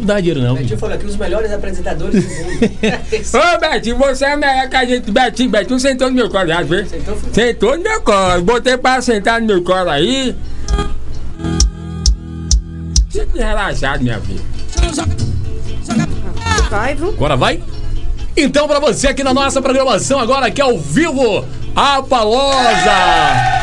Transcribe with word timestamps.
Não 0.00 0.06
dá 0.06 0.18
dinheiro, 0.18 0.40
não. 0.40 0.54
Betinho 0.54 0.78
falou 0.78 0.94
aqui, 0.96 1.06
os 1.06 1.16
melhores 1.16 1.52
apresentadores 1.52 2.24
do 2.24 2.30
mundo. 2.30 2.50
Ô, 3.54 3.60
Betinho, 3.60 3.96
você 3.98 4.24
é 4.24 4.36
melhor 4.36 4.68
que 4.68 4.76
a 4.76 4.84
gente. 4.84 5.10
Betinho, 5.10 5.50
Betinho 5.50 5.78
sentou 5.78 6.08
no 6.08 6.14
meu 6.14 6.30
colo, 6.30 6.48
já 6.48 6.62
viu? 6.62 6.86
Sentou? 6.86 7.18
Sentou 7.32 7.76
no 7.76 7.82
meu 7.82 8.00
colo. 8.00 8.42
Botei 8.42 8.76
pra 8.78 9.02
sentar 9.02 9.40
no 9.40 9.46
meu 9.46 9.62
colo 9.62 9.90
aí. 9.90 10.34
Fique 13.10 13.38
relaxado, 13.38 14.02
minha 14.02 14.20
filha. 14.20 14.40
Vai, 16.70 16.94
viu? 16.94 17.10
Agora 17.10 17.36
vai? 17.36 17.62
Então, 18.36 18.66
pra 18.66 18.78
você 18.78 19.08
aqui 19.08 19.22
na 19.22 19.34
nossa 19.34 19.60
programação, 19.60 20.18
agora 20.18 20.46
aqui 20.46 20.60
ao 20.60 20.78
vivo, 20.78 21.44
a 21.76 22.02
Palosa! 22.02 23.59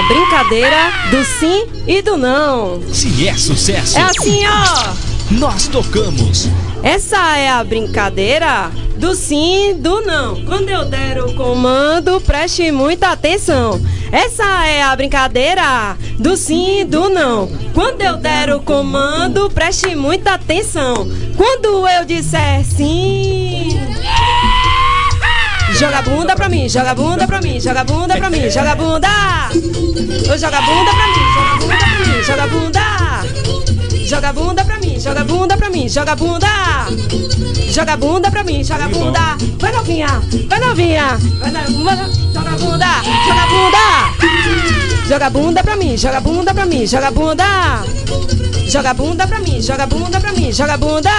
A 0.00 0.02
brincadeira 0.04 0.90
do 1.10 1.22
sim 1.22 1.66
e 1.86 2.00
do 2.00 2.16
não. 2.16 2.80
Se 2.90 3.28
é 3.28 3.34
sucesso, 3.34 3.98
É 3.98 4.02
assim, 4.04 4.40
ó. 4.46 4.94
nós 5.32 5.68
tocamos. 5.68 6.48
Essa 6.82 7.36
é 7.36 7.50
a 7.50 7.62
brincadeira 7.62 8.70
do 8.96 9.14
sim 9.14 9.72
e 9.72 9.74
do 9.74 10.00
não. 10.00 10.42
Quando 10.46 10.70
eu 10.70 10.86
der 10.86 11.22
o 11.22 11.34
comando, 11.34 12.18
preste 12.22 12.72
muita 12.72 13.08
atenção. 13.10 13.78
Essa 14.10 14.66
é 14.66 14.82
a 14.82 14.96
brincadeira 14.96 15.98
do 16.18 16.34
sim 16.34 16.80
e 16.80 16.84
do 16.84 17.10
não. 17.10 17.46
Quando 17.74 18.00
eu 18.00 18.16
der 18.16 18.54
o 18.54 18.60
comando, 18.60 19.50
preste 19.50 19.94
muita 19.94 20.32
atenção. 20.32 21.06
Quando 21.36 21.86
eu 21.86 22.06
disser 22.06 22.64
sim. 22.64 23.78
Joga 25.80 26.02
bunda 26.02 26.36
pra 26.36 26.48
mim, 26.50 26.68
joga 26.68 26.94
bunda 26.94 27.26
pra 27.26 27.40
mim, 27.40 27.58
joga 27.58 27.84
bunda 27.84 28.14
pra 28.16 28.28
mim, 28.28 28.50
joga 28.50 28.74
bunda. 28.74 29.08
Ô, 30.30 30.36
joga 30.36 30.60
bunda 30.60 30.90
pra 30.92 31.06
mim, 31.08 31.24
joga 31.32 31.56
bunda 31.56 31.86
pra 31.86 32.04
mim, 32.04 32.22
joga 32.22 32.46
bunda. 32.46 32.80
Joga 34.06 34.32
bunda 34.34 34.64
pra 34.64 34.78
mim, 34.78 35.00
joga 35.00 35.24
bunda 35.24 35.56
pra 35.56 35.70
mim, 35.70 35.88
joga 35.88 36.16
bunda. 36.16 36.48
Joga 37.70 37.96
bunda 37.96 38.30
pra 38.30 38.44
mim, 38.44 38.62
joga 38.62 38.88
bunda. 38.88 39.36
Vai 39.58 39.72
novinha, 39.72 40.08
vai 40.48 40.60
novinha. 40.60 41.18
Vai 41.40 41.50
vai- 41.50 41.66
joga 42.34 42.50
bunda, 42.58 43.02
joga 43.26 43.46
bunda. 43.46 44.99
Joga 45.10 45.28
bunda 45.28 45.60
pra 45.60 45.74
mim, 45.74 45.96
joga 45.96 46.20
bunda 46.20 46.54
pra 46.54 46.64
mim, 46.64 46.86
joga 46.86 47.10
bunda. 47.10 47.44
Joga 48.68 48.94
bunda 48.94 49.26
pra 49.26 49.40
mim, 49.40 49.60
joga 49.60 49.84
bunda 49.84 50.20
pra 50.20 50.32
mim, 50.32 50.52
joga 50.52 50.76
bunda. 50.76 51.10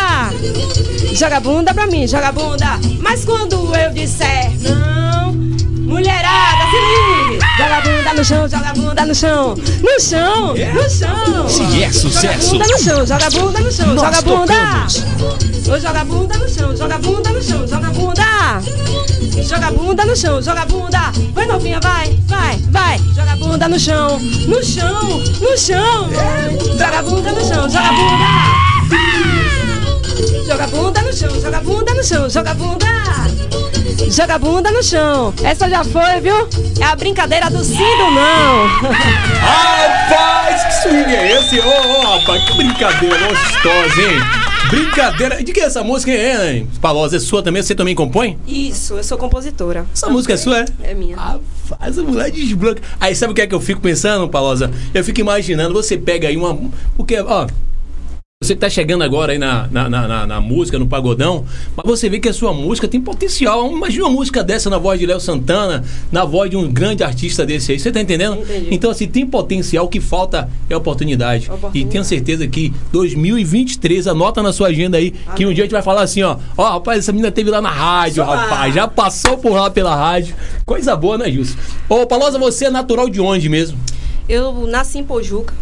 Joga 1.14 1.42
bunda 1.42 1.73
pra 1.73 1.88
mim, 1.88 2.08
joga 2.08 2.31
bunda. 2.31 2.80
Mas 3.02 3.25
quando 3.25 3.75
eu 3.75 3.92
disser 3.92 4.50
não, 4.62 5.00
mulherada, 6.02 6.63
se 6.71 6.77
ligue. 6.77 7.39
Joga 7.57 7.77
a 7.77 7.81
bunda 7.81 8.13
no 8.13 8.25
chão, 8.25 8.49
joga 8.49 8.69
a 8.69 8.73
bunda 8.73 9.05
no 9.05 9.16
chão. 9.16 9.55
No 9.55 9.99
chão, 9.99 10.53
no 10.73 10.89
chão. 10.89 11.49
Se 11.49 11.83
é 11.83 11.91
sucesso, 11.91 12.57
Joga 12.57 12.66
a 12.66 12.69
bunda 12.69 12.69
no 12.71 12.80
chão, 12.80 13.05
joga 13.05 13.25
a 13.25 13.30
bunda 13.30 13.59
no 13.59 13.71
chão, 13.71 13.88
nós 13.94 14.03
joga 14.03 14.17
a 14.17 14.22
bunda. 14.22 14.88
joga 15.79 16.02
a 16.02 16.05
bunda 16.05 16.38
no 16.38 16.49
chão, 16.49 16.75
joga 16.75 16.95
a 16.95 16.99
bunda 16.99 17.29
no 17.29 17.41
chão, 17.41 17.67
joga 17.67 17.88
a 17.88 17.91
bunda. 17.91 18.61
Joga 19.44 19.67
a 19.67 19.72
bunda 19.72 20.05
no 20.05 20.16
chão, 20.16 20.41
joga 20.41 20.61
a 20.61 20.66
bunda. 20.66 21.11
Vai 21.33 21.45
novinha, 21.45 21.79
vai, 21.79 22.17
vai, 22.25 22.57
vai. 22.69 22.97
Joga 23.16 23.31
a 23.31 23.35
bunda 23.35 23.67
no 23.69 23.79
chão, 23.79 24.19
no 24.19 24.63
chão, 24.63 25.19
no 25.39 25.57
chão. 25.57 26.09
Joga 26.77 26.99
a 26.99 27.03
bunda 27.03 27.31
no 27.31 27.41
chão, 27.41 27.69
joga 27.69 27.88
a 27.88 27.94
bunda. 27.94 28.72
Joga 30.47 30.63
a 30.63 30.67
bunda 30.67 31.02
no 31.02 31.13
chão, 31.13 31.41
joga 31.41 31.57
a 31.57 31.61
bunda 31.61 31.94
no 31.94 32.03
chão, 32.03 32.29
joga 32.29 32.52
a 32.52 32.53
bunda. 32.53 33.61
Joga 34.12 34.36
a 34.36 34.38
bunda 34.38 34.70
no 34.73 34.84
chão. 34.84 35.34
Essa 35.42 35.70
já 35.70 35.86
foi, 35.86 36.20
viu? 36.20 36.36
É 36.81 36.84
a 36.84 36.94
brincadeira 36.98 37.50
do 37.50 37.64
sim 37.64 37.78
do 37.78 38.12
não. 38.12 38.68
Rapaz, 39.40 40.64
que 40.66 40.73
swing 40.84 41.16
é 41.16 41.38
esse? 41.38 41.58
Ô, 41.58 41.64
ô, 41.64 42.02
rapaz, 42.02 42.44
que 42.44 42.58
brincadeira 42.58 43.18
gostosa, 43.18 44.02
hein? 44.02 44.20
Brincadeira. 44.70 45.42
De 45.42 45.53
que 45.53 45.62
é 45.62 45.64
essa 45.64 45.81
música 45.81 46.12
é, 46.12 46.58
hein? 46.58 46.68
Palosa, 46.81 47.16
é 47.16 47.20
sua 47.22 47.42
também? 47.42 47.64
Você 47.64 47.73
também 47.73 47.95
compõe? 47.95 48.38
Isso, 48.45 48.95
eu 48.95 49.03
sou 49.03 49.18
compositora. 49.18 49.85
Essa 49.94 50.09
música 50.09 50.34
é 50.34 50.38
sua, 50.38 50.59
é? 50.59 50.66
É 50.84 50.94
minha. 50.94 51.16
Rapaz, 51.16 51.97
a 51.97 52.03
mulher 52.03 52.31
desbloqueia. 52.31 52.85
Aí 53.00 53.16
sabe 53.16 53.31
o 53.31 53.35
que 53.35 53.41
é 53.41 53.47
que 53.47 53.56
eu 53.56 53.62
fico 53.62 53.80
pensando, 53.80 54.28
Palosa? 54.28 54.69
Eu 54.94 55.06
fico 55.06 55.22
imaginando, 55.22 55.74
você 55.74 55.97
pega 55.97 56.28
aí 56.28 56.35
uma. 56.35 56.59
Porque, 56.97 57.18
ó. 57.18 57.47
Você 58.44 58.56
que 58.56 58.59
tá 58.62 58.72
chegando 58.72 59.03
agora 59.03 59.34
aí 59.34 59.38
na, 59.38 59.68
na, 59.68 59.88
na, 59.88 60.25
na- 60.25 60.41
música, 60.41 60.79
no 60.79 60.88
pagodão, 60.88 61.46
mas 61.78 61.85
você 61.85 62.09
vê 62.09 62.19
que 62.19 62.28
a 62.28 62.34
sua 62.34 62.52
música 62.52 62.88
tem 62.88 63.00
potencial. 63.00 63.72
Imagina 63.72 64.06
uma 64.06 64.09
música 64.16 64.44
dessa 64.44 64.68
na 64.68 64.79
voz 64.79 65.00
de 65.00 65.06
Léo 65.06 65.19
Santana, 65.19 65.84
na 66.12 66.25
voz 66.25 66.50
de 66.50 66.57
um 66.57 66.68
grande 66.68 67.03
artista 67.03 67.46
desse 67.46 67.72
aí. 67.72 67.79
Você 67.79 67.91
tá 67.91 68.02
entendendo? 68.02 68.38
Entendi. 68.41 68.69
Então, 68.72 68.90
assim, 68.90 69.07
tem 69.07 69.28
potencial, 69.28 69.85
o 69.85 69.88
que 69.88 70.00
falta 70.02 70.50
é 70.68 70.75
oportunidade. 70.75 71.52
Oportunidade. 71.52 71.78
E 71.78 71.85
tenho 71.85 72.03
certeza 72.03 72.47
que 72.47 72.74
2023, 72.91 74.07
anota 74.07 74.41
na 74.41 74.52
sua 74.52 74.69
agenda 74.69 74.97
aí, 74.97 75.12
que 75.35 75.46
um 75.46 75.53
dia 75.53 75.63
a 75.63 75.66
gente 75.68 75.73
vai 75.73 75.84
falar 75.84 76.02
assim, 76.02 76.23
ó. 76.23 76.35
Ó, 76.58 76.63
rapaz, 76.68 76.97
essa 76.97 77.12
menina 77.12 77.31
teve 77.31 77.52
lá 77.52 77.62
na 77.62 77.69
rádio, 77.69 78.25
lá. 78.25 78.35
rapaz, 78.35 78.73
já 78.73 78.88
passou 78.88 79.38
por 79.38 79.52
lá 79.52 79.69
pela 79.69 79.96
rádio. 79.96 80.34
Coisa 80.66 80.96
boa, 80.96 81.16
né, 81.16 81.29
Gilson? 81.29 81.56
Ô, 81.88 82.08
Palosa, 82.08 82.40
você 82.40 82.66
é 82.66 82.69
natural 82.72 83.08
de 83.08 83.22
onde 83.22 83.47
mesmo? 83.50 83.78
Eu 84.28 84.66
nasci 84.66 84.97
em 84.97 85.03
Pojuca. 85.03 85.53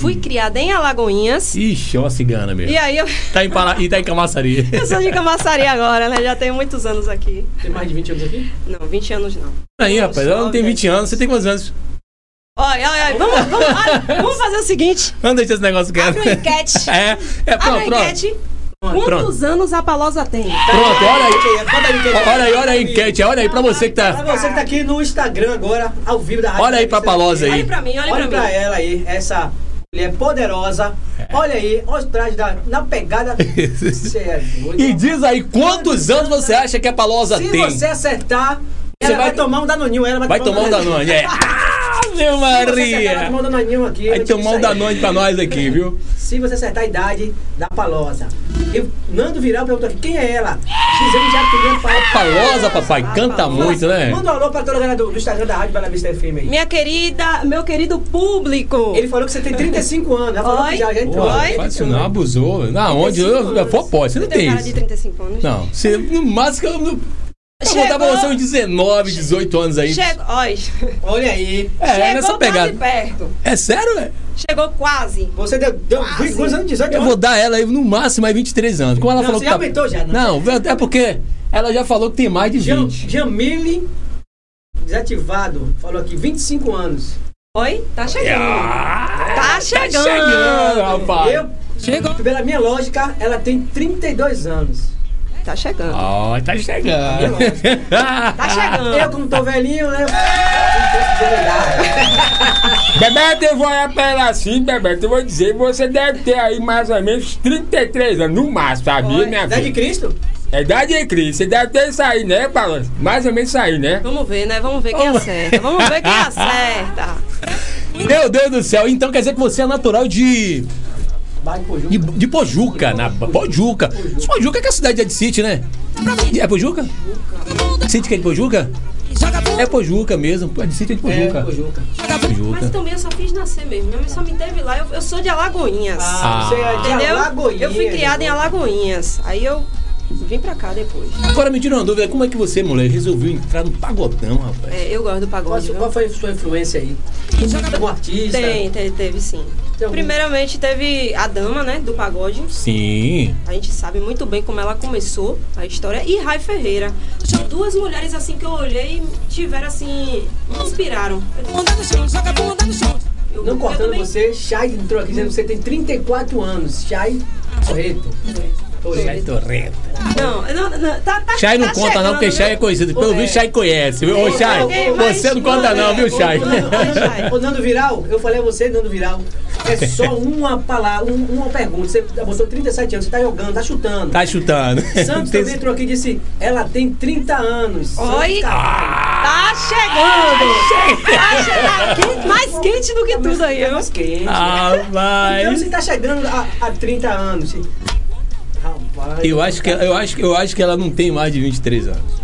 Fui 0.00 0.16
criada 0.16 0.58
em 0.58 0.72
Alagoinhas. 0.72 1.54
Ixi, 1.54 1.96
é 1.96 2.00
uma 2.00 2.10
cigana 2.10 2.54
mesmo. 2.54 2.72
E 2.72 2.78
aí 2.78 2.96
eu, 2.96 3.06
Tá 3.32 3.44
em 3.44 3.50
Pará, 3.50 3.76
e 3.78 3.88
tá 3.88 3.98
em 4.00 4.04
Camaçari. 4.04 4.66
eu 4.72 4.86
sou 4.86 4.98
de 4.98 5.10
Camaçari 5.10 5.66
agora, 5.66 6.08
né? 6.08 6.22
Já 6.22 6.34
tenho 6.34 6.54
muitos 6.54 6.86
anos 6.86 7.06
aqui. 7.08 7.46
Tem 7.60 7.70
mais 7.70 7.86
de 7.86 7.94
20 7.94 8.12
anos 8.12 8.24
aqui? 8.24 8.50
Não, 8.66 8.86
20 8.88 9.12
anos 9.12 9.36
não. 9.36 9.52
Aí, 9.80 9.98
rapaz, 10.00 10.26
ela 10.26 10.42
não 10.42 10.50
tem 10.50 10.62
20 10.62 10.86
anos, 10.88 11.10
você 11.10 11.16
tem 11.16 11.28
quantos 11.28 11.46
anos? 11.46 11.72
Olha, 12.58 12.90
olha, 12.90 13.04
olha, 13.06 13.18
vamos, 13.18 13.46
vamos, 13.48 13.66
olha, 13.66 14.22
vamos 14.22 14.36
fazer 14.36 14.56
o 14.56 14.62
seguinte. 14.62 15.14
Não 15.22 15.34
deixa 15.34 15.54
esse 15.54 15.62
negócio 15.62 15.92
quieto. 15.94 16.08
Abre 16.08 16.20
uma 16.22 16.32
enquete. 16.32 16.72
É, 16.90 16.94
é, 16.94 17.54
Abre 17.54 17.58
pronto, 17.58 17.68
uma 17.68 17.86
pronto. 17.86 18.02
enquete. 18.02 18.34
Pronto. 18.82 19.04
Quantos 19.04 19.44
anos 19.44 19.74
a 19.74 19.82
Palosa 19.82 20.24
tem? 20.24 20.42
Pronto, 20.44 21.04
olha 21.04 21.26
aí. 21.26 21.34
Olha 22.26 22.44
aí, 22.44 22.54
olha 22.54 22.70
a 22.72 22.80
enquete, 22.80 23.22
olha 23.22 23.42
aí 23.42 23.48
pra 23.50 23.60
você 23.60 23.90
que 23.90 23.94
Pra 23.94 24.14
tá. 24.14 24.22
você 24.22 24.48
que 24.48 24.54
tá 24.54 24.60
aqui 24.62 24.82
no 24.82 25.02
Instagram 25.02 25.52
agora, 25.52 25.92
ao 26.06 26.18
vivo 26.18 26.40
da 26.40 26.48
rádio. 26.52 26.64
Olha 26.64 26.78
aí 26.78 26.86
pra 26.86 27.02
Palosa 27.02 27.44
aí. 27.44 27.52
Olha 27.52 27.66
pra 27.66 27.82
mim, 27.82 27.98
olha, 27.98 28.10
Olha 28.14 28.28
pra 28.28 28.38
pra 28.40 28.48
mim. 28.48 28.54
ela 28.54 28.76
aí, 28.76 29.04
essa 29.06 29.52
mulher 29.94 30.14
poderosa. 30.14 30.94
Olha 31.30 31.56
aí, 31.56 31.82
olha 31.86 31.98
os 32.02 32.10
trajes 32.10 32.36
da, 32.36 32.56
na 32.68 32.80
pegada. 32.82 33.36
Você 33.78 34.18
é 34.18 34.42
doido. 34.62 34.80
E 34.80 34.94
diz 34.94 35.22
aí, 35.24 35.42
quantos 35.42 36.08
anos 36.08 36.30
você 36.30 36.54
acha 36.54 36.80
que 36.80 36.88
a 36.88 36.92
Palosa 36.94 37.36
Se 37.36 37.48
tem? 37.50 37.62
você 37.62 37.84
acertar, 37.84 38.62
Você 39.02 39.12
ela 39.12 39.16
vai- 39.18 39.26
vai, 39.26 39.34
tomar 39.34 39.60
um 39.60 39.66
danoninho. 39.66 40.06
Ela 40.06 40.20
vai, 40.20 40.28
Vai 40.28 40.40
tomar 40.40 40.60
um 40.62 40.70
Danone, 40.70 41.10
é. 41.10 41.26
Ah, 42.02 42.08
meu 42.14 42.34
Se 42.34 42.40
você 42.40 42.40
Maria! 42.40 43.30
tomar 43.30 43.42
um 43.42 43.84
aqui. 43.86 44.10
Um 44.10 44.48
aí. 44.54 44.60
Danone 44.60 45.00
pra 45.00 45.12
nós 45.12 45.38
aqui, 45.38 45.70
viu? 45.70 45.98
Se 46.16 46.38
você 46.38 46.54
acertar 46.54 46.84
a 46.84 46.86
idade 46.86 47.34
da 47.58 47.68
Palosa. 47.68 48.28
E 48.74 48.84
Nando 49.12 49.40
Viral 49.40 49.66
perguntou 49.66 49.88
aqui, 49.88 49.98
quem 49.98 50.16
é 50.16 50.32
ela? 50.32 50.58
Dizendo 50.58 51.30
já 51.32 51.50
queria 51.50 51.80
falar. 51.80 52.12
Palosa, 52.12 52.70
papai, 52.70 53.14
canta 53.14 53.48
muito, 53.48 53.86
né? 53.86 54.10
Manda 54.10 54.32
um 54.32 54.36
alô 54.36 54.50
pra 54.50 54.60
toda 54.62 54.76
a 54.76 54.80
galera 54.80 54.96
do, 54.96 55.10
do 55.10 55.18
Instagram 55.18 55.46
da 55.46 55.56
Rádio 55.56 55.72
Bela 55.72 55.88
Vista 55.88 56.14
FM 56.14 56.24
aí. 56.38 56.48
Minha 56.48 56.66
querida, 56.66 57.44
meu 57.44 57.64
querido 57.64 57.98
público. 57.98 58.92
Ele 58.96 59.08
falou 59.08 59.26
que 59.26 59.32
você 59.32 59.40
tem 59.40 59.54
35 59.54 60.14
anos. 60.16 60.34
Já 60.34 60.42
falou 60.42 60.62
Oi? 60.64 60.70
que 60.72 60.76
já, 60.78 60.92
já 60.94 61.02
entrou. 61.02 61.26
Oi? 61.26 61.52
faz 61.54 61.74
isso 61.74 61.86
não, 61.86 62.04
abusou. 62.04 62.70
Na 62.70 62.92
onde? 62.92 63.22
35 63.22 63.28
Eu, 63.50 63.56
eu, 63.56 63.60
anos. 63.60 63.90
pô, 63.90 64.08
você 64.08 64.18
não 64.18 64.26
Eu 64.26 64.30
tem 64.30 64.48
cara 64.48 64.62
de 64.62 64.68
isso. 64.68 64.76
35 64.78 65.22
anos. 65.22 65.42
Não, 65.42 65.66
você, 65.66 65.96
no 65.96 66.22
máximo, 66.26 67.00
dar 67.88 67.98
pra 67.98 68.16
você 68.16 68.26
uns 68.26 68.36
19, 68.36 69.12
18 69.12 69.60
anos 69.60 69.78
aí. 69.78 69.92
Chego, 69.92 70.22
olha, 70.28 70.56
Olha 71.02 71.30
aí. 71.32 71.70
É, 71.78 71.86
chegou 71.94 72.14
nessa 72.14 72.38
pegada. 72.38 72.72
quase 72.72 72.92
perto. 72.92 73.30
É 73.44 73.56
sério, 73.56 73.94
velho? 73.96 74.12
Chegou 74.48 74.68
quase. 74.70 75.28
Você 75.36 75.58
deu, 75.58 75.72
deu 75.74 75.98
Quase. 76.00 76.34
quantos 76.34 76.54
anos? 76.54 76.66
18 76.66 76.94
Eu 76.94 77.02
vou 77.02 77.16
dar 77.16 77.36
ela 77.36 77.56
aí 77.58 77.66
no 77.66 77.84
máximo 77.84 78.24
aí 78.26 78.32
23 78.32 78.80
anos. 78.80 78.98
Como 78.98 79.10
ela 79.10 79.20
Não, 79.20 79.26
falou 79.26 79.38
você 79.40 79.44
que 79.44 79.50
já 79.50 79.58
tá... 79.58 79.62
aumentou 79.62 79.88
já, 79.88 80.04
não? 80.06 80.40
Não, 80.40 80.54
até 80.56 80.74
porque 80.74 81.18
ela 81.52 81.72
já 81.72 81.84
falou 81.84 82.10
que 82.10 82.16
tem 82.16 82.28
mais 82.30 82.50
de 82.50 82.60
Jam- 82.60 82.86
20. 82.88 83.10
Jamile 83.10 83.86
desativado. 84.86 85.74
Falou 85.80 86.00
aqui, 86.00 86.16
25 86.16 86.72
anos. 86.74 87.12
Oi? 87.56 87.84
Tá 87.94 88.06
chegando. 88.08 88.42
Ah, 88.42 89.32
Tá 89.34 89.60
chegando. 89.60 90.02
chegando, 90.04 90.80
rapaz. 90.80 91.34
Eu, 91.34 91.50
Chegou. 91.78 92.14
Pela 92.14 92.42
minha 92.42 92.60
lógica, 92.60 93.14
ela 93.18 93.38
tem 93.38 93.60
32 93.62 94.46
anos. 94.46 94.84
Tá 95.50 95.56
chegando. 95.56 95.96
Ó, 95.96 96.40
tá 96.40 96.56
chegando. 96.56 97.36
Tá 98.36 98.48
chegando. 98.48 98.94
Eu, 98.94 99.10
como 99.10 99.26
tô 99.26 99.42
velhinho, 99.42 99.90
né? 99.90 100.06
não 100.06 100.10
Bebeto, 103.00 103.44
eu 103.46 103.56
vou 103.56 103.66
olhar 103.66 103.92
pra 103.92 104.10
ela 104.10 104.28
assim, 104.28 104.62
Bebeto, 104.62 105.06
eu 105.06 105.08
vou 105.08 105.20
dizer, 105.22 105.54
você 105.54 105.88
deve 105.88 106.20
ter 106.20 106.38
aí 106.38 106.60
mais 106.60 106.88
ou 106.88 107.02
menos 107.02 107.34
33 107.36 108.20
anos, 108.20 108.36
no 108.36 108.48
máximo, 108.50 108.84
sabia, 108.84 109.26
minha 109.26 109.44
Idade 109.44 109.56
de 109.56 109.62
filha? 109.62 109.72
Cristo? 109.72 110.14
É 110.52 110.62
idade 110.62 110.96
de 110.96 111.06
Cristo, 111.06 111.38
você 111.38 111.46
deve 111.46 111.66
ter 111.68 111.88
isso 111.88 112.02
aí, 112.02 112.22
né, 112.22 112.48
Paulo? 112.48 112.80
Mais 113.00 113.26
ou 113.26 113.32
menos 113.32 113.50
isso 113.50 113.58
aí, 113.58 113.76
né? 113.78 113.98
Vamos 114.02 114.28
ver, 114.28 114.46
né? 114.46 114.60
Vamos 114.60 114.84
ver 114.84 114.94
quem 114.94 115.08
acerta. 115.08 115.58
Vamos 115.60 115.88
ver 115.88 116.02
quem 116.02 116.12
acerta. 116.12 117.16
Meu 117.94 118.28
Deus 118.28 118.50
do 118.50 118.62
céu, 118.62 118.86
então 118.86 119.10
quer 119.10 119.18
dizer 119.18 119.34
que 119.34 119.40
você 119.40 119.62
é 119.62 119.66
natural 119.66 120.06
de. 120.06 120.64
Bairro 121.44 121.64
Pojuca. 121.64 121.88
De, 121.88 121.98
de 121.98 122.26
Pojuca, 122.26 122.94
na 122.94 123.10
Pojuca. 123.10 123.88
Pojuca 124.26 124.58
é 124.58 124.60
que 124.60 124.66
é 124.66 124.70
a 124.70 124.72
cidade 124.72 125.04
de 125.04 125.12
City, 125.12 125.42
né? 125.42 125.64
É 126.38 126.46
Pojuca? 126.46 126.86
City 127.88 128.08
que 128.08 128.14
é 128.14 128.16
de 128.18 128.22
Pojuca? 128.22 128.70
É 129.58 129.66
Pojuca 129.66 130.16
mesmo, 130.16 130.50
é 130.58 130.66
de 130.66 130.74
sítio 130.74 130.96
de 130.96 131.02
Pojuca. 131.02 131.40
É, 131.40 131.42
Pojuca. 131.42 131.82
Mas 132.50 132.70
também 132.70 132.92
eu 132.92 132.98
só 132.98 133.10
fiz 133.10 133.32
nascer 133.32 133.66
mesmo. 133.66 133.88
Minha 133.88 134.00
mãe 134.00 134.08
só 134.08 134.22
me 134.22 134.32
teve 134.32 134.62
lá. 134.62 134.78
Eu, 134.78 134.86
eu 134.92 135.02
sou 135.02 135.20
de 135.20 135.28
Alagoinhas. 135.28 135.98
Ah, 136.00 136.46
você 136.48 136.54
é 136.54 136.76
de 136.80 136.88
entendeu? 136.88 137.16
Alagoinhas, 137.18 137.60
eu 137.62 137.74
fui 137.74 137.88
criada 137.90 138.22
em 138.22 138.26
né? 138.26 138.32
Alagoinhas. 138.32 139.20
Aí 139.24 139.44
eu 139.44 139.64
vim 140.10 140.38
pra 140.38 140.54
cá 140.54 140.72
depois. 140.72 141.10
Agora 141.24 141.50
me 141.50 141.60
tira 141.60 141.74
uma 141.76 141.84
dúvida, 141.84 142.06
como 142.08 142.24
é 142.24 142.28
que 142.28 142.36
você, 142.36 142.62
mulher, 142.62 142.88
resolveu 142.88 143.32
entrar 143.32 143.64
no 143.64 143.72
pagodão, 143.72 144.36
rapaz? 144.38 144.72
É, 144.72 144.88
eu 144.96 145.02
gosto 145.02 145.20
do 145.20 145.26
Qual, 145.28 145.42
pagode. 145.42 145.66
viu? 145.66 145.74
qual 145.74 145.92
foi 145.92 146.04
a 146.06 146.10
sua 146.10 146.30
influência 146.30 146.80
aí? 146.80 146.96
Algum 147.74 147.86
artista? 147.88 148.38
Tem, 148.38 148.70
te- 148.70 148.90
teve 148.92 149.20
sim. 149.20 149.44
Algum? 149.84 149.92
Primeiramente 149.96 150.58
teve 150.58 151.14
a 151.14 151.26
dama, 151.26 151.62
né, 151.62 151.80
do 151.80 151.94
pagode. 151.94 152.42
Sim. 152.48 153.34
A 153.46 153.52
gente 153.52 153.70
sabe 153.72 154.00
muito 154.00 154.26
bem 154.26 154.42
como 154.42 154.60
ela 154.60 154.74
começou 154.74 155.38
a 155.56 155.64
história. 155.66 156.02
E 156.06 156.18
Rai 156.20 156.38
Ferreira. 156.38 156.92
São 157.24 157.44
duas 157.44 157.74
mulheres 157.74 158.14
assim 158.14 158.36
que 158.36 158.44
eu 158.44 158.50
olhei 158.50 159.02
e 159.02 159.02
tiveram 159.28 159.66
assim. 159.68 160.24
me 160.48 160.64
inspiraram. 160.64 161.22
Eu- 163.34 163.44
Não 163.44 163.56
cortando 163.58 163.84
também- 163.90 164.00
você, 164.04 164.34
Chay 164.34 164.72
entrou 164.74 165.00
aqui 165.00 165.10
dizendo 165.10 165.28
que 165.28 165.34
você 165.34 165.44
tem 165.44 165.58
34 165.58 166.40
anos. 166.42 166.84
Chay 166.86 167.20
Torreto. 167.66 168.10
Chay 169.04 169.22
Torreta. 169.22 169.72
Não, 170.16 170.42
não, 170.42 170.70
não, 170.78 171.00
tá, 171.00 171.20
tá 171.20 171.38
Chay 171.38 171.56
não 171.58 171.68
tá 171.68 171.74
conta 171.74 171.86
não, 171.86 171.92
chegando, 172.00 172.12
porque 172.14 172.30
Chay 172.32 172.52
é 172.52 172.56
conhecido. 172.56 172.94
Pelo 172.94 173.12
É. 173.12 173.16
visto, 173.16 173.34
Chay 173.34 173.48
conhece. 173.50 174.04
viu? 174.04 174.18
Ô, 174.20 174.30
Chay, 174.36 174.60
você 175.12 175.32
não 175.34 175.40
conta 175.42 175.74
não, 175.74 175.94
viu, 175.94 176.10
Chay? 176.10 176.40
Ô, 177.30 177.38
Nando 177.38 177.62
Viral, 177.62 178.04
eu 178.08 178.18
falei 178.18 178.40
a 178.40 178.42
você, 178.42 178.68
Nando 178.68 178.90
Viral, 178.90 179.20
é 179.66 179.86
só 179.86 180.14
uma 180.16 180.58
palavra, 180.58 181.12
um- 181.12 181.26
uma 181.30 181.46
pergunta. 181.48 181.88
Você 181.88 182.02
botou 182.24 182.46
37 182.46 182.94
anos, 182.94 183.04
você 183.06 183.10
tá 183.10 183.20
jogando, 183.20 183.52
tá 183.54 183.62
chutando. 183.62 184.10
Tá 184.10 184.26
chutando. 184.26 184.80
Santos 185.04 185.30
Tem- 185.30 185.40
também 185.42 185.54
entrou 185.54 185.72
aqui 185.74 185.82
e 185.82 185.86
disse, 185.86 186.20
ela 186.38 186.64
tem 186.64 186.92
30 186.92 187.36
anos. 187.36 187.96
Oi. 187.98 188.06
Santos 188.06 188.40
Carvalho. 188.40 189.10
Tá 189.22 189.54
chegando! 189.68 191.04
Tá 191.04 191.44
chegando! 191.44 191.96
Quente- 192.14 192.26
mais 192.28 192.58
quente 192.58 192.94
do 192.94 193.04
que 193.04 193.18
tudo 193.18 193.44
aí, 193.44 193.62
É 193.62 193.70
mais 193.70 193.90
quente. 193.90 194.24
Ah, 194.28 194.72
Então 194.74 194.84
Rapaz. 194.86 195.58
você 195.58 195.68
tá 195.68 195.80
chegando 195.80 196.26
a, 196.26 196.46
a 196.60 196.70
30 196.70 197.08
anos. 197.10 197.54
Rapaz. 198.62 199.18
Eu 199.24 199.40
acho, 199.40 199.62
que, 199.62 199.70
eu, 199.70 199.96
acho, 199.96 200.16
que- 200.16 200.22
eu 200.22 200.36
acho 200.36 200.54
que 200.56 200.62
ela 200.62 200.76
não 200.76 200.90
tem 200.90 201.10
mais 201.10 201.32
de 201.32 201.40
23 201.40 201.88
anos. 201.88 202.20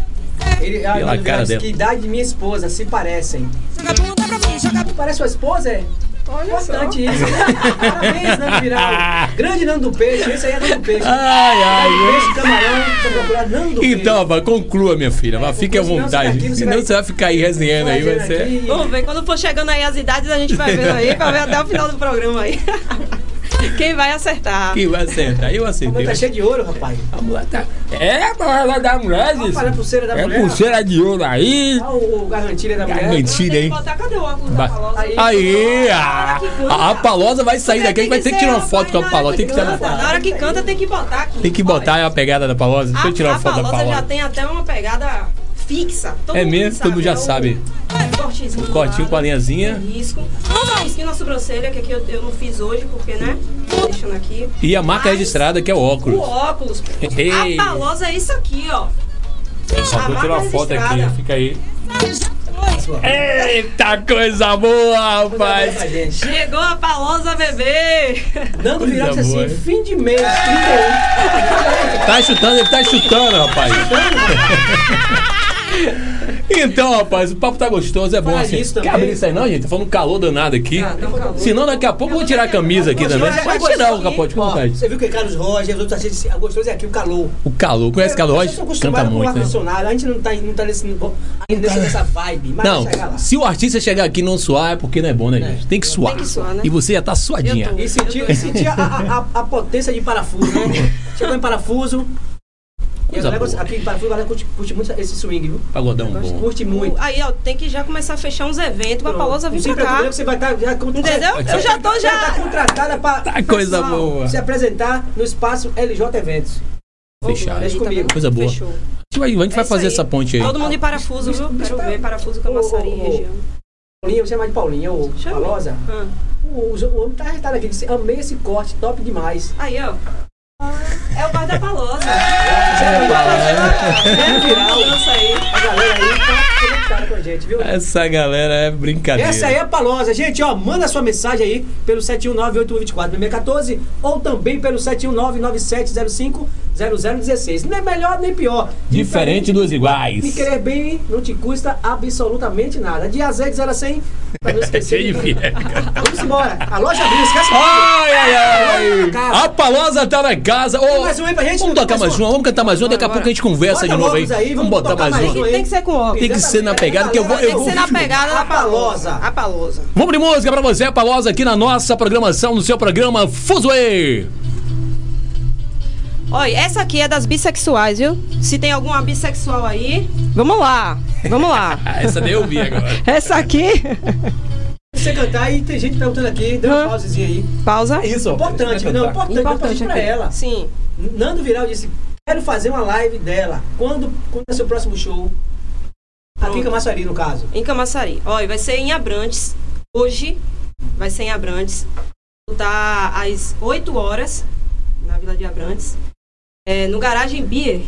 Ele, 0.61 0.85
ah, 0.87 0.95
Pela 0.95 1.07
Nando 1.13 1.23
cara 1.25 1.37
Viral 1.37 1.41
disse 1.43 1.49
dela. 1.49 1.61
que 1.61 1.69
idade 1.69 2.01
de 2.03 2.09
minha 2.09 2.23
esposa 2.23 2.69
se 2.69 2.85
parecem. 2.87 3.49
Joga 3.79 3.95
pra 4.27 4.39
mim, 4.39 4.59
joga. 4.59 4.87
Parece 4.97 5.19
sua 5.19 5.27
esposa, 5.27 5.69
é? 5.71 5.85
Olha 6.29 6.61
só. 6.61 6.85
Isso, 6.85 6.99
né? 6.99 7.75
Parabéns, 7.79 8.39
Nando 8.39 8.61
Viral. 8.61 8.93
Grande 9.37 9.65
Nando 9.65 9.91
do 9.91 9.97
Peixe, 9.97 10.31
esse 10.31 10.47
aí 10.47 10.53
é 10.53 10.61
Nando 10.61 10.75
do 10.75 10.81
Peixe. 10.81 11.07
Ai, 11.07 11.63
ai. 11.63 11.89
Peixe, 12.13 12.35
camarão, 12.35 12.85
você 13.03 13.09
procurar 13.11 13.49
Nando 13.49 13.75
do 13.75 13.81
Peixe. 13.81 13.95
Então, 14.01 14.19
rapaz, 14.19 14.43
conclua, 14.43 14.97
minha 14.97 15.11
filha. 15.13 15.39
Mas 15.39 15.59
fique 15.59 15.79
à 15.79 15.85
senão 15.85 15.97
você 15.97 16.03
vontade. 16.03 16.33
daqui 16.33 16.49
você 16.49 16.55
Senão 16.57 16.73
vai- 16.73 16.83
você 16.83 16.93
vai 16.95 17.05
ficar 17.05 17.27
aí 17.29 17.37
resenhando 17.39 17.91
aí, 17.91 18.03
vai 18.03 18.21
ser. 18.27 18.63
Vamos 18.67 18.91
ver, 18.91 19.03
quando 19.05 19.25
for 19.25 19.39
chegando 19.39 19.71
aí 19.71 19.83
as 19.83 19.97
idades, 19.97 20.31
a 20.31 20.39
gente 20.39 20.55
vai 20.57 20.75
vendo 20.77 20.91
aí, 20.97 21.15
pra 21.15 21.31
ver 21.31 21.39
até 21.41 21.61
o 21.63 21.67
final 21.67 21.89
do 21.89 21.97
programa 21.97 22.41
aí. 22.43 22.61
Quem 23.71 23.95
vai 23.95 24.13
acertar? 24.13 24.75
Quem 24.75 24.87
vai 24.89 25.03
acertar? 25.05 25.51
Eu 25.53 25.65
A 25.67 25.71
acertei. 25.71 25.93
mãe 25.95 26.05
tá 26.07 26.15
cheia 26.15 26.31
de 26.33 26.43
ouro, 26.43 26.65
rapaz. 26.65 26.99
A 27.13 27.21
mulher 27.23 27.45
tá. 27.47 27.65
É 27.93 28.25
a 28.31 28.35
barra 28.35 28.79
da 28.79 28.99
mulher, 28.99 29.35
Olha 29.39 29.69
a 29.69 29.73
pulseira 29.73 30.07
da 30.07 30.19
É 30.19 30.23
mulher. 30.23 30.41
pulseira 30.41 30.85
de 30.85 31.01
ouro 31.01 31.23
aí. 31.25 31.79
Olha 31.81 31.91
o, 31.91 32.23
o 32.25 32.27
gargantilha 32.27 32.77
da 32.77 32.87
mulher. 32.87 33.01
Gargantilha. 33.03 33.61
Hein? 33.61 33.69
botar, 33.71 33.97
cadê 33.97 34.17
o 34.17 34.23
óculos 34.23 34.51
Ba- 34.55 34.67
da 34.67 34.73
Palosa? 34.75 35.01
Aí. 35.01 35.15
Aí, 35.17 35.91
a, 35.91 36.41
a, 36.69 36.91
a 36.91 36.95
Palosa 36.97 37.45
vai 37.45 37.59
sair 37.59 37.83
daqui, 37.83 38.01
a 38.01 38.03
gente 38.05 38.11
vai 38.11 38.21
ter 38.21 38.31
que 38.33 38.39
tirar 38.39 38.53
uma 38.53 38.61
foto 38.61 38.91
com 38.93 38.99
a 38.99 39.03
Palosa. 39.09 39.37
Tem 39.37 39.47
que 39.47 39.53
tirar 39.53 39.69
uma 39.69 39.79
foto. 39.79 39.97
Na 39.97 40.09
hora 40.09 40.21
que 40.21 40.33
canta, 40.33 40.63
tem 40.63 40.77
que 40.77 40.87
botar 40.87 41.23
aqui. 41.23 41.39
Tem 41.39 41.51
que 41.53 41.63
botar 41.63 42.05
a 42.05 42.11
pegada 42.11 42.49
da 42.49 42.55
Palosa. 42.55 42.93
Deixa 42.93 43.09
eu 43.09 43.13
tirar 43.13 43.29
uma 43.31 43.37
a, 43.37 43.41
foto 43.41 43.57
da 43.57 43.63
Palosa 43.63 43.79
já 43.79 43.85
Palosa. 43.87 44.03
tem 44.03 44.21
até 44.21 44.47
uma 44.47 44.63
pegada 44.65 45.07
fixa. 45.67 46.15
Todo 46.27 46.37
É 46.37 46.45
mesmo? 46.45 46.81
Todo 46.81 46.93
mundo 46.93 47.03
já 47.03 47.11
é 47.13 47.15
o- 47.15 47.17
sabe. 47.17 47.61
é, 48.13 48.17
cortezinho. 48.17 48.67
Cortinho 48.69 49.09
com 49.09 49.17
a 49.17 49.21
linhazinha. 49.21 49.79
Risco. 49.79 50.23
Vamos 50.43 50.69
dar 50.69 50.81
um 50.81 50.85
risquinho 50.85 51.07
na 51.07 51.15
sobrancelha, 51.15 51.71
que 51.71 51.79
aqui 51.79 51.91
eu, 51.93 52.05
eu 52.09 52.23
não 52.23 52.31
fiz 52.33 52.61
hoje, 52.61 52.87
porque, 52.91 53.15
né? 53.15 53.37
Deixando 53.85 54.15
aqui. 54.15 54.49
E 54.63 54.75
a 54.77 54.83
marca 54.83 55.09
Mas 55.09 55.19
registrada, 55.19 55.61
que 55.63 55.71
é 55.71 55.75
o 55.75 55.79
O 55.79 55.83
óculos. 55.83 56.21
óculos. 56.21 56.83
Ei. 57.17 57.59
A 57.59 57.65
Palosa 57.65 58.07
é 58.09 58.15
isso 58.17 58.33
aqui, 58.33 58.67
ó. 58.71 58.89
Só 59.85 59.99
vou 60.01 60.17
tirar 60.17 60.39
uma 60.41 60.51
foto 60.51 60.73
aqui, 60.73 61.17
fica 61.17 61.35
aí. 61.35 61.57
Eita, 63.03 64.03
coisa 64.07 64.57
boa, 64.57 65.25
rapaz. 65.25 65.75
Chegou 66.13 66.61
a 66.61 66.77
Palosa 66.77 67.35
bebê. 67.35 68.15
Disse 68.15 68.79
boa, 68.99 69.11
assim, 69.11 69.43
hein? 69.43 69.61
fim 69.65 69.83
de 69.83 69.97
mês, 69.97 70.21
31. 70.21 72.07
Tá 72.07 72.23
chutando, 72.23 72.59
ele 72.59 72.69
tá 72.69 72.85
chutando, 72.85 73.47
rapaz. 73.47 73.73
Então, 76.49 76.97
rapaz, 76.97 77.33
o 77.33 77.37
papo 77.37 77.59
tá 77.59 77.69
gostoso, 77.69 78.15
é 78.17 78.21
bom 78.21 78.37
assim. 78.37 78.63
Quer 78.81 78.89
abrir 78.89 79.13
isso 79.13 79.27
aí 79.27 79.33
não, 79.33 79.47
gente? 79.49 79.63
Tá 79.63 79.69
falando 79.69 79.87
um 79.87 79.91
calor 79.91 80.19
danado 80.19 80.57
aqui. 80.57 80.79
Ah, 80.81 80.97
tá 80.99 81.09
um 81.09 81.13
calor. 81.13 81.39
Senão 81.39 81.67
daqui 81.67 81.87
a 81.87 81.93
pouco 81.93 82.15
eu 82.15 82.19
vou 82.19 82.27
tirar 82.27 82.45
a 82.45 82.49
camisa 82.49 82.93
aqui 82.93 83.07
também. 83.07 83.29
É- 83.29 83.43
Pode 83.43 83.65
tirar 83.67 83.95
o 83.95 84.03
capote 84.03 84.35
com 84.35 84.45
vontade. 84.47 84.77
Você 84.77 84.89
viu 84.89 84.99
que 84.99 85.09
Carlos 85.09 85.35
Roger, 85.35 85.75
os 85.75 85.81
outros 85.83 85.93
artistas 85.93 86.31
"Ah, 86.33 86.39
gostoso 86.39 86.69
é 86.69 86.73
aqui 86.73 86.87
o 86.87 86.91
calor. 86.91 87.29
O 87.45 87.51
calor, 87.51 87.93
conhece 87.93 88.15
o 88.15 88.17
calor? 88.17 88.47
Canta 88.81 89.05
muito, 89.05 89.35
né? 89.35 89.73
a 89.77 89.91
gente 89.91 90.07
não 90.07 90.21
tá, 90.21 90.33
não 90.35 90.55
tá 90.55 90.65
nesse, 90.65 90.87
ainda 90.87 91.69
nessa, 91.69 91.81
nessa 91.81 92.03
vibe, 92.05 92.53
mas 92.55 92.67
Não, 92.67 92.85
vai 92.85 92.93
chegar 92.93 93.07
lá. 93.07 93.19
se 93.19 93.37
o 93.37 93.45
artista 93.45 93.81
chegar 93.81 94.05
aqui 94.05 94.21
e 94.21 94.23
não 94.25 94.39
suar, 94.39 94.73
é 94.73 94.77
porque 94.77 95.01
não 95.03 95.09
é 95.09 95.15
bom, 95.15 95.31
né, 95.31 95.41
gente? 95.41 95.67
Tem 95.67 95.81
que 95.81 95.87
suar. 95.87 96.15
Tem 96.15 96.23
que 96.23 96.29
suar, 96.29 96.55
né? 96.55 96.63
E 96.65 96.71
você 96.71 96.95
já 96.95 97.03
tá 97.03 97.15
suadinha. 97.15 97.71
E 97.77 97.89
sentir, 97.89 98.25
a 99.35 99.43
potência 99.43 99.93
de 99.93 100.01
parafuso, 100.01 100.53
né? 100.53 100.93
Chegou 101.17 101.35
em 101.35 101.41
parafuso. 101.41 102.07
Coisa 103.23 103.39
boa. 103.39 103.63
aqui 103.63 103.77
em 103.77 103.81
parafuso, 103.85 104.07
a 104.07 104.11
galera 104.11 104.29
curte, 104.29 104.47
curte 104.57 104.75
muito 104.75 104.93
esse 104.93 105.17
swing, 105.17 105.49
viu? 105.49 105.61
Pagodão 105.73 106.11
bom. 106.11 106.39
Curte 106.41 106.65
muito. 106.65 106.97
Aí, 106.99 107.21
ó, 107.23 107.33
tem 107.33 107.57
que 107.57 107.69
já 107.69 107.83
começar 107.85 108.15
a 108.15 108.17
fechar 108.17 108.47
uns 108.47 108.59
eventos 108.59 109.03
pra 109.03 109.13
Palosa 109.15 109.49
vir 109.51 109.63
pra 109.63 109.75
cá. 109.77 110.03
você 110.03 110.25
vai 110.25 110.35
estar. 110.37 110.57
Já, 110.57 110.73
Entendeu? 110.73 111.35
você- 111.37 111.55
Eu 111.57 111.61
já 111.61 111.79
tô 111.79 111.91
Você 111.93 112.01
já. 112.01 112.19
tá 112.19 112.35
contratada 112.41 112.99
pra 112.99 113.21
Tá 113.21 113.43
coisa 113.43 113.79
pra 113.79 113.89
boa. 113.89 114.29
se 114.29 114.37
apresentar 114.37 115.05
no 115.17 115.23
espaço 115.25 115.73
LJ 115.77 116.19
Eventos. 116.19 116.61
Fechado. 117.25 117.61
Deixa 117.61 117.79
tá 117.79 117.85
comigo. 117.85 118.09
Coisa 118.13 118.31
boa. 118.31 118.49
Fechou. 118.49 118.69
A 118.69 119.27
gente 119.29 119.39
vai, 119.55 119.61
É 119.61 119.65
fazer 119.65 119.87
aí. 119.87 119.93
essa 119.93 120.05
ponte 120.05 120.37
aí. 120.37 120.43
Todo 120.43 120.59
mundo 120.59 120.73
em 120.73 120.79
parafuso, 120.79 121.33
viu? 121.33 121.49
Quero 121.59 121.77
ver 121.79 122.01
parafuso 122.01 122.41
Camaçari 122.41 122.89
Ô, 122.89 122.91
ô, 122.93 122.95
ô. 123.01 123.03
região. 123.05 123.31
Paulinha, 124.03 124.27
você 124.27 124.35
é 124.35 124.37
mais 124.37 124.51
de 124.51 124.55
Paulinha, 124.55 124.91
Chama. 125.17 125.41
Palosa. 125.41 125.77
Ah. 125.89 126.07
O, 126.45 127.01
homem 127.03 127.15
tá 127.17 127.25
arretado 127.25 127.57
aqui, 127.57 127.71
amei 127.89 128.21
esse 128.21 128.37
corte, 128.37 128.75
top 128.77 129.03
demais. 129.03 129.53
Aí, 129.59 129.77
ó. 129.83 129.95
É 131.19 131.27
o 131.27 131.33
bar 131.33 131.47
da 131.47 131.59
Palosa. 131.59 132.05
É 132.85 134.41
viral. 134.41 134.85
Dança 134.85 135.11
aí. 135.11 135.35
A 135.53 135.61
galera 135.61 135.86
aí 135.97 136.89
tá 136.89 137.07
com 137.07 137.15
a 137.15 137.21
gente, 137.21 137.47
viu? 137.47 137.61
Essa 137.63 138.07
galera 138.09 138.55
é 138.55 138.71
brincadeira. 138.71 139.29
Essa 139.31 139.47
aí 139.49 139.55
é 139.55 139.61
a 139.61 139.65
Palosa. 139.67 140.13
Gente, 140.15 140.43
ó, 140.43 140.55
manda 140.55 140.87
sua 140.89 141.03
mensagem 141.03 141.47
aí 141.47 141.67
pelo 141.85 142.01
719-8124-614 142.01 143.79
ou 144.03 144.21
também 144.21 144.59
pelo 144.61 144.79
719-9705-0016. 144.79 147.65
Nem 147.69 147.83
melhor 147.83 148.19
nem 148.21 148.35
pior. 148.35 148.71
Diferente 148.91 149.53
dos 149.53 149.71
Me 149.71 149.77
iguais. 149.77 150.35
querer 150.35 150.59
bem 150.59 151.01
não 151.09 151.21
te 151.21 151.35
custa 151.35 151.79
absolutamente 151.83 152.79
nada. 152.79 153.09
De 153.09 153.21
AZ 153.23 153.37
de 153.39 153.53
0 153.53 153.71
a 153.71 153.75
100, 153.75 154.03
pra 154.41 154.53
não 154.53 154.61
esquecer. 154.61 154.87
Cheio 155.01 155.15
de 155.15 155.21
fiega. 155.21 155.53
Vamos 155.95 156.19
embora. 156.21 156.59
A 156.71 156.79
loja 156.79 157.03
abriu, 157.05 157.23
esquece. 157.25 157.51
Ai, 157.53 158.13
ai, 158.13 158.35
ai! 158.35 159.11
Casa. 159.11 159.45
A 159.45 159.49
Palosa 159.49 160.07
tá 160.07 160.23
na 160.23 160.37
casa. 160.37 160.81
Ô, 160.81 161.01
mais 161.03 161.19
um 161.19 161.25
aí 161.27 161.35
pra 161.35 161.45
gente? 161.45 161.59
Vamos 161.61 161.75
tocar 161.75 161.99
mais 161.99 162.19
uma, 162.19 162.29
vamos 162.29 162.43
cantar 162.43 162.65
mais 162.65 162.81
uma, 162.81 162.89
daqui 162.91 163.05
a 163.05 163.09
pouco 163.09 163.25
a 163.25 163.29
gente 163.29 163.43
conversa 163.43 163.83
Bota 163.83 163.95
de 163.97 164.03
novo 164.03 164.15
aí. 164.17 164.23
aí, 164.33 164.55
Vamos 164.55 164.71
vamos 164.71 164.73
botar 164.89 164.97
mais 165.11 165.33
uma. 165.35 165.47
um. 165.47 165.51
Tem 165.51 165.63
que 165.63 165.69
ser 165.69 165.83
Tem 166.19 166.29
que 166.29 166.41
ser 166.41 166.63
na 166.63 166.75
pegada 166.75 167.11
que 167.11 167.19
eu 167.19 167.25
vou. 167.25 167.37
Tem 167.37 167.47
Eu 167.47 167.51
Tem 167.51 167.59
que 167.59 167.65
vou... 167.65 167.85
ser 167.85 167.93
na 167.93 167.99
pegada 167.99 168.33
da 168.33 168.41
A 168.41 168.45
Palosa. 168.45 169.11
A 169.15 169.31
Palosa. 169.31 169.83
Vamos 169.95 170.13
de 170.13 170.19
música 170.19 170.51
pra 170.53 170.61
você, 170.61 170.85
a 170.85 170.93
Palosa, 170.93 171.31
aqui 171.31 171.45
na 171.45 171.57
nossa 171.57 171.97
programação, 171.97 172.55
no 172.55 172.63
seu 172.63 172.77
programa 172.77 173.27
Fuzuê. 173.29 174.27
Olha, 176.31 176.57
essa 176.59 176.83
aqui 176.83 177.01
é 177.01 177.07
das 177.07 177.25
bissexuais, 177.25 177.99
viu? 177.99 178.19
Se 178.43 178.59
tem 178.59 178.73
alguma 178.73 179.01
bissexual 179.01 179.65
aí, 179.65 180.11
vamos 180.35 180.59
lá. 180.59 180.99
Vamos 181.29 181.49
lá. 181.49 181.79
Ah, 181.87 182.03
essa 182.03 182.21
daí 182.21 182.33
eu 182.33 182.47
vi 182.47 182.61
agora. 182.61 182.85
Essa 183.07 183.37
aqui. 183.37 183.83
Você 184.95 185.13
cantar 185.13 185.45
aí, 185.45 185.63
tem 185.63 185.79
gente 185.79 185.97
perguntando 185.97 186.27
aqui, 186.27 186.59
deu 186.59 186.71
uma 186.71 186.89
pausezinha 186.89 187.27
aí. 187.27 187.45
Pausa. 187.65 188.05
Isso. 188.05 188.31
Importante, 188.31 188.85
não, 188.91 189.09
importante, 189.11 189.39
importante 189.41 189.85
pra 189.85 189.95
aqui. 189.95 190.03
ela. 190.03 190.31
Sim. 190.31 190.69
Nando 191.17 191.43
Viral 191.43 191.67
disse: 191.67 191.89
quero 192.29 192.43
fazer 192.43 192.71
uma 192.71 192.81
live 192.81 193.19
dela. 193.19 193.63
Quando, 193.79 194.13
quando 194.33 194.45
é 194.49 194.53
seu 194.55 194.67
próximo 194.67 194.97
show? 194.97 195.31
Aqui 196.47 196.59
em. 196.59 196.63
Camaçari, 196.63 197.05
no 197.05 197.15
caso. 197.15 197.49
Em 197.53 197.63
Camaçari. 197.63 198.23
Olha, 198.25 198.47
vai 198.47 198.59
ser 198.59 198.77
em 198.77 198.93
Abrantes. 198.93 199.55
Hoje 199.95 200.39
vai 200.97 201.11
ser 201.11 201.25
em 201.25 201.31
Abrantes. 201.31 201.87
Tá 202.57 203.21
às 203.21 203.57
8 203.61 203.97
horas 203.97 204.45
na 205.03 205.19
Vila 205.19 205.37
de 205.37 205.45
Abrantes. 205.45 205.97
É, 206.67 206.87
no 206.87 206.99
Garagem 206.99 207.45
Beer. 207.45 207.83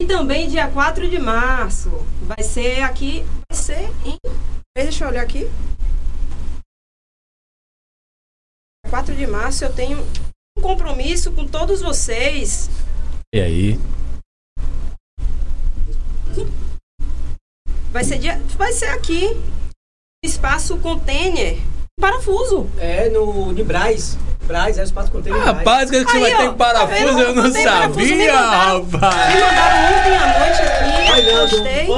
E 0.00 0.06
também 0.06 0.48
dia 0.48 0.68
4 0.70 1.08
de 1.08 1.18
março. 1.18 1.90
Vai 2.22 2.42
ser 2.42 2.82
aqui. 2.82 3.24
Vai 3.50 3.58
ser 3.58 3.90
em. 4.04 4.18
Deixa 4.76 5.04
eu 5.04 5.08
olhar 5.08 5.22
aqui. 5.22 5.48
4 8.88 9.14
de 9.14 9.26
março 9.26 9.64
eu 9.64 9.72
tenho 9.72 10.06
um 10.58 10.60
compromisso 10.60 11.32
com 11.32 11.46
todos 11.46 11.80
vocês. 11.80 12.68
E 13.34 13.40
aí? 13.40 13.78
Vai 17.92 18.04
ser, 18.04 18.18
dia, 18.18 18.40
vai 18.56 18.72
ser 18.72 18.86
aqui. 18.86 19.36
Espaço 20.24 20.76
container. 20.78 21.58
Parafuso. 22.00 22.68
É, 22.78 23.08
no, 23.10 23.52
de 23.52 23.62
Braz. 23.62 24.16
Braz, 24.46 24.76
é 24.78 24.82
o 24.82 24.84
espaço 24.84 25.10
container. 25.12 25.40
Rapaz, 25.42 25.90
que 25.90 26.02
você 26.02 26.16
Aí, 26.16 26.20
vai 26.22 26.36
ter 26.36 26.48
ó, 26.48 26.52
parafuso, 26.54 26.88
tá 26.88 27.06
vendo? 27.06 27.20
eu 27.20 27.34
não 27.34 27.42
parafuso, 27.52 27.58
me 27.58 27.62
sabia, 27.62 28.32
mandaram- 28.34 28.84
Me 28.84 28.90
rapaz. 28.92 29.34
mandaram 29.34 29.98
ontem 29.98 30.16
à 30.16 30.38
noite 30.38 30.62
aqui. 30.62 31.32
Nando. 31.32 31.50
Gostei. 31.50 31.88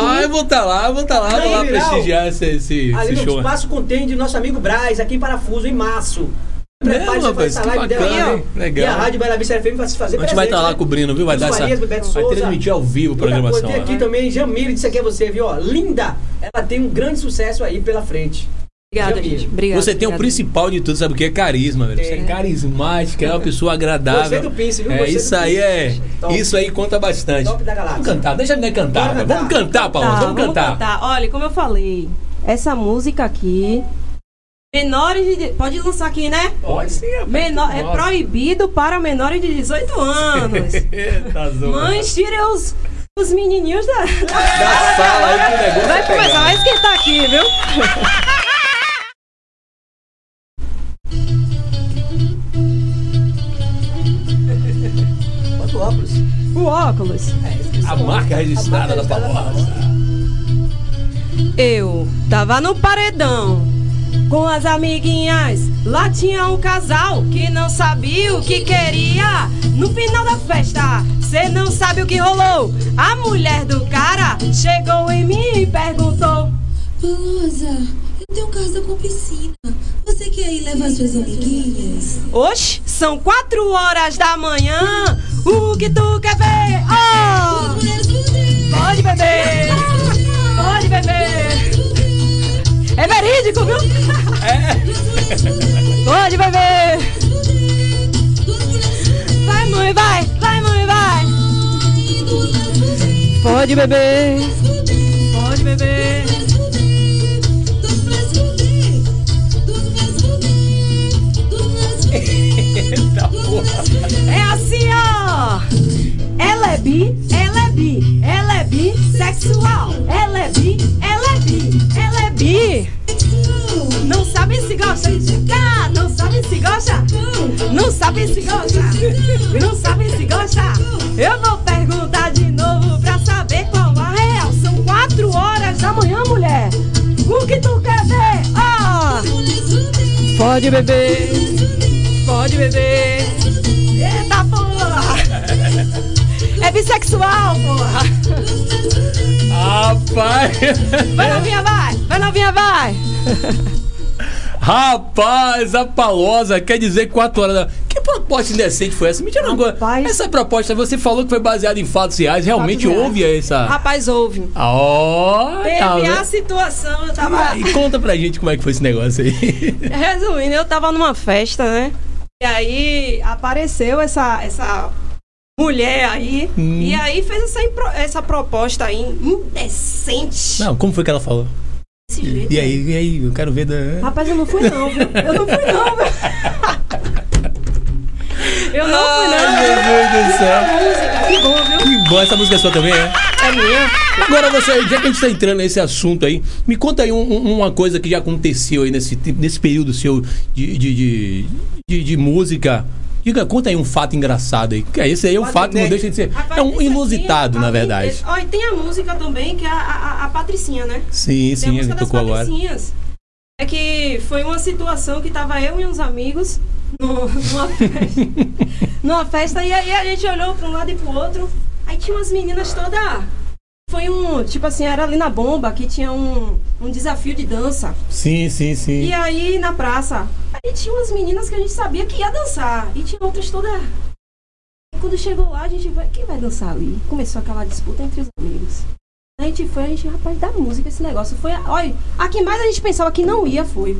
Ah, 0.00 0.22
eu 0.22 0.28
vou 0.30 0.40
estar 0.42 0.64
lá, 0.64 0.86
eu 0.88 0.94
vou 0.94 1.02
estar 1.02 1.20
lá, 1.20 1.28
vou 1.40 1.50
lá 1.52 1.64
prestigiar 1.64 2.26
esse, 2.26 2.44
esse, 2.46 2.94
Ali 2.94 3.12
esse 3.12 3.24
no 3.24 3.30
show. 3.30 3.36
espaço 3.38 3.68
container 3.68 4.06
de 4.08 4.16
nosso 4.16 4.36
amigo 4.36 4.58
Braz, 4.58 4.98
aqui 4.98 5.14
em 5.16 5.18
Parafuso, 5.20 5.66
em 5.68 5.72
março. 5.74 6.28
Prepare-se 6.82 7.18
pra 7.20 7.28
rapaz, 7.28 7.56
essa 7.56 7.60
que 7.60 7.66
live 7.66 7.88
dela 7.88 8.08
bacana? 8.08 8.42
Legal. 8.54 8.84
E 8.84 8.88
a 8.88 8.96
Rádio 8.96 9.18
Bela 9.18 9.36
Vista 9.36 9.60
FM 9.60 9.76
vai 9.76 9.88
se 9.88 9.96
fazer 9.98 10.16
A 10.16 10.20
gente 10.20 10.34
vai 10.36 10.44
estar 10.44 10.56
lá 10.58 10.62
presente, 10.62 10.78
né? 10.78 10.78
cobrindo, 10.78 11.14
viu? 11.16 11.26
Vai 11.26 11.36
dar 11.36 11.48
essa. 11.48 11.58
Farias, 11.58 11.80
Bebeto 11.80 12.08
Vai 12.12 12.24
transmitir 12.24 12.72
ao 12.72 12.82
vivo 12.82 13.14
a 13.14 13.16
programação. 13.16 13.60
coisa, 13.62 13.66
Tem 13.74 13.82
aqui 13.82 13.92
lá. 13.94 13.98
também 13.98 14.30
Jamile, 14.30 14.74
disse 14.74 14.86
aqui 14.86 14.98
a 15.00 15.02
você, 15.02 15.28
viu? 15.28 15.46
Ó, 15.46 15.56
linda! 15.58 16.16
Ela 16.40 16.64
tem 16.64 16.80
um 16.80 16.88
grande 16.88 17.18
sucesso 17.18 17.64
aí 17.64 17.80
pela 17.80 18.00
frente. 18.02 18.48
Obrigada, 18.94 19.20
gente. 19.20 19.46
Obrigada. 19.46 19.82
Você 19.82 19.92
tem 19.94 20.06
o 20.08 20.16
principal 20.16 20.70
de 20.70 20.80
tudo, 20.80 20.96
sabe 20.96 21.14
o 21.14 21.16
que? 21.16 21.24
É 21.24 21.30
carisma, 21.30 21.88
velho. 21.88 22.02
Você 22.02 22.12
é 22.14 22.22
carismática, 22.22 23.26
é 23.26 23.30
uma 23.32 23.40
pessoa 23.40 23.72
agradável. 23.74 24.20
Gostei 24.22 24.40
do 24.40 24.50
Pince, 24.52 24.82
viu? 24.84 24.92
É, 24.92 24.98
Gostei 24.98 25.16
isso 25.16 25.30
do 25.30 25.36
aí 25.36 25.50
Pince. 25.56 25.60
é. 25.66 26.00
Top. 26.20 26.38
Isso 26.38 26.56
aí 26.56 26.70
conta 26.70 26.98
bastante. 27.00 27.44
Top 27.50 27.64
da 27.64 27.74
galáxia. 27.74 28.02
Vamos 28.02 28.06
cantar, 28.14 28.36
deixa 28.36 28.52
a 28.52 28.56
menina 28.56 28.72
cantar. 28.74 29.14
Cantar. 29.14 29.24
Vamos 29.36 29.48
cantar, 29.52 29.88
Paulo. 29.90 30.08
Tá, 30.08 30.20
vamos 30.20 30.42
cantar. 30.42 30.98
Olha, 31.02 31.28
como 31.28 31.44
eu 31.44 31.50
falei, 31.50 32.08
essa 32.46 32.74
música 32.76 33.24
aqui. 33.24 33.82
Menores 34.74 35.38
de. 35.38 35.46
Pode 35.54 35.80
lançar 35.80 36.08
aqui, 36.08 36.28
né? 36.28 36.52
Pode 36.60 36.92
sim, 36.92 37.10
rapaz. 37.12 37.28
Menor, 37.28 37.74
é 37.74 37.82
proibido 37.84 38.68
para 38.68 39.00
menores 39.00 39.40
de 39.40 39.54
18 39.54 39.98
anos. 39.98 40.72
Zorra. 41.58 41.72
Mães, 41.72 42.14
tirem 42.14 42.38
os, 42.52 42.74
os 43.18 43.32
menininhos 43.32 43.86
da, 43.86 43.94
da 43.94 44.04
Da 44.04 44.96
sala 44.96 45.26
aí 45.26 45.38
que 45.38 45.54
o 45.54 45.58
negócio 45.58 45.88
Vai 45.88 46.00
é 46.00 46.02
começar, 46.02 46.42
vai 46.42 46.54
esquentar 46.54 46.94
aqui, 46.94 47.26
viu? 47.28 47.44
O 55.72 55.80
óculos. 55.80 56.10
O 56.56 56.64
óculos. 56.64 57.22
A 57.86 57.96
marca 57.96 58.36
registrada 58.36 58.96
da 58.96 59.04
Palosa. 59.04 59.68
Eu 61.56 62.06
tava 62.28 62.60
no 62.60 62.74
paredão 62.74 63.77
com 64.28 64.46
as 64.46 64.66
amiguinhas. 64.66 65.60
Lá 65.84 66.10
tinha 66.10 66.46
um 66.48 66.58
casal 66.58 67.24
que 67.30 67.50
não 67.50 67.68
sabia 67.68 68.34
o 68.34 68.42
que 68.42 68.60
queria. 68.60 69.48
No 69.74 69.92
final 69.92 70.24
da 70.24 70.36
festa, 70.36 71.04
cê 71.20 71.48
não 71.48 71.70
sabe 71.70 72.02
o 72.02 72.06
que 72.06 72.18
rolou. 72.18 72.74
A 72.96 73.16
mulher 73.16 73.64
do 73.64 73.84
cara 73.86 74.36
chegou 74.52 75.10
em 75.10 75.24
mim 75.24 75.50
e 75.54 75.66
perguntou: 75.66 76.52
Palosa, 77.00 77.76
eu 78.20 78.34
tenho 78.34 78.48
casa 78.48 78.80
com 78.80 78.96
piscina. 78.96 79.54
Você 80.04 80.30
quer 80.30 80.52
ir 80.52 80.62
levar 80.62 80.90
suas 80.90 81.14
amiguinhas? 81.14 82.18
Oxe, 82.32 82.80
são 82.86 83.18
quatro 83.18 83.70
horas 83.70 84.16
da 84.16 84.36
manhã. 84.36 84.82
O 85.44 85.76
que 85.76 85.90
tu 85.90 86.18
quer 86.20 86.36
ver? 86.36 86.84
Oh! 86.90 87.74
Pode 88.74 89.02
beber! 89.02 89.68
Pode 90.56 90.88
beber! 90.88 91.67
É 92.98 93.06
verídico, 93.06 93.64
viu? 93.64 93.76
Pode 96.04 96.36
beber! 96.36 96.98
Vai, 99.46 99.66
mãe, 99.70 99.94
vai! 99.94 100.24
Vai, 100.40 100.60
mãe, 100.60 100.84
vai! 100.84 101.24
Pode 103.40 103.76
beber! 103.76 104.40
Pode 105.32 105.62
beber! 105.62 106.24
É 114.26 114.42
assim, 114.42 114.88
ó! 114.92 115.60
Ela 116.36 116.74
é 116.74 116.78
bi, 116.78 117.14
ela 117.30 117.64
é 117.64 117.70
bi, 117.70 118.20
ela 118.24 118.47
é 118.47 118.47
bissexual. 118.78 119.92
Ela 120.08 120.38
é 120.38 120.48
bi, 120.50 120.76
ela 121.00 121.34
é 121.34 121.40
bi, 121.40 121.78
ela 121.96 122.26
é 122.26 122.30
bi. 122.30 122.90
Não 124.04 124.24
sabe 124.24 124.60
se 124.62 124.76
gosta 124.76 125.10
de 125.10 125.32
ficar, 125.32 125.90
não 125.90 126.08
sabe 126.08 126.42
se 126.48 126.60
gosta, 126.60 127.04
não 127.72 127.90
sabe 127.90 128.28
se 128.28 128.40
gosta, 128.42 128.80
não 129.60 129.74
sabe 129.74 130.08
se 130.16 130.24
gosta. 130.24 130.62
Eu 131.16 131.40
vou 131.42 131.58
perguntar 131.58 132.30
de 132.30 132.50
novo 132.52 133.00
pra 133.00 133.18
saber 133.18 133.66
qual 133.70 133.92
a 133.98 134.10
real. 134.12 134.52
São 134.62 134.82
quatro 134.84 135.28
horas 135.34 135.78
da 135.78 135.92
manhã, 135.92 136.22
mulher. 136.28 136.70
O 137.26 137.46
que 137.46 137.58
tu 137.58 137.80
quer 137.80 138.04
ver? 138.06 138.42
Ó! 138.54 139.22
Pode 140.38 140.70
beber, 140.70 141.28
pode 142.24 142.56
beber. 142.56 143.26
Eita 143.98 144.44
porra! 144.44 145.18
É 146.60 146.70
bissexual, 146.70 147.56
porra! 147.56 148.67
Rapaz! 149.50 150.58
Vai 151.14 151.32
novinha, 151.34 151.62
vai! 151.62 151.94
Vai 152.08 152.18
novinha, 152.18 152.52
vai! 152.52 152.96
Rapaz, 154.60 155.74
a 155.74 155.86
Palosa 155.86 156.60
quer 156.60 156.78
dizer 156.78 157.06
4 157.06 157.42
horas 157.42 157.54
da. 157.54 157.68
Que 157.88 158.00
proposta 158.02 158.52
indecente 158.52 158.94
foi 158.94 159.08
essa? 159.08 159.22
Me 159.22 159.30
tira. 159.30 159.54
Rapaz. 159.54 160.04
Essa 160.04 160.28
proposta, 160.28 160.74
você 160.74 160.98
falou 160.98 161.22
que 161.24 161.30
foi 161.30 161.40
baseada 161.40 161.80
em 161.80 161.86
fatos 161.86 162.18
reais. 162.18 162.44
Realmente 162.44 162.82
Fatos 162.82 162.92
reais. 162.92 163.06
houve 163.08 163.38
essa. 163.38 163.64
Rapaz, 163.64 164.08
ouve. 164.08 164.50
Ó, 164.54 165.62
Teve 165.62 165.78
tá 165.78 166.20
a 166.20 166.24
situação, 166.24 167.06
eu 167.06 167.14
tava. 167.14 167.56
E 167.56 167.72
conta 167.72 167.98
pra 167.98 168.14
gente 168.14 168.38
como 168.38 168.50
é 168.50 168.56
que 168.58 168.62
foi 168.62 168.72
esse 168.72 168.82
negócio 168.82 169.24
aí. 169.24 169.30
Resumindo, 169.90 170.54
eu 170.54 170.64
tava 170.66 170.92
numa 170.92 171.14
festa, 171.14 171.64
né? 171.64 171.92
E 172.42 172.46
aí 172.46 173.22
apareceu 173.24 174.00
essa, 174.00 174.42
essa 174.42 174.90
mulher 175.58 176.04
aí. 176.08 176.48
Hum. 176.56 176.80
E 176.80 176.94
aí 176.94 177.22
fez 177.22 177.42
essa, 177.44 177.60
essa 177.96 178.22
proposta 178.22 178.84
aí 178.84 179.00
indecente. 179.22 180.60
Não, 180.62 180.76
como 180.76 180.92
foi 180.92 181.02
que 181.04 181.10
ela 181.10 181.20
falou? 181.20 181.46
Desse 182.10 182.22
jeito. 182.24 182.52
E 182.52 182.58
aí, 182.60 182.84
e 182.90 182.96
aí, 182.96 183.24
eu 183.24 183.32
quero 183.32 183.52
ver 183.52 183.64
da. 183.66 183.76
Rapaz, 184.02 184.28
eu 184.28 184.36
não 184.36 184.46
fui 184.46 184.62
não, 184.70 184.88
viu? 184.88 185.02
Eu 185.02 185.34
não 185.34 185.46
fui 185.46 185.72
não, 185.72 185.96
viu? 185.96 186.06
Eu 188.72 188.86
não 188.88 188.98
fui 188.98 189.28
não. 189.28 189.34
Ai, 189.34 189.84
meu 189.84 190.12
Deus 190.12 190.26
do 190.26 190.38
céu. 190.38 191.26
Que 191.26 191.38
bom, 191.42 191.64
viu? 191.64 191.78
Que 192.04 192.08
bom, 192.08 192.20
essa 192.20 192.36
música 192.36 192.54
é 192.56 192.58
sua 192.58 192.70
também, 192.70 192.92
é? 192.92 193.12
É 193.42 193.52
minha. 193.52 193.90
Agora, 194.26 194.50
você, 194.50 194.82
já 194.88 195.00
que 195.00 195.06
a 195.08 195.10
gente 195.10 195.20
tá 195.20 195.28
entrando 195.28 195.58
nesse 195.58 195.78
assunto 195.80 196.24
aí, 196.26 196.42
me 196.66 196.76
conta 196.76 197.02
aí 197.02 197.12
um- 197.12 197.20
um- 197.32 197.56
uma 197.58 197.70
coisa 197.70 198.00
que 198.00 198.08
já 198.08 198.18
aconteceu 198.18 198.82
aí 198.84 198.90
nesse, 198.90 199.18
nesse 199.36 199.58
período 199.60 199.92
seu 199.92 200.20
de, 200.54 200.78
de, 200.78 200.94
de, 200.94 201.44
de- 201.90 202.04
de 202.04 202.16
música. 202.16 202.84
Diga, 203.24 203.44
conta 203.44 203.68
aí 203.68 203.76
um 203.76 203.84
fato 203.84 204.16
engraçado 204.16 204.72
aí. 204.74 204.82
Que 204.82 205.00
esse 205.00 205.26
aí 205.26 205.36
é 205.36 205.40
um 205.40 205.44
Fato 205.46 205.74
não 205.76 205.88
deixa 205.88 206.08
de 206.08 206.16
ser. 206.16 206.30
Rapaz, 206.30 206.58
É 206.58 206.62
um 206.62 206.68
esse 206.68 206.76
aqui, 206.76 206.84
inusitado, 206.86 207.58
na 207.58 207.70
verdade. 207.70 208.22
Ó, 208.26 208.36
e 208.38 208.44
tem 208.46 208.64
a 208.64 208.72
música 208.72 209.14
também, 209.16 209.56
que 209.56 209.64
é 209.64 209.68
a, 209.68 209.74
a, 209.74 210.24
a 210.24 210.28
Patricinha, 210.30 210.86
né? 210.86 211.02
Sim, 211.10 211.32
Tem 211.48 211.52
a 211.52 211.56
sim, 211.56 211.66
música 211.72 211.84
ele 211.84 211.94
das 211.94 211.98
tocou 212.08 212.20
agora. 212.20 212.44
Patricinhas. 212.46 212.92
É 213.60 213.66
que 213.66 214.20
foi 214.28 214.44
uma 214.44 214.58
situação 214.58 215.20
que 215.20 215.30
tava 215.30 215.60
eu 215.60 215.80
e 215.80 215.84
uns 215.86 215.98
amigos 215.98 216.60
no- 217.00 217.28
numa 217.28 217.68
festa. 217.76 218.20
numa 219.02 219.24
festa, 219.26 219.64
e 219.64 219.72
aí 219.72 219.92
a 219.92 220.04
gente 220.04 220.24
olhou 220.26 220.54
pra 220.54 220.68
um 220.68 220.72
lado 220.72 220.90
e 220.90 220.94
pro 220.94 221.12
outro. 221.12 221.50
Aí 221.86 221.96
tinha 221.96 222.16
umas 222.16 222.30
meninas 222.30 222.72
todas. 222.72 223.24
Foi 223.88 224.08
um, 224.10 224.44
tipo 224.44 224.66
assim, 224.66 224.84
era 224.84 225.02
ali 225.04 225.16
na 225.16 225.30
bomba 225.30 225.72
que 225.72 225.86
tinha 225.86 226.12
um, 226.12 226.60
um 226.80 226.90
desafio 226.90 227.34
de 227.34 227.46
dança. 227.46 227.94
Sim, 228.10 228.48
sim, 228.50 228.74
sim. 228.74 229.04
E 229.04 229.12
aí 229.14 229.58
na 229.58 229.72
praça, 229.72 230.26
aí 230.52 230.72
tinha 230.74 230.92
umas 230.94 231.10
meninas 231.10 231.48
que 231.48 231.54
a 231.54 231.58
gente 231.58 231.72
sabia 231.72 232.04
que 232.04 232.16
ia 232.20 232.30
dançar. 232.30 232.88
E 232.94 233.02
tinha 233.02 233.18
outras 233.22 233.50
todas. 233.50 233.72
E 234.94 234.98
quando 235.00 235.16
chegou 235.16 235.48
lá, 235.50 235.62
a 235.62 235.68
gente 235.68 235.88
vai. 235.88 236.06
Quem 236.08 236.26
vai 236.26 236.36
dançar 236.36 236.70
ali? 236.70 236.98
Começou 237.08 237.40
aquela 237.40 237.64
disputa 237.64 238.02
entre 238.02 238.20
os 238.20 238.28
amigos. 238.38 238.82
A 239.40 239.44
gente 239.44 239.66
foi, 239.68 239.84
a 239.84 239.86
gente, 239.86 240.06
rapaz, 240.08 240.36
da 240.38 240.50
música 240.52 240.88
esse 240.88 241.02
negócio. 241.02 241.36
Foi. 241.38 241.52
a- 241.52 241.62
Olha, 241.68 241.94
a 242.18 242.28
que 242.28 242.42
mais 242.42 242.60
a 242.60 242.64
gente 242.64 242.82
pensava 242.82 243.10
que 243.10 243.24
não 243.24 243.46
ia 243.46 243.64
foi. 243.64 243.96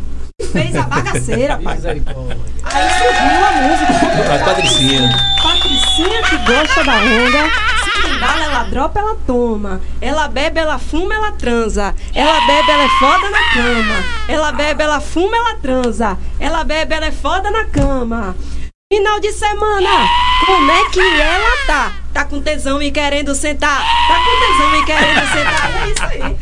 Fez 0.53 0.77
a 0.77 0.83
bagaceira, 0.83 1.57
pai. 1.63 1.77
Misericórdia. 1.77 2.37
Aí 2.65 2.89
surgiu 2.91 3.47
a 3.47 3.53
música. 3.63 4.35
As 4.35 4.43
Patricinha. 4.43 5.09
Patricinha 5.43 6.23
que 6.25 6.37
gosta 6.53 6.85
da 6.85 6.97
onda. 6.97 7.88
Bala, 8.21 8.45
ela 8.45 8.63
dropa, 8.65 8.99
ela 8.99 9.17
toma. 9.27 9.81
Ela 10.01 10.29
bebe, 10.29 10.59
ela 10.59 10.79
fuma, 10.79 11.15
ela 11.15 11.33
transa. 11.33 11.95
Ela 12.15 12.41
bebe, 12.47 12.71
ela 12.71 12.85
é 12.85 12.89
foda 12.99 13.31
na 13.31 13.53
cama. 13.53 14.05
Ela 14.29 14.53
bebe, 14.53 14.83
ela 14.83 15.01
fuma, 15.01 15.37
ela 15.37 15.55
transa. 15.55 16.19
Ela 16.41 16.65
bebe, 16.65 16.95
ela 16.95 17.07
é 17.07 17.13
foda 17.13 17.51
na 17.51 17.65
cama. 17.67 18.37
Final 18.91 19.21
de 19.21 19.31
semana, 19.33 19.91
como 20.47 20.73
é 20.73 20.89
que 20.89 21.01
ela 21.01 21.67
tá? 21.67 21.93
Tá 22.13 22.25
com 22.25 22.41
tesão 22.41 22.81
e 22.81 22.91
querendo 22.91 23.35
sentar. 23.35 23.83
Tá 24.09 24.19
com 24.25 24.41
tesão 24.41 24.75
e 24.75 24.85
querendo 24.85 25.27
sentar. 25.27 25.71
É 25.83 25.89
isso 25.91 26.05
aí. 26.05 26.37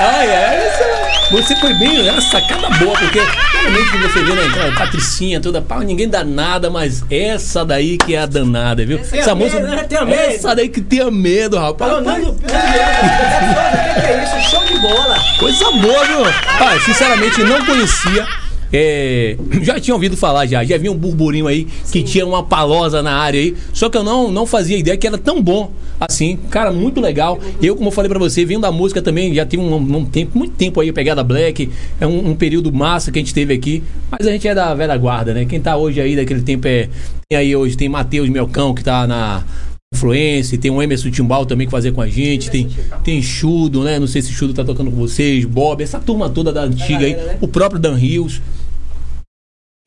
Ah, 0.00 0.24
é 0.24 0.68
isso. 0.68 1.07
Você 1.30 1.54
foi 1.56 1.74
bem, 1.74 2.08
era 2.08 2.20
sacada 2.22 2.70
boa, 2.78 2.96
porque 2.98 3.18
realmente 3.20 3.98
você 3.98 4.22
vê, 4.24 4.32
né, 4.32 4.46
aquela 4.46 4.72
patricinha 4.74 5.38
toda, 5.40 5.60
pau, 5.60 5.80
ninguém 5.80 6.08
dá 6.08 6.24
nada, 6.24 6.70
mas 6.70 7.04
essa 7.10 7.64
daí 7.66 7.98
que 7.98 8.14
é 8.14 8.20
a 8.20 8.26
danada, 8.26 8.84
viu? 8.84 8.98
Tenha 8.98 9.22
Essa 9.22 9.34
medo, 9.34 9.52
moça. 9.60 9.76
né? 9.76 9.86
Medo. 10.06 10.14
Essa 10.14 10.54
daí 10.56 10.68
que 10.70 10.80
tenha 10.80 11.10
medo, 11.10 11.58
rapaz. 11.58 11.90
Falou, 11.92 12.02
Nando, 12.04 12.26
Nando 12.28 12.36
Viral, 12.40 13.70
o 13.96 14.00
que 14.00 14.06
é 14.06 14.24
isso? 14.24 14.50
Show 14.50 14.64
de 14.64 14.78
bola. 14.78 15.16
Coisa 15.38 15.70
boa, 15.72 16.04
viu? 16.06 16.24
Ah, 16.24 16.78
sinceramente, 16.84 17.42
não 17.44 17.62
conhecia. 17.64 18.26
É, 18.72 19.36
já 19.62 19.80
tinha 19.80 19.94
ouvido 19.94 20.16
falar 20.16 20.46
já, 20.46 20.62
já 20.64 20.74
havia 20.74 20.92
um 20.92 20.96
burburinho 20.96 21.46
aí 21.46 21.66
que 21.90 22.02
tinha 22.02 22.26
uma 22.26 22.42
palosa 22.42 23.02
na 23.02 23.12
área 23.12 23.40
aí, 23.40 23.56
só 23.72 23.88
que 23.88 23.96
eu 23.96 24.04
não, 24.04 24.30
não 24.30 24.46
fazia 24.46 24.76
ideia 24.76 24.96
que 24.96 25.06
era 25.06 25.16
tão 25.16 25.42
bom 25.42 25.72
assim, 26.00 26.36
cara, 26.50 26.72
muito 26.72 27.00
legal. 27.00 27.38
Eu, 27.60 27.74
como 27.74 27.88
eu 27.88 27.92
falei 27.92 28.08
pra 28.08 28.18
você, 28.18 28.44
vindo 28.44 28.60
da 28.60 28.70
música 28.70 29.02
também, 29.02 29.34
já 29.34 29.44
tive 29.44 29.62
um, 29.62 29.74
um 29.74 30.04
tempo, 30.04 30.38
muito 30.38 30.54
tempo 30.54 30.80
aí 30.80 30.92
pegada 30.92 31.24
black, 31.24 31.70
é 32.00 32.06
um, 32.06 32.30
um 32.30 32.34
período 32.34 32.72
massa 32.72 33.10
que 33.10 33.18
a 33.18 33.22
gente 33.22 33.34
teve 33.34 33.52
aqui, 33.54 33.82
mas 34.10 34.26
a 34.26 34.30
gente 34.30 34.46
é 34.46 34.54
da 34.54 34.74
velha 34.74 34.96
guarda, 34.96 35.34
né? 35.34 35.44
Quem 35.44 35.60
tá 35.60 35.76
hoje 35.76 36.00
aí 36.00 36.14
daquele 36.14 36.42
tempo 36.42 36.66
é. 36.68 36.88
Tem 37.28 37.38
aí 37.38 37.54
hoje, 37.54 37.76
tem 37.76 37.88
Matheus 37.88 38.28
Melcão 38.28 38.74
que 38.74 38.82
tá 38.82 39.06
na 39.06 39.44
influência, 39.92 40.58
tem 40.58 40.70
o 40.70 40.82
Emerson 40.82 41.10
Timbal 41.10 41.46
também 41.46 41.66
que 41.66 41.70
fazia 41.70 41.90
com 41.90 42.00
a 42.00 42.08
gente, 42.08 42.50
tem, 42.50 42.68
tem 43.02 43.22
Chudo, 43.22 43.82
né? 43.82 43.98
Não 43.98 44.06
sei 44.06 44.22
se 44.22 44.32
Chudo 44.32 44.54
tá 44.54 44.64
tocando 44.64 44.90
com 44.90 44.96
vocês, 44.96 45.44
Bob, 45.44 45.82
essa 45.82 45.98
turma 45.98 46.28
toda 46.28 46.52
da 46.52 46.62
antiga 46.62 47.04
aí, 47.04 47.14
né? 47.14 47.38
o 47.40 47.48
próprio 47.48 47.80
Dan 47.80 47.94
Rios. 47.94 48.40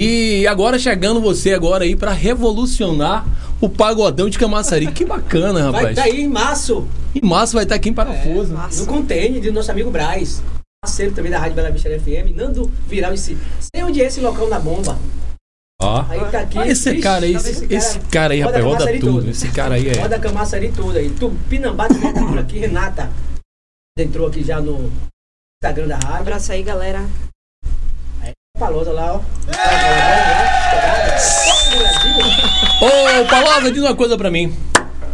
E 0.04 0.48
agora 0.48 0.80
chegando 0.80 1.22
você 1.22 1.54
agora 1.54 1.84
aí 1.84 1.96
pra 1.96 2.12
revolucionar 2.12 3.24
o 3.62 3.70
pagodão 3.70 4.28
de 4.28 4.40
Camaçari. 4.40 4.92
Que 4.92 5.06
bacana, 5.06 5.72
Vai 5.72 5.84
rapaz. 5.84 5.90
estar 5.98 6.04
aí 6.10 6.22
em 6.22 6.28
março, 6.28 6.88
E 7.14 7.24
massa 7.24 7.54
vai 7.54 7.64
estar 7.64 7.76
aqui 7.76 7.90
em 7.90 7.94
Parafuso. 7.94 8.52
no 8.80 8.86
container 8.88 9.40
do 9.40 9.52
nosso 9.54 9.70
amigo 9.70 9.92
Braz. 9.92 10.42
Parceiro 10.84 11.14
também 11.14 11.32
da 11.32 11.38
Rádio 11.38 11.56
Bela 11.56 11.70
Vista 11.70 11.88
FM. 11.90 12.36
Nando 12.36 12.66
Viral 12.88 13.14
esse. 13.14 13.38
Sei 13.60 13.84
onde 13.84 14.02
é 14.02 14.08
esse 14.08 14.20
local 14.22 14.50
na 14.50 14.60
bomba. 14.60 14.98
Ó. 15.80 16.04
Aí 16.10 16.20
tá 16.32 16.40
aqui. 16.40 16.58
Olha 16.58 16.72
esse 16.72 16.90
Vixe, 16.90 17.04
cara 17.04 17.26
aí, 17.26 17.34
tá 17.34 17.40
esse, 17.40 17.68
esse 17.74 18.00
cara 18.00 18.34
aí, 18.34 18.42
Roda 18.42 18.58
rapaz, 18.58 18.66
roda 18.66 18.78
Camaçari 18.80 19.00
tudo. 19.00 19.14
todo. 19.20 19.30
Esse 19.30 19.48
cara 19.52 19.76
aí 19.76 19.88
é. 19.90 20.02
Roda 20.02 20.20
Camaçari 20.20 20.72
toda 20.72 20.98
aí. 21.00 21.10
Tupinambá 21.12 21.88
também 21.88 22.12
tá 22.12 22.26
por 22.26 22.40
aqui. 22.40 22.58
Renata 22.58 23.12
entrou 24.00 24.28
aqui 24.28 24.44
já 24.44 24.60
no 24.60 24.92
Instagram 25.64 25.88
da 25.90 25.96
Um 25.98 26.00
rádio. 26.00 26.22
abraço 26.22 26.52
aí, 26.52 26.64
galera. 26.64 27.06
Palosa 28.62 28.92
lá, 28.92 29.16
ó. 29.16 29.20
Ô, 32.86 33.26
Palosa, 33.26 33.72
diz 33.72 33.82
uma 33.82 33.96
coisa 33.96 34.16
pra 34.16 34.30
mim. 34.30 34.54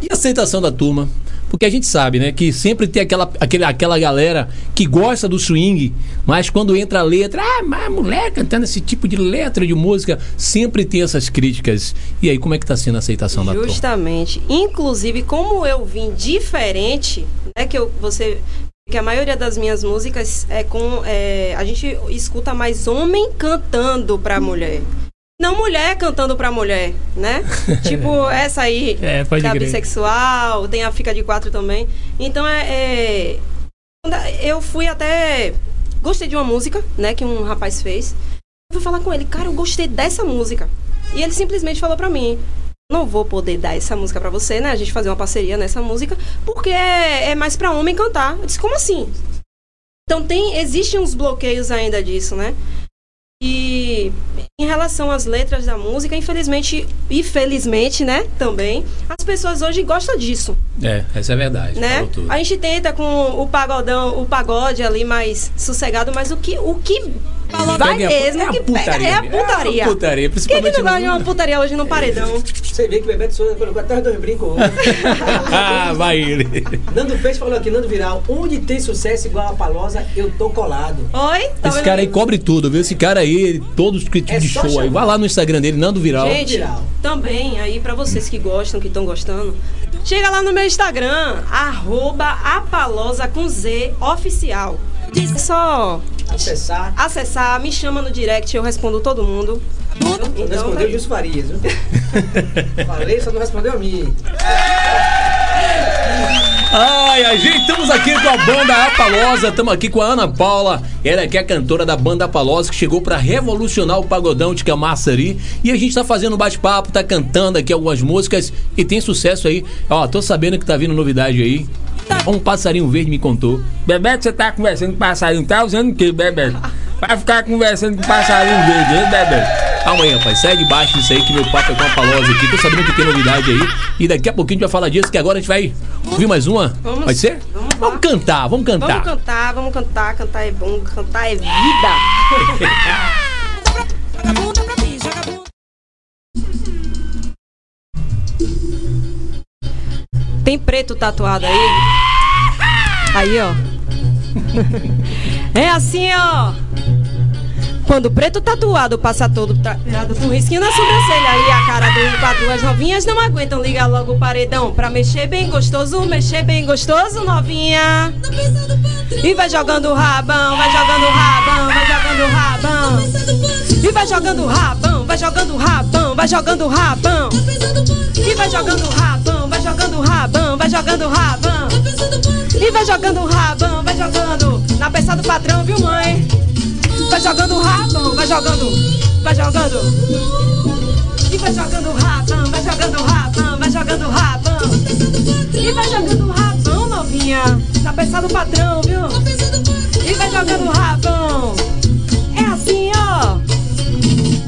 E 0.01 0.07
a 0.11 0.15
aceitação 0.15 0.61
da 0.61 0.69
turma? 0.69 1.07
Porque 1.49 1.65
a 1.65 1.69
gente 1.69 1.87
sabe, 1.87 2.19
né, 2.19 2.33
que 2.33 2.51
sempre 2.51 2.87
tem 2.87 3.01
aquela, 3.01 3.31
aquele, 3.39 3.63
aquela 3.63 3.97
galera 3.97 4.49
que 4.75 4.85
gosta 4.85 5.29
do 5.29 5.39
swing, 5.39 5.93
mas 6.25 6.49
quando 6.49 6.75
entra 6.75 6.99
a 6.99 7.03
letra, 7.03 7.41
ah, 7.41 7.63
mas 7.63 7.89
mulher 7.89 8.31
cantando 8.33 8.65
esse 8.65 8.81
tipo 8.81 9.07
de 9.07 9.15
letra 9.15 9.65
de 9.65 9.73
música, 9.73 10.19
sempre 10.35 10.83
tem 10.83 11.01
essas 11.01 11.29
críticas. 11.29 11.95
E 12.21 12.29
aí, 12.29 12.37
como 12.37 12.53
é 12.53 12.59
que 12.59 12.65
tá 12.65 12.75
sendo 12.75 12.97
a 12.97 12.99
aceitação 12.99 13.45
da 13.45 13.53
turma? 13.53 13.69
Justamente. 13.69 14.41
Inclusive, 14.49 15.21
como 15.21 15.65
eu 15.65 15.85
vim 15.85 16.13
diferente, 16.13 17.25
né? 17.57 17.65
Que 17.65 17.77
eu, 17.77 17.89
você. 18.01 18.41
Que 18.89 18.97
a 18.97 19.03
maioria 19.03 19.35
das 19.35 19.57
minhas 19.57 19.83
músicas 19.83 20.47
é 20.49 20.63
com. 20.63 21.03
é, 21.05 21.53
a 21.55 21.65
gente 21.65 21.97
escuta 22.09 22.53
mais 22.53 22.87
homem 22.87 23.31
cantando 23.33 24.17
pra 24.17 24.39
mulher. 24.39 24.81
Não 25.39 25.55
mulher 25.55 25.95
cantando 25.97 26.35
pra 26.35 26.51
mulher, 26.51 26.93
né? 27.15 27.43
tipo, 27.83 28.27
essa 28.29 28.61
aí, 28.61 28.97
É, 29.01 29.23
pode 29.25 29.43
da 29.43 29.51
crer. 29.51 29.61
bissexual, 29.61 30.67
tem 30.67 30.83
a 30.83 30.91
Fica 30.91 31.13
de 31.13 31.21
Quatro 31.21 31.51
também. 31.51 31.87
Então 32.17 32.47
é. 32.47 33.35
é 33.35 33.39
eu 34.41 34.61
fui 34.61 34.87
até. 34.87 35.53
Gostei 36.01 36.27
de 36.27 36.35
uma 36.35 36.43
música, 36.45 36.83
né, 36.97 37.13
que 37.13 37.25
um 37.25 37.43
rapaz 37.43 37.81
fez. 37.81 38.15
Eu 38.71 38.75
fui 38.75 38.81
falar 38.81 39.01
com 39.01 39.13
ele, 39.13 39.25
cara, 39.25 39.45
eu 39.45 39.53
gostei 39.53 39.87
dessa 39.87 40.23
música. 40.23 40.69
E 41.13 41.21
ele 41.21 41.33
simplesmente 41.33 41.79
falou 41.79 41.97
pra 41.97 42.09
mim: 42.09 42.39
não 42.91 43.05
vou 43.05 43.25
poder 43.25 43.57
dar 43.57 43.75
essa 43.75 43.95
música 43.95 44.19
pra 44.19 44.29
você, 44.29 44.61
né? 44.61 44.71
A 44.71 44.75
gente 44.75 44.93
fazer 44.93 45.09
uma 45.09 45.15
parceria 45.15 45.57
nessa 45.57 45.81
música, 45.81 46.17
porque 46.45 46.69
é, 46.69 47.31
é 47.31 47.35
mais 47.35 47.57
pra 47.57 47.71
homem 47.71 47.95
cantar. 47.95 48.37
Eu 48.37 48.45
disse, 48.45 48.59
como 48.59 48.75
assim? 48.75 49.11
Então 50.09 50.25
tem, 50.25 50.57
existem 50.57 50.99
uns 50.99 51.13
bloqueios 51.13 51.69
ainda 51.69 52.01
disso, 52.01 52.35
né? 52.35 52.55
E 53.43 54.11
em 54.59 54.65
relação 54.65 55.11
às 55.11 55.25
letras 55.25 55.65
da 55.65 55.77
música, 55.77 56.15
infelizmente 56.15 56.87
e 57.09 57.21
felizmente, 57.21 58.03
né, 58.03 58.25
também, 58.39 58.83
as 59.07 59.23
pessoas 59.23 59.61
hoje 59.61 59.83
gostam 59.83 60.17
disso, 60.17 60.57
É, 60.81 61.05
essa 61.13 61.33
é 61.33 61.35
a 61.35 61.37
verdade. 61.37 61.79
né? 61.79 62.09
A 62.29 62.37
gente 62.39 62.57
tenta 62.57 62.91
com 62.93 63.39
o 63.39 63.47
pagodão, 63.47 64.19
o 64.19 64.25
pagode 64.25 64.81
ali 64.81 65.05
mais 65.05 65.51
sossegado, 65.55 66.11
mas 66.15 66.31
o 66.31 66.37
que 66.37 66.57
o 66.57 66.75
que 66.75 67.13
vai 67.77 67.97
Pega- 67.97 68.09
mesmo, 68.09 68.41
é 68.41 68.47
que 68.47 68.59
pega 68.61 68.79
putaria, 68.83 69.07
é 69.07 69.11
a 69.11 69.15
é 69.15 69.17
a 69.17 69.23
putaria. 69.23 69.85
putaria, 69.85 70.29
Quem 70.29 70.61
que 70.61 70.71
não 70.71 70.81
gosta 70.83 70.99
de 70.99 71.05
uma 71.07 71.19
putaria 71.21 71.59
hoje 71.59 71.75
no 71.75 71.85
paredão? 71.85 72.41
Você 72.63 72.87
vê 72.87 72.97
que 72.97 73.03
o 73.03 73.07
Bebeto 73.07 73.33
Souza 73.35 73.55
colocou 73.55 73.81
até 73.81 73.97
os 73.97 74.03
dois 74.03 74.19
brincos 74.19 74.49
ah, 75.51 75.93
vai 75.95 76.17
ele. 76.19 76.47
Nando 76.93 77.17
Peixe 77.17 77.39
falou 77.39 77.55
aqui, 77.55 77.69
Nando 77.71 77.87
Viral, 77.87 78.23
onde 78.27 78.59
tem 78.59 78.79
sucesso 78.79 79.27
igual 79.27 79.49
a 79.49 79.53
Palosa, 79.53 80.05
eu 80.15 80.29
tô 80.37 80.49
colado. 80.49 81.07
Oi? 81.13 81.49
Tá 81.61 81.69
Esse 81.69 81.81
cara 81.81 82.01
aí 82.01 82.07
cobre 82.07 82.37
tudo, 82.37 82.69
viu? 82.69 82.81
Esse 82.81 82.95
cara 82.95 83.21
aí, 83.21 83.61
todos 83.75 84.03
os 84.03 84.09
tipos 84.09 84.29
É 84.31 84.39
de 84.39 84.47
show 84.47 84.63
aí. 84.63 84.71
chamar. 84.71 84.89
Vai 84.89 85.05
lá 85.05 85.17
no 85.17 85.25
Instagram 85.25 85.61
dele, 85.61 85.77
Nando 85.77 85.99
Viral. 85.99 86.27
Gente, 86.27 86.53
Viral. 86.53 86.83
também 87.01 87.59
aí 87.59 87.79
pra 87.79 87.95
vocês 87.95 88.29
que 88.29 88.37
gostam, 88.37 88.79
que 88.79 88.87
estão 88.87 89.05
gostando, 89.05 89.55
chega 90.05 90.29
lá 90.29 90.41
no 90.43 90.53
meu 90.53 90.65
Instagram, 90.65 91.37
arroba 91.49 92.25
apalosa 92.43 93.27
com 93.27 93.47
Z 93.47 93.93
oficial. 93.99 94.79
É 95.15 95.39
só 95.39 96.01
Acessar. 96.29 96.93
acessar, 96.97 97.59
me 97.59 97.71
chama 97.71 98.01
no 98.01 98.11
direct, 98.11 98.55
eu 98.55 98.63
respondo 98.63 98.99
todo 98.99 99.23
mundo. 99.23 99.61
Não 99.99 100.13
Então, 100.13 100.47
respondeu 100.47 100.89
Gilson 100.89 101.09
Farias, 101.09 101.49
viu? 101.49 101.59
Falei, 102.85 103.19
só 103.19 103.31
não 103.31 103.39
respondeu 103.39 103.73
a 103.73 103.77
mim. 103.77 104.13
Ai, 106.69 107.23
a 107.23 107.35
gente 107.37 107.61
estamos 107.61 107.89
aqui 107.89 108.11
com 108.11 108.29
a 108.29 108.37
banda 108.37 108.73
Apalosa, 108.87 109.47
estamos 109.47 109.73
aqui 109.73 109.89
com 109.89 110.01
a 110.01 110.05
Ana 110.05 110.27
Paula, 110.27 110.83
ela 111.03 111.25
que 111.25 111.37
é 111.37 111.39
a 111.39 111.43
cantora 111.43 111.85
da 111.85 111.95
banda 111.95 112.25
Apalosa, 112.25 112.69
que 112.69 112.75
chegou 112.75 113.01
para 113.01 113.15
revolucionar 113.15 113.97
o 113.97 114.03
pagodão 114.05 114.53
de 114.53 114.65
Camaçari. 114.65 115.39
E 115.63 115.71
a 115.71 115.77
gente 115.77 115.95
tá 115.95 116.03
fazendo 116.03 116.33
um 116.33 116.37
bate-papo, 116.37 116.91
tá 116.91 117.03
cantando 117.03 117.57
aqui 117.57 117.71
algumas 117.71 118.01
músicas 118.01 118.51
e 118.75 118.83
tem 118.83 118.99
sucesso 118.99 119.47
aí. 119.47 119.63
Ó, 119.89 120.07
tô 120.07 120.21
sabendo 120.21 120.59
que 120.59 120.65
tá 120.65 120.75
vindo 120.75 120.93
novidade 120.93 121.41
aí. 121.41 121.65
Um 122.27 122.39
passarinho 122.39 122.87
verde 122.89 123.09
me 123.09 123.17
contou. 123.19 123.61
Bebeto, 123.85 124.23
você 124.23 124.33
tá 124.33 124.51
conversando 124.51 124.91
com 124.93 124.97
passarinho, 124.97 125.45
tá 125.45 125.63
usando 125.63 125.91
o 125.91 125.95
que, 125.95 126.11
Bebeto? 126.11 126.57
Vai 126.99 127.15
ficar 127.17 127.43
conversando 127.43 127.95
com 127.97 128.03
passarinho 128.03 128.57
verde, 128.65 128.93
hein, 128.95 129.09
Bebeto? 129.09 129.67
Calma 129.83 130.03
aí, 130.03 130.13
rapaz, 130.17 130.41
sai 130.41 130.57
de 130.57 130.65
baixo 130.65 130.93
disso 130.97 131.13
aí 131.13 131.21
que 131.23 131.31
meu 131.31 131.45
papo 131.45 131.71
é 131.71 131.75
com 131.75 131.83
a 131.83 131.89
Palosa 131.91 132.29
aqui. 132.33 132.47
Tô 132.51 132.57
sabendo 132.57 132.83
que 132.83 132.91
tem 132.93 133.05
novidade 133.05 133.49
aí. 133.49 133.59
E 134.01 134.07
daqui 134.07 134.27
a 134.27 134.33
pouquinho 134.33 134.57
a 134.57 134.59
gente 134.59 134.67
vai 134.67 134.71
falar 134.71 134.89
disso, 134.89 135.09
que 135.09 135.17
agora 135.17 135.37
a 135.37 135.41
gente 135.41 135.47
vai 135.47 135.71
ouvir 136.11 136.27
mais 136.27 136.45
uma. 136.47 136.75
Vamos- 136.83 137.05
Pode 137.05 137.17
ser? 137.17 137.39
vamos 137.53 137.69
lá. 137.79 137.97
cantar, 137.99 138.47
vamos 138.49 138.65
cantar. 138.65 138.87
Vamos 138.87 139.03
cantar, 139.05 139.53
vamos 139.53 139.73
cantar, 139.73 140.15
cantar 140.15 140.41
é 140.45 140.51
bom, 140.51 140.81
cantar 140.81 141.27
é 141.31 141.35
vida. 141.35 141.45
Joga 144.25 144.33
bunda 144.41 144.61
pra 144.63 144.83
mim, 144.83 144.97
joga 145.01 145.21
bunda. 145.25 145.46
Tem 150.47 150.57
preto 150.57 150.95
tatuado 150.95 151.45
aí? 151.45 151.69
Aí, 153.13 153.37
ó. 153.37 153.53
É 155.53 155.67
assim, 155.67 156.07
ó. 156.15 156.53
Quando 157.85 158.05
o 158.05 158.11
preto 158.11 158.39
tatuado 158.39 158.97
passa 158.97 159.27
todo 159.27 159.57
tatuado 159.57 160.15
com 160.15 160.29
risquinho 160.29 160.61
na 160.61 160.71
sobrancelha 160.71 161.37
e 161.37 161.51
a 161.51 161.65
cara 161.65 161.89
do 161.89 162.45
com 162.45 162.51
as 162.53 162.63
novinhas 162.63 163.05
não 163.05 163.19
aguentam 163.19 163.61
ligar 163.61 163.87
logo 163.87 164.13
o 164.13 164.17
paredão 164.17 164.71
pra 164.71 164.89
mexer 164.89 165.27
bem 165.27 165.49
gostoso, 165.49 166.05
mexer 166.05 166.43
bem 166.43 166.65
gostoso, 166.65 167.25
novinha. 167.25 168.13
E 169.21 169.33
vai 169.33 169.49
jogando 169.49 169.93
rabão, 169.93 170.55
vai 170.55 170.71
jogando 170.71 171.07
rabão, 171.09 171.65
vai 171.65 171.85
jogando 171.87 172.31
rabão. 172.31 172.99
E 173.83 173.91
vai 173.91 174.07
jogando 174.07 174.45
rabão, 174.45 175.05
vai 175.05 175.17
jogando 175.17 175.57
rabão, 175.57 176.15
vai 176.15 176.27
jogando 176.29 176.63
o 176.63 176.67
rabão. 176.69 177.29
E 178.15 178.33
vai 178.33 178.49
jogando 178.49 178.87
rabão, 178.89 179.36
jogando 179.97 180.01
rabão, 180.01 180.57
vai 180.57 180.69
jogando 180.69 181.07
rabão. 181.07 181.67
E 182.59 182.71
vai 182.71 182.85
jogando 182.85 183.25
rabão, 183.25 183.83
vai 183.83 183.97
jogando 183.97 184.63
na 184.77 184.91
peça 184.91 185.15
do 185.15 185.23
patrão, 185.23 185.63
viu 185.63 185.79
mãe? 185.79 186.27
Vai 187.09 187.19
jogando 187.21 187.59
rabão, 187.59 188.15
vai 188.15 188.27
jogando, 188.27 188.71
vai 189.23 189.35
jogando. 189.35 189.79
E 191.31 191.37
vai 191.37 191.53
jogando 191.53 191.91
rabão, 191.93 192.45
vai 192.51 192.63
jogando 192.63 193.03
rabão, 193.03 193.57
vai 193.57 193.71
jogando 193.71 194.09
rabão. 194.09 194.57
E 195.53 195.71
vai 195.71 195.89
jogando 195.89 196.31
rabão, 196.31 196.89
novinha, 196.89 197.41
na 197.81 197.93
peça 197.93 198.21
do 198.21 198.29
patrão, 198.29 198.81
viu? 198.81 199.07
E 200.05 200.13
vai 200.13 200.29
jogando 200.31 200.69
rabão. 200.71 201.55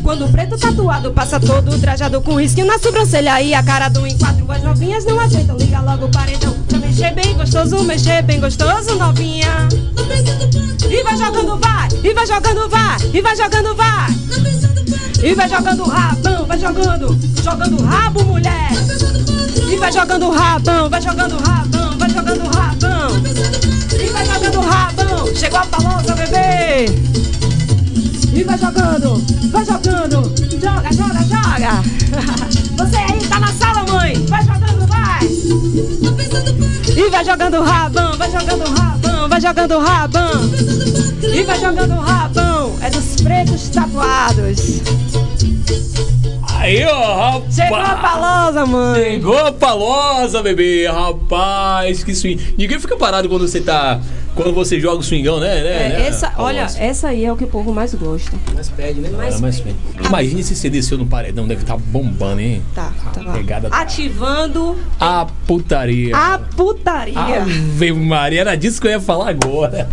Quando 0.09 0.25
o 0.25 0.31
preto 0.31 0.57
tatuado 0.57 1.11
passa 1.11 1.39
todo 1.39 1.79
trajado 1.79 2.19
com 2.19 2.39
risquinho 2.39 2.65
na 2.65 2.79
sobrancelha 2.79 3.39
e 3.43 3.53
a 3.53 3.61
cara 3.61 3.89
do 3.89 4.07
em 4.07 4.17
quatro, 4.17 4.43
as 4.51 4.63
novinhas 4.63 5.05
não 5.05 5.19
aceitam. 5.19 5.55
Liga 5.55 5.81
logo 5.81 6.05
o 6.05 6.09
paredão 6.09 6.51
pra 6.67 6.79
mexer 6.79 7.13
bem 7.13 7.35
gostoso, 7.35 7.83
mexer 7.83 8.23
bem 8.23 8.39
gostoso, 8.39 8.95
novinha. 8.95 9.69
E 10.89 11.03
vai 11.03 11.15
jogando, 11.15 11.59
vai, 11.59 11.89
e 12.03 12.11
vai 12.11 12.25
jogando, 12.25 12.67
vai, 12.67 12.97
e 13.13 13.21
vai 13.21 13.35
jogando, 13.35 13.75
vai. 13.75 14.09
E 15.21 15.35
vai 15.35 15.47
jogando 15.47 15.83
rabão, 15.83 16.45
vai 16.47 16.59
jogando, 16.59 17.19
jogando 17.43 17.83
rabo, 17.83 18.25
mulher. 18.25 18.71
E 19.71 19.77
vai 19.77 19.91
jogando 19.91 20.31
rabão, 20.31 20.89
vai 20.89 21.01
jogando 21.03 21.37
rabão, 21.37 21.97
vai 21.99 22.09
jogando 22.09 22.57
rabão. 22.57 23.09
E 23.93 24.09
vai 24.09 24.25
jogando 24.25 24.59
rabão, 24.59 25.35
chegou 25.35 25.59
a 25.59 25.65
palosa, 25.67 26.15
bebê. 26.15 27.19
E 28.33 28.43
vai 28.43 28.57
jogando, 28.57 29.15
vai 29.51 29.65
jogando, 29.65 30.33
joga, 30.61 30.93
joga, 30.93 31.23
joga. 31.23 31.83
Você 32.77 32.95
aí 32.95 33.27
tá 33.27 33.39
na 33.39 33.47
sala, 33.47 33.83
mãe, 33.91 34.13
vai 34.27 34.43
jogando, 34.43 34.87
vai. 34.87 35.25
E 36.95 37.09
vai 37.09 37.25
jogando 37.25 37.61
rabão, 37.61 38.17
vai 38.17 38.31
jogando 38.31 38.69
rabão, 38.77 39.29
vai 39.29 39.41
jogando 39.41 39.79
rabão. 39.79 40.51
E 41.33 41.43
vai 41.43 41.59
jogando 41.59 41.99
rabão, 41.99 42.75
é 42.81 42.89
dos 42.89 43.21
pretos 43.21 43.69
tatuados. 43.69 44.81
Aí, 46.59 46.83
ó, 46.85 47.31
rapaz. 47.31 47.55
Chegou 47.55 47.77
a 47.77 47.95
palosa, 47.95 48.65
mãe. 48.65 49.03
Chegou 49.03 49.37
a 49.37 49.51
palosa, 49.51 50.43
bebê. 50.43 50.87
Rapaz, 50.87 52.03
que 52.03 52.13
swing. 52.13 52.53
Ninguém 52.57 52.79
fica 52.79 52.97
parado 52.97 53.29
quando 53.29 53.47
você 53.47 53.61
tá. 53.61 54.01
Quando 54.35 54.53
você 54.53 54.79
joga 54.79 54.99
o 54.99 55.03
swingão, 55.03 55.39
né? 55.39 55.47
né, 55.55 55.85
É, 55.85 55.89
né, 55.89 56.07
essa, 56.07 56.33
olha, 56.37 56.67
essa 56.77 57.09
aí 57.09 57.25
é 57.25 57.31
o 57.31 57.35
que 57.35 57.43
o 57.43 57.47
povo 57.47 57.73
mais 57.73 57.93
gosta. 57.93 58.31
Mas 58.53 58.69
pede, 58.69 58.99
né? 59.01 59.09
Cara, 59.09 59.37
mas, 59.39 59.63
imagine 60.05 60.43
se 60.43 60.55
você 60.55 60.69
desceu 60.69 60.97
no 60.97 61.05
paredão, 61.05 61.47
deve 61.47 61.61
estar 61.61 61.77
bombando, 61.77 62.41
hein? 62.41 62.61
Tá, 62.73 62.93
tá 63.13 63.21
lá. 63.21 63.33
Pegada. 63.33 63.67
Ativando 63.71 64.77
A 64.99 65.27
putaria. 65.45 66.15
a 66.15 66.39
putaria. 66.39 67.41
Ave 67.41 67.91
Maria, 67.91 68.41
era 68.41 68.55
disso 68.55 68.79
que 68.79 68.87
eu 68.87 68.91
ia 68.91 68.99
falar 69.01 69.29
agora. 69.29 69.89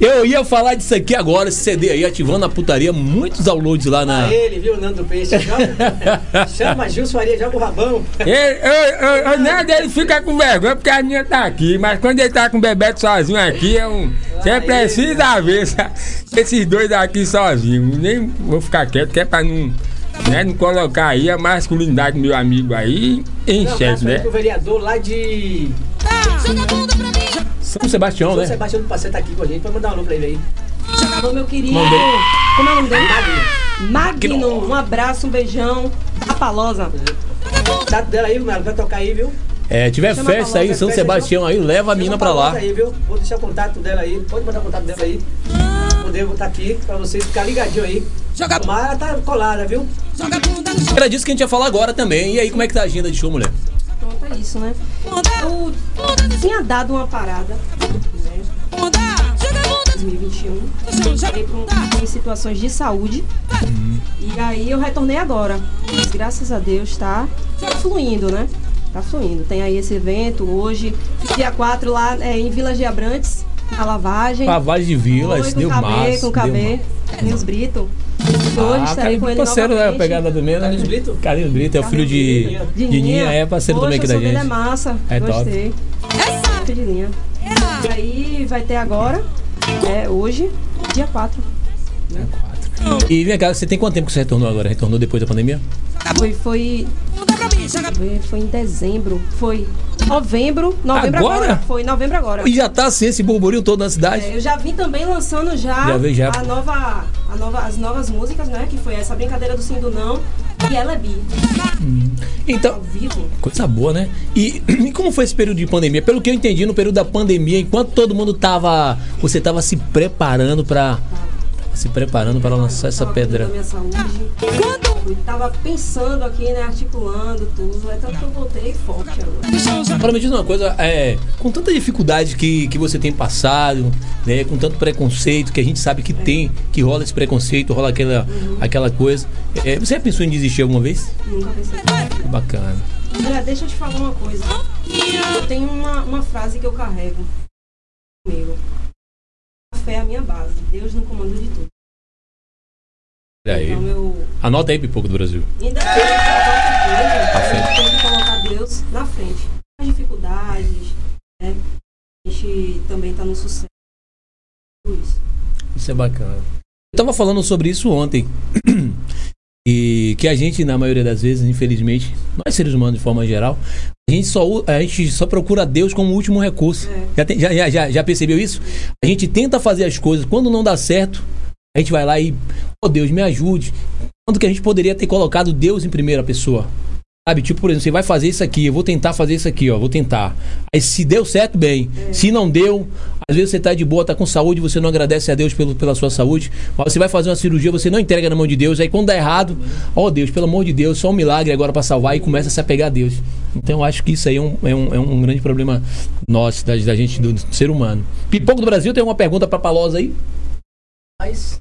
Eu 0.00 0.24
ia 0.24 0.42
falar 0.44 0.74
disso 0.74 0.94
aqui 0.94 1.14
agora, 1.14 1.50
esse 1.50 1.58
CD 1.58 1.90
aí, 1.90 2.04
ativando 2.06 2.46
a 2.46 2.48
putaria, 2.48 2.90
muitos 2.92 3.44
downloads 3.44 3.84
lá 3.86 4.06
na. 4.06 4.26
Ah, 4.26 4.32
ele, 4.34 4.58
viu, 4.58 4.80
Nando 4.80 5.04
Peixe? 5.04 5.38
Joga, 5.38 6.18
chama 6.48 6.88
Gilson 6.88 7.18
Faria, 7.18 7.38
joga 7.38 7.56
o 7.56 7.60
rabão. 7.60 8.02
Ele, 8.18 8.30
eu, 8.30 8.72
eu, 8.72 9.32
eu, 9.32 9.38
nada, 9.38 9.72
ele 9.78 9.90
fica 9.90 10.22
com 10.22 10.38
vergonha 10.38 10.74
porque 10.74 10.88
a 10.88 11.02
minha 11.02 11.22
tá 11.22 11.44
aqui, 11.44 11.76
mas 11.76 12.00
quando 12.00 12.18
ele 12.18 12.30
tá 12.30 12.48
com 12.48 12.56
o 12.56 12.60
Bebeto 12.60 13.00
sozinho 13.00 13.38
aqui, 13.38 13.69
eu, 13.72 14.10
você 14.36 14.50
Aí, 14.50 14.60
precisa 14.60 15.40
ver 15.40 15.68
esses 16.36 16.66
dois 16.66 16.90
aqui 16.92 17.26
sozinhos. 17.26 17.98
Nem 17.98 18.26
vou 18.26 18.60
ficar 18.60 18.86
quieto, 18.86 19.10
que 19.10 19.20
é 19.20 19.24
pra 19.24 19.42
não, 19.42 19.72
né, 20.28 20.44
não 20.44 20.54
colocar 20.54 21.08
aí 21.08 21.30
a 21.30 21.38
masculinidade 21.38 22.16
do 22.16 22.22
meu 22.22 22.36
amigo 22.36 22.74
aí 22.74 23.24
em 23.46 23.66
xeque, 23.66 23.84
abraço 23.84 24.04
né? 24.04 24.18
pro 24.18 24.30
vereador 24.30 24.80
lá 24.80 24.98
de 24.98 25.70
São 27.60 27.88
Sebastião, 27.88 28.30
São 28.30 28.40
né? 28.40 28.46
Sebastião 28.46 28.82
do 28.82 28.88
Passeio 28.88 29.12
tá 29.12 29.18
aqui 29.18 29.34
com 29.34 29.42
a 29.42 29.46
gente, 29.46 29.60
pode 29.60 29.74
mandar 29.74 29.88
um 29.88 29.92
alô 29.92 30.04
pra 30.04 30.14
ele 30.14 30.26
aí. 30.26 30.40
Alô, 31.16 31.32
meu 31.32 31.44
querido. 31.44 31.72
Mandei. 31.72 31.98
Como 32.56 32.68
é 32.68 32.72
o 32.72 32.76
nome 32.76 32.88
dele? 32.88 33.06
Magno. 33.90 34.38
Magno. 34.38 34.68
Um 34.68 34.74
abraço, 34.74 35.26
um 35.26 35.30
beijão. 35.30 35.90
A 36.28 36.34
palosa. 36.34 36.90
Contato 37.66 38.06
dela 38.06 38.28
aí, 38.28 38.38
Melo, 38.38 38.64
vai 38.64 38.74
tocar 38.74 38.96
aí, 38.96 39.14
viu? 39.14 39.32
É, 39.72 39.88
tiver 39.88 40.16
Chama 40.16 40.28
a 40.30 40.32
festa 40.34 40.58
aí, 40.58 40.74
São 40.74 40.88
festa, 40.88 41.02
Sebastião 41.02 41.46
aí, 41.46 41.58
leva 41.60 41.92
a 41.92 41.94
mina 41.94 42.18
pra 42.18 42.34
lá. 42.34 42.52
Aí, 42.52 42.72
viu? 42.72 42.92
Vou 43.06 43.16
deixar 43.16 43.36
o 43.36 43.40
contato 43.40 43.78
dela 43.78 44.00
aí, 44.00 44.18
pode 44.28 44.44
mandar 44.44 44.58
o 44.58 44.62
contato 44.62 44.82
dela 44.82 45.02
aí. 45.02 45.20
Poder 46.02 46.26
botar 46.26 46.46
aqui, 46.46 46.76
pra 46.84 46.96
vocês 46.96 47.22
ficar 47.24 47.44
ligadinho 47.44 47.84
aí. 47.84 48.04
Joga, 48.34 48.60
Mas 48.66 48.84
ela 48.84 48.96
tá 48.96 49.14
colada, 49.24 49.64
viu? 49.66 49.86
joga 50.18 50.40
bunda 50.40 50.74
no 50.74 50.80
chão. 50.80 50.96
Era 50.96 51.08
disso 51.08 51.24
que 51.24 51.30
a 51.30 51.34
gente 51.34 51.40
ia 51.40 51.48
falar 51.48 51.66
agora 51.66 51.94
também. 51.94 52.34
E 52.34 52.40
aí, 52.40 52.50
como 52.50 52.62
é 52.62 52.66
que 52.66 52.74
tá 52.74 52.80
a 52.80 52.84
agenda 52.84 53.08
de 53.12 53.16
show, 53.16 53.30
mulher? 53.30 53.48
Pronto, 54.00 54.34
é 54.34 54.36
isso, 54.36 54.58
né? 54.58 54.74
Eu 55.06 55.72
tinha 56.40 56.62
dado 56.64 56.92
uma 56.94 57.06
parada, 57.06 57.54
né? 57.54 58.40
Bunda, 58.72 58.98
joga 59.40 59.58
a 59.60 59.68
bunda 59.68 59.92
2021. 59.92 60.52
no 60.52 60.64
chão. 61.04 61.12
Entrei 61.14 61.44
um- 61.44 61.46
bunda. 61.46 61.72
em 62.02 62.06
situações 62.06 62.58
de 62.58 62.68
saúde. 62.68 63.22
E 64.20 64.40
aí 64.40 64.68
eu 64.70 64.80
retornei 64.80 65.16
agora. 65.16 65.60
Mas 65.94 66.06
graças 66.06 66.50
a 66.50 66.58
Deus 66.58 66.96
tá 66.96 67.28
fluindo, 67.80 68.32
né? 68.32 68.48
Tá 68.92 69.00
fluindo. 69.02 69.44
Tem 69.44 69.62
aí 69.62 69.76
esse 69.76 69.94
evento 69.94 70.44
hoje, 70.44 70.94
dia 71.36 71.50
4 71.50 71.90
lá 71.92 72.16
é, 72.20 72.38
em 72.38 72.50
Vila 72.50 72.74
de 72.74 72.84
Abrantes, 72.84 73.44
a 73.78 73.84
lavagem. 73.84 74.46
Pavagem 74.46 74.86
de 74.88 74.96
Vila, 74.96 75.36
Foi 75.36 75.40
isso 75.46 75.54
com 75.54 75.60
deu 75.60 75.68
o 75.68 75.72
KB, 75.72 75.80
massa. 75.82 76.20
com 76.20 76.26
o 76.26 76.32
deu 76.32 76.42
KB, 76.42 76.80
Carlinhos 77.10 77.42
Brito. 77.44 77.88
Hoje 78.20 78.80
Ah, 78.80 78.84
estarei 78.84 79.18
com 79.18 79.28
ele 79.28 79.36
parceiro, 79.38 79.68
né? 79.70 79.74
Novamente. 79.76 79.98
pegada 79.98 80.30
também, 80.32 80.54
né? 80.54 80.60
Carlinhos 80.60 80.82
Brito? 80.88 81.18
Carlinhos 81.22 81.52
Brito, 81.52 81.76
é 81.76 81.80
o 81.80 81.84
filho 81.84 82.04
de, 82.06 82.42
Dininha. 82.44 82.66
de 82.90 83.00
Ninha, 83.02 83.32
é 83.32 83.46
parceiro 83.46 83.80
Poxa, 83.80 83.86
também 83.92 83.98
aqui 83.98 84.06
o 84.06 84.08
da 84.08 84.14
dele 84.18 84.32
gente. 84.32 84.40
é 84.40 84.44
massa, 84.44 84.96
É 85.08 85.20
top. 85.20 85.32
gostei. 85.32 85.72
Essa 86.18 86.52
Muito 86.56 86.74
de 86.74 86.80
linha. 86.84 87.08
E 87.84 87.88
aí 87.92 88.46
vai 88.48 88.60
ter 88.62 88.76
agora, 88.76 89.24
é 89.88 90.08
hoje, 90.08 90.50
dia 90.94 91.06
4. 91.06 91.40
E 93.08 93.24
vem 93.24 93.38
cá, 93.38 93.52
você 93.54 93.66
tem 93.66 93.78
quanto 93.78 93.94
tempo 93.94 94.06
que 94.06 94.12
você 94.12 94.20
retornou 94.20 94.48
agora? 94.48 94.68
Retornou 94.68 94.98
depois 94.98 95.20
da 95.20 95.26
pandemia? 95.26 95.60
Foi, 96.18 96.32
foi, 96.32 96.86
foi, 98.22 98.38
em 98.40 98.46
dezembro, 98.46 99.20
foi 99.38 99.66
novembro, 100.06 100.76
novembro 100.84 101.18
Agora? 101.18 101.36
agora. 101.36 101.62
Foi 101.66 101.84
novembro 101.84 102.16
agora. 102.16 102.48
E 102.48 102.54
já 102.54 102.68
tá 102.68 102.86
assim, 102.86 103.06
esse 103.06 103.22
burburinho 103.22 103.62
todo 103.62 103.80
na 103.80 103.90
cidade. 103.90 104.24
É, 104.24 104.36
eu 104.36 104.40
já 104.40 104.56
vim 104.56 104.72
também 104.72 105.04
lançando 105.04 105.56
já, 105.56 105.86
Já 105.86 105.96
veio 105.96 106.14
já. 106.14 106.32
A 106.34 106.42
nova, 106.42 107.04
a 107.30 107.36
nova, 107.36 107.58
as 107.60 107.76
novas 107.76 108.10
músicas, 108.10 108.48
né? 108.48 108.66
Que 108.68 108.78
foi 108.78 108.94
essa 108.94 109.14
brincadeira 109.14 109.56
do 109.56 109.62
sim 109.62 109.74
do 109.74 109.90
não 109.90 110.20
e 110.70 110.76
ela 110.76 110.92
é 110.92 110.96
bi. 110.96 111.16
Então, 112.46 112.74
Ao 112.74 112.82
vivo. 112.82 113.28
Coisa 113.40 113.66
boa, 113.66 113.92
né? 113.92 114.08
E, 114.34 114.62
e 114.68 114.92
como 114.92 115.12
foi 115.12 115.24
esse 115.24 115.34
período 115.34 115.56
de 115.56 115.66
pandemia? 115.66 116.02
Pelo 116.02 116.20
que 116.20 116.28
eu 116.30 116.34
entendi, 116.34 116.66
no 116.66 116.74
período 116.74 116.94
da 116.96 117.04
pandemia, 117.04 117.58
enquanto 117.58 117.90
todo 117.92 118.14
mundo 118.14 118.34
tava. 118.34 118.98
Você 119.22 119.40
tava 119.40 119.62
se 119.62 119.76
preparando 119.76 120.64
pra. 120.64 120.98
Se 121.74 121.88
preparando 121.88 122.40
para 122.40 122.56
lançar 122.56 122.88
essa 122.88 123.06
pedra. 123.06 123.46
minha 123.46 123.64
saúde. 123.64 123.96
Eu 125.06 125.16
tava 125.24 125.50
pensando 125.62 126.24
aqui, 126.24 126.44
né? 126.44 126.62
Articulando 126.62 127.46
tudo. 127.56 127.90
É 127.90 127.96
tanto 127.96 128.18
que 128.18 128.22
eu 128.22 128.30
voltei 128.30 128.74
forte 128.74 129.20
agora. 129.20 129.94
Agora 129.94 130.12
me 130.12 130.20
diz 130.20 130.30
uma 130.30 130.44
coisa, 130.44 130.74
é, 130.78 131.18
com 131.38 131.50
tanta 131.50 131.72
dificuldade 131.72 132.36
que, 132.36 132.68
que 132.68 132.78
você 132.78 132.98
tem 132.98 133.12
passado, 133.12 133.90
né, 134.26 134.44
com 134.44 134.56
tanto 134.56 134.76
preconceito 134.76 135.52
que 135.52 135.60
a 135.60 135.64
gente 135.64 135.78
sabe 135.78 136.02
que 136.02 136.12
tem, 136.12 136.50
que 136.72 136.82
rola 136.82 137.02
esse 137.02 137.14
preconceito, 137.14 137.72
rola 137.72 137.88
aquela, 137.88 138.26
aquela 138.60 138.90
coisa. 138.90 139.26
é, 139.64 139.78
você 139.78 139.94
já 139.94 140.00
pensou 140.00 140.24
em 140.24 140.30
desistir 140.30 140.62
alguma 140.62 140.80
vez? 140.80 141.10
Nunca 141.26 141.50
pensei. 141.50 141.80
Que 142.22 142.28
bacana. 142.28 142.76
Olha, 143.26 143.42
deixa 143.42 143.64
eu 143.64 143.68
te 143.68 143.74
falar 143.74 143.96
uma 143.96 144.12
coisa. 144.12 144.44
Eu 145.34 145.46
tenho 145.46 145.68
uma, 145.68 146.02
uma 146.02 146.22
frase 146.22 146.58
que 146.58 146.66
eu 146.66 146.72
carrego 146.72 147.24
comigo. 148.24 148.56
A 149.74 149.78
fé 149.78 149.94
é 149.94 150.00
a 150.00 150.04
minha 150.04 150.22
base. 150.22 150.54
Deus 150.70 150.94
no 150.94 151.02
comando 151.02 151.34
de 151.34 151.48
tudo. 151.48 151.69
Aí. 153.46 153.70
Então 153.72 153.86
eu 153.86 154.26
Anota 154.42 154.72
aí, 154.72 154.78
Pipoco 154.78 155.08
do 155.08 155.14
Brasil. 155.14 155.42
ainda 155.60 155.80
que 155.80 155.86
colocar 155.86 157.36
À 157.36 157.40
Deus, 157.40 157.48
frente. 157.48 157.76
tenho 157.76 157.90
que 157.90 158.02
colocar 158.02 158.36
Deus 158.48 158.82
na 158.92 159.06
frente. 159.06 159.48
As 159.80 159.86
dificuldades, 159.86 160.92
né? 161.42 161.56
A 162.26 162.30
gente 162.30 162.80
também 162.86 163.14
tá 163.14 163.24
no 163.24 163.34
sucesso. 163.34 163.66
Tudo 164.84 165.00
isso. 165.02 165.18
Isso 165.76 165.90
é 165.90 165.94
bacana. 165.94 166.42
Eu 166.92 166.96
tava 166.98 167.12
falando 167.12 167.42
sobre 167.42 167.68
isso 167.70 167.90
ontem. 167.90 168.26
E 169.68 170.16
que 170.18 170.26
a 170.26 170.34
gente, 170.34 170.64
na 170.64 170.78
maioria 170.78 171.04
das 171.04 171.20
vezes, 171.20 171.46
infelizmente, 171.46 172.14
nós 172.44 172.54
seres 172.54 172.72
humanos 172.72 172.98
de 172.98 173.04
forma 173.04 173.26
geral, 173.26 173.58
a 174.08 174.12
gente 174.12 174.26
só, 174.26 174.42
a 174.66 174.80
gente 174.80 175.10
só 175.10 175.26
procura 175.26 175.66
Deus 175.66 175.92
como 175.92 176.14
último 176.14 176.40
recurso. 176.40 176.88
É. 176.88 177.06
Já, 177.18 177.24
tem- 177.26 177.38
já, 177.38 177.68
já, 177.68 177.90
já 177.90 178.02
percebeu 178.02 178.38
isso? 178.38 178.58
A 179.04 179.06
gente 179.06 179.28
tenta 179.28 179.60
fazer 179.60 179.84
as 179.84 179.98
coisas, 179.98 180.24
quando 180.24 180.48
não 180.50 180.64
dá 180.64 180.78
certo, 180.78 181.22
a 181.76 181.78
gente 181.78 181.92
vai 181.92 182.04
lá 182.04 182.18
e, 182.18 182.34
oh 182.84 182.88
Deus, 182.88 183.10
me 183.12 183.22
ajude. 183.22 183.72
Quando 184.26 184.40
que 184.40 184.46
a 184.46 184.48
gente 184.48 184.60
poderia 184.60 184.92
ter 184.92 185.06
colocado 185.06 185.52
Deus 185.52 185.84
em 185.84 185.88
primeira 185.88 186.22
pessoa? 186.22 186.66
Sabe, 187.28 187.42
tipo, 187.42 187.60
por 187.60 187.70
exemplo, 187.70 187.84
você 187.84 187.90
vai 187.92 188.02
fazer 188.02 188.28
isso 188.28 188.42
aqui, 188.42 188.66
eu 188.66 188.72
vou 188.72 188.82
tentar 188.82 189.12
fazer 189.12 189.34
isso 189.34 189.46
aqui, 189.46 189.70
ó, 189.70 189.78
vou 189.78 189.88
tentar. 189.88 190.34
Aí 190.74 190.80
se 190.80 191.04
deu 191.04 191.24
certo, 191.24 191.56
bem. 191.56 191.88
Se 192.10 192.32
não 192.32 192.50
deu, 192.50 192.88
às 193.28 193.36
vezes 193.36 193.50
você 193.50 193.60
tá 193.60 193.72
de 193.72 193.84
boa, 193.84 194.04
tá 194.04 194.16
com 194.16 194.26
saúde, 194.26 194.60
você 194.60 194.80
não 194.80 194.88
agradece 194.88 195.30
a 195.30 195.36
Deus 195.36 195.54
pelo, 195.54 195.76
pela 195.76 195.94
sua 195.94 196.10
saúde. 196.10 196.50
Mas 196.76 196.92
você 196.92 196.98
vai 196.98 197.08
fazer 197.08 197.30
uma 197.30 197.36
cirurgia, 197.36 197.70
você 197.70 197.88
não 197.88 198.00
entrega 198.00 198.28
na 198.28 198.34
mão 198.34 198.48
de 198.48 198.56
Deus. 198.56 198.80
Aí 198.80 198.88
quando 198.88 199.06
dá 199.06 199.14
errado, 199.14 199.56
ó 199.94 200.10
Deus, 200.10 200.30
pelo 200.30 200.46
amor 200.46 200.64
de 200.64 200.72
Deus, 200.72 200.98
só 200.98 201.10
um 201.10 201.12
milagre 201.12 201.52
agora 201.52 201.72
pra 201.72 201.84
salvar 201.84 202.16
e 202.16 202.20
começa 202.20 202.48
a 202.48 202.50
se 202.50 202.58
apegar 202.58 202.88
a 202.88 202.90
Deus. 202.90 203.14
Então 203.54 203.78
eu 203.78 203.84
acho 203.84 204.02
que 204.02 204.10
isso 204.10 204.28
aí 204.28 204.34
é 204.34 204.40
um, 204.40 204.56
é 204.64 204.74
um, 204.74 204.94
é 204.94 204.98
um 204.98 205.22
grande 205.22 205.40
problema 205.40 205.80
nosso, 206.26 206.66
da, 206.66 206.74
da 206.74 206.96
gente, 206.96 207.20
do, 207.20 207.32
do 207.32 207.54
ser 207.54 207.70
humano. 207.70 208.04
Pipoco 208.28 208.60
do 208.60 208.66
Brasil, 208.66 208.92
tem 208.92 209.02
alguma 209.02 209.14
pergunta 209.14 209.46
pra 209.46 209.58
Palosa 209.58 209.98
aí? 209.98 210.12
Mas. 211.20 211.58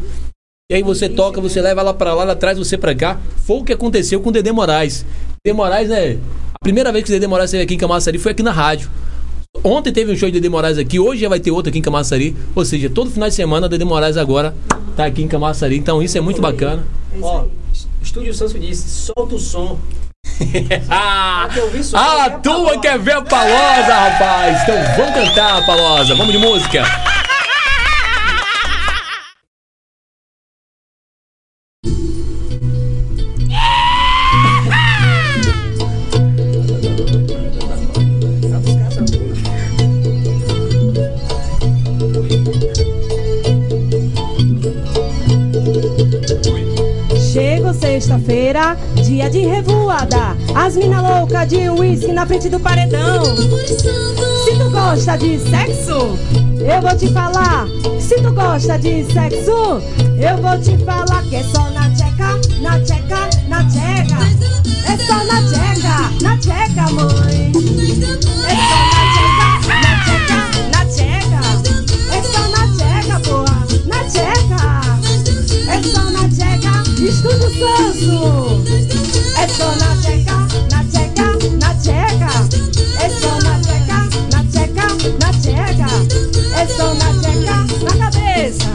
E 0.72 0.74
aí 0.74 0.82
você 0.82 1.08
toca, 1.08 1.40
você 1.40 1.62
leva 1.62 1.82
ela 1.82 1.94
pra 1.94 2.12
lá, 2.16 2.24
ela 2.24 2.36
traz 2.36 2.58
você 2.58 2.76
pra 2.76 2.96
cá. 2.96 3.20
Foi 3.46 3.58
o 3.58 3.64
que 3.64 3.74
aconteceu 3.74 4.20
com 4.20 4.30
o 4.30 4.32
Dedê 4.32 4.52
Moraes. 4.52 5.06
Dedê 5.46 5.56
Moraes, 5.56 5.90
né? 5.90 6.18
A 6.56 6.64
primeira 6.64 6.92
vez 6.92 7.06
que 7.06 7.12
o 7.12 7.14
Dedê 7.14 7.28
Moraes 7.28 7.50
esteve 7.50 7.66
aqui 7.66 7.76
em 7.76 7.78
Camaçari 7.78 8.18
foi 8.18 8.32
aqui 8.32 8.42
na 8.42 8.52
rádio. 8.52 8.90
Ontem 9.64 9.92
teve 9.92 10.12
um 10.12 10.16
show 10.16 10.30
de 10.30 10.34
Dedê 10.34 10.48
Moraes 10.48 10.78
aqui, 10.78 11.00
hoje 11.00 11.22
já 11.22 11.30
vai 11.30 11.40
ter 11.40 11.52
outro 11.52 11.70
aqui 11.70 11.80
em 11.80 11.82
Camaçari. 11.82 12.36
Ou 12.56 12.64
seja, 12.64 12.90
todo 12.90 13.10
final 13.10 13.28
de 13.28 13.36
semana 13.36 13.68
Dedê 13.68 13.84
Moraes 13.84 14.16
agora 14.16 14.56
tá 14.96 15.06
aqui 15.06 15.22
em 15.22 15.28
Camaçari. 15.28 15.78
Então 15.78 16.02
isso 16.02 16.18
é 16.18 16.22
muito 16.22 16.42
bacana. 16.42 16.86
Ó, 17.22 17.46
Estúdio 18.02 18.34
Sanso 18.34 18.58
disse, 18.58 18.88
solta 18.88 19.36
o 19.36 19.40
som. 19.40 19.80
Ah, 20.90 21.48
a 21.94 22.26
É 22.26 22.30
tua 22.30 22.80
quer 22.80 22.98
ver 23.00 23.14
a 23.14 23.22
Palosa, 23.22 23.94
rapaz. 23.94 24.62
Então 24.64 24.76
vamos 24.98 25.14
cantar, 25.14 25.66
Palosa. 25.66 26.16
Vamos 26.16 26.32
de 26.32 26.38
música. 26.38 26.84
Sexta-feira, 48.10 48.76
dia 48.96 49.30
de 49.30 49.42
revoada. 49.46 50.36
As 50.56 50.76
mina 50.76 51.00
louca 51.00 51.46
de 51.46 51.70
uísque 51.70 52.12
na 52.12 52.26
frente 52.26 52.50
do 52.50 52.60
paredão. 52.60 53.24
Se 53.24 54.56
tu 54.58 54.68
gosta 54.72 55.16
de 55.16 55.38
sexo, 55.38 56.18
eu 56.58 56.82
vou 56.82 56.98
te 56.98 57.08
falar. 57.14 57.68
Se 58.00 58.16
tu 58.16 58.32
gosta 58.34 58.80
de 58.80 59.06
sexo, 59.14 59.80
eu 60.18 60.38
vou 60.42 60.60
te 60.60 60.76
falar 60.84 61.22
que 61.30 61.36
é 61.36 61.44
só 61.44 61.70
na 61.70 61.88
tcheca, 61.92 62.42
na 62.60 62.80
tcheca, 62.80 63.30
na 63.48 63.64
tcheca. 63.66 64.18
É 64.92 64.98
só 64.98 65.24
na 65.26 65.44
tcheca, 65.44 66.24
na 66.24 66.38
tcheca, 66.40 66.90
mãe. 66.92 67.52
É 68.48 68.56
só 68.56 68.89
sanso. 77.60 78.64
É 79.38 79.48
só 79.48 79.68
na 79.76 79.96
tcheca, 80.02 80.38
na 80.72 80.84
tcheca, 80.86 81.28
na 81.60 81.74
tcheca. 81.76 82.32
É 83.02 83.10
só 83.10 83.32
na 83.44 83.60
tcheca, 83.60 84.00
na 84.32 84.44
tcheca, 84.46 84.88
na 85.20 85.30
tcheca. 85.34 85.90
É 86.56 86.68
só 86.68 86.94
na 86.94 87.10
tcheca, 87.20 87.56
na 87.84 87.94
cabeça. 88.06 88.70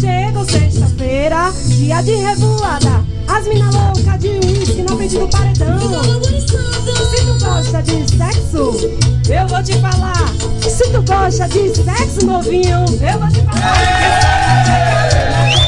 Chegou 0.00 0.44
sexta-feira, 0.44 1.52
dia 1.66 2.00
de 2.02 2.14
revoada. 2.14 3.04
As 3.26 3.46
mina 3.46 3.70
louca 3.70 4.16
de 4.18 4.28
uísque 4.28 4.82
na 4.82 4.96
frente 4.96 5.18
do 5.18 5.28
paredão. 5.28 5.78
Se 7.10 7.24
tu 7.26 7.44
gosta 7.44 7.82
de 7.82 8.06
sexo, 8.16 8.98
eu 9.28 9.48
vou 9.48 9.62
te 9.62 9.78
falar. 9.80 10.28
Se 10.62 10.84
tu 10.90 11.02
gosta 11.02 11.48
de 11.48 11.74
sexo, 11.74 12.24
novinho, 12.24 12.84
eu 12.86 13.18
vou 13.18 13.28
te 13.28 13.42
falar. 13.42 13.82
É. 15.64 15.67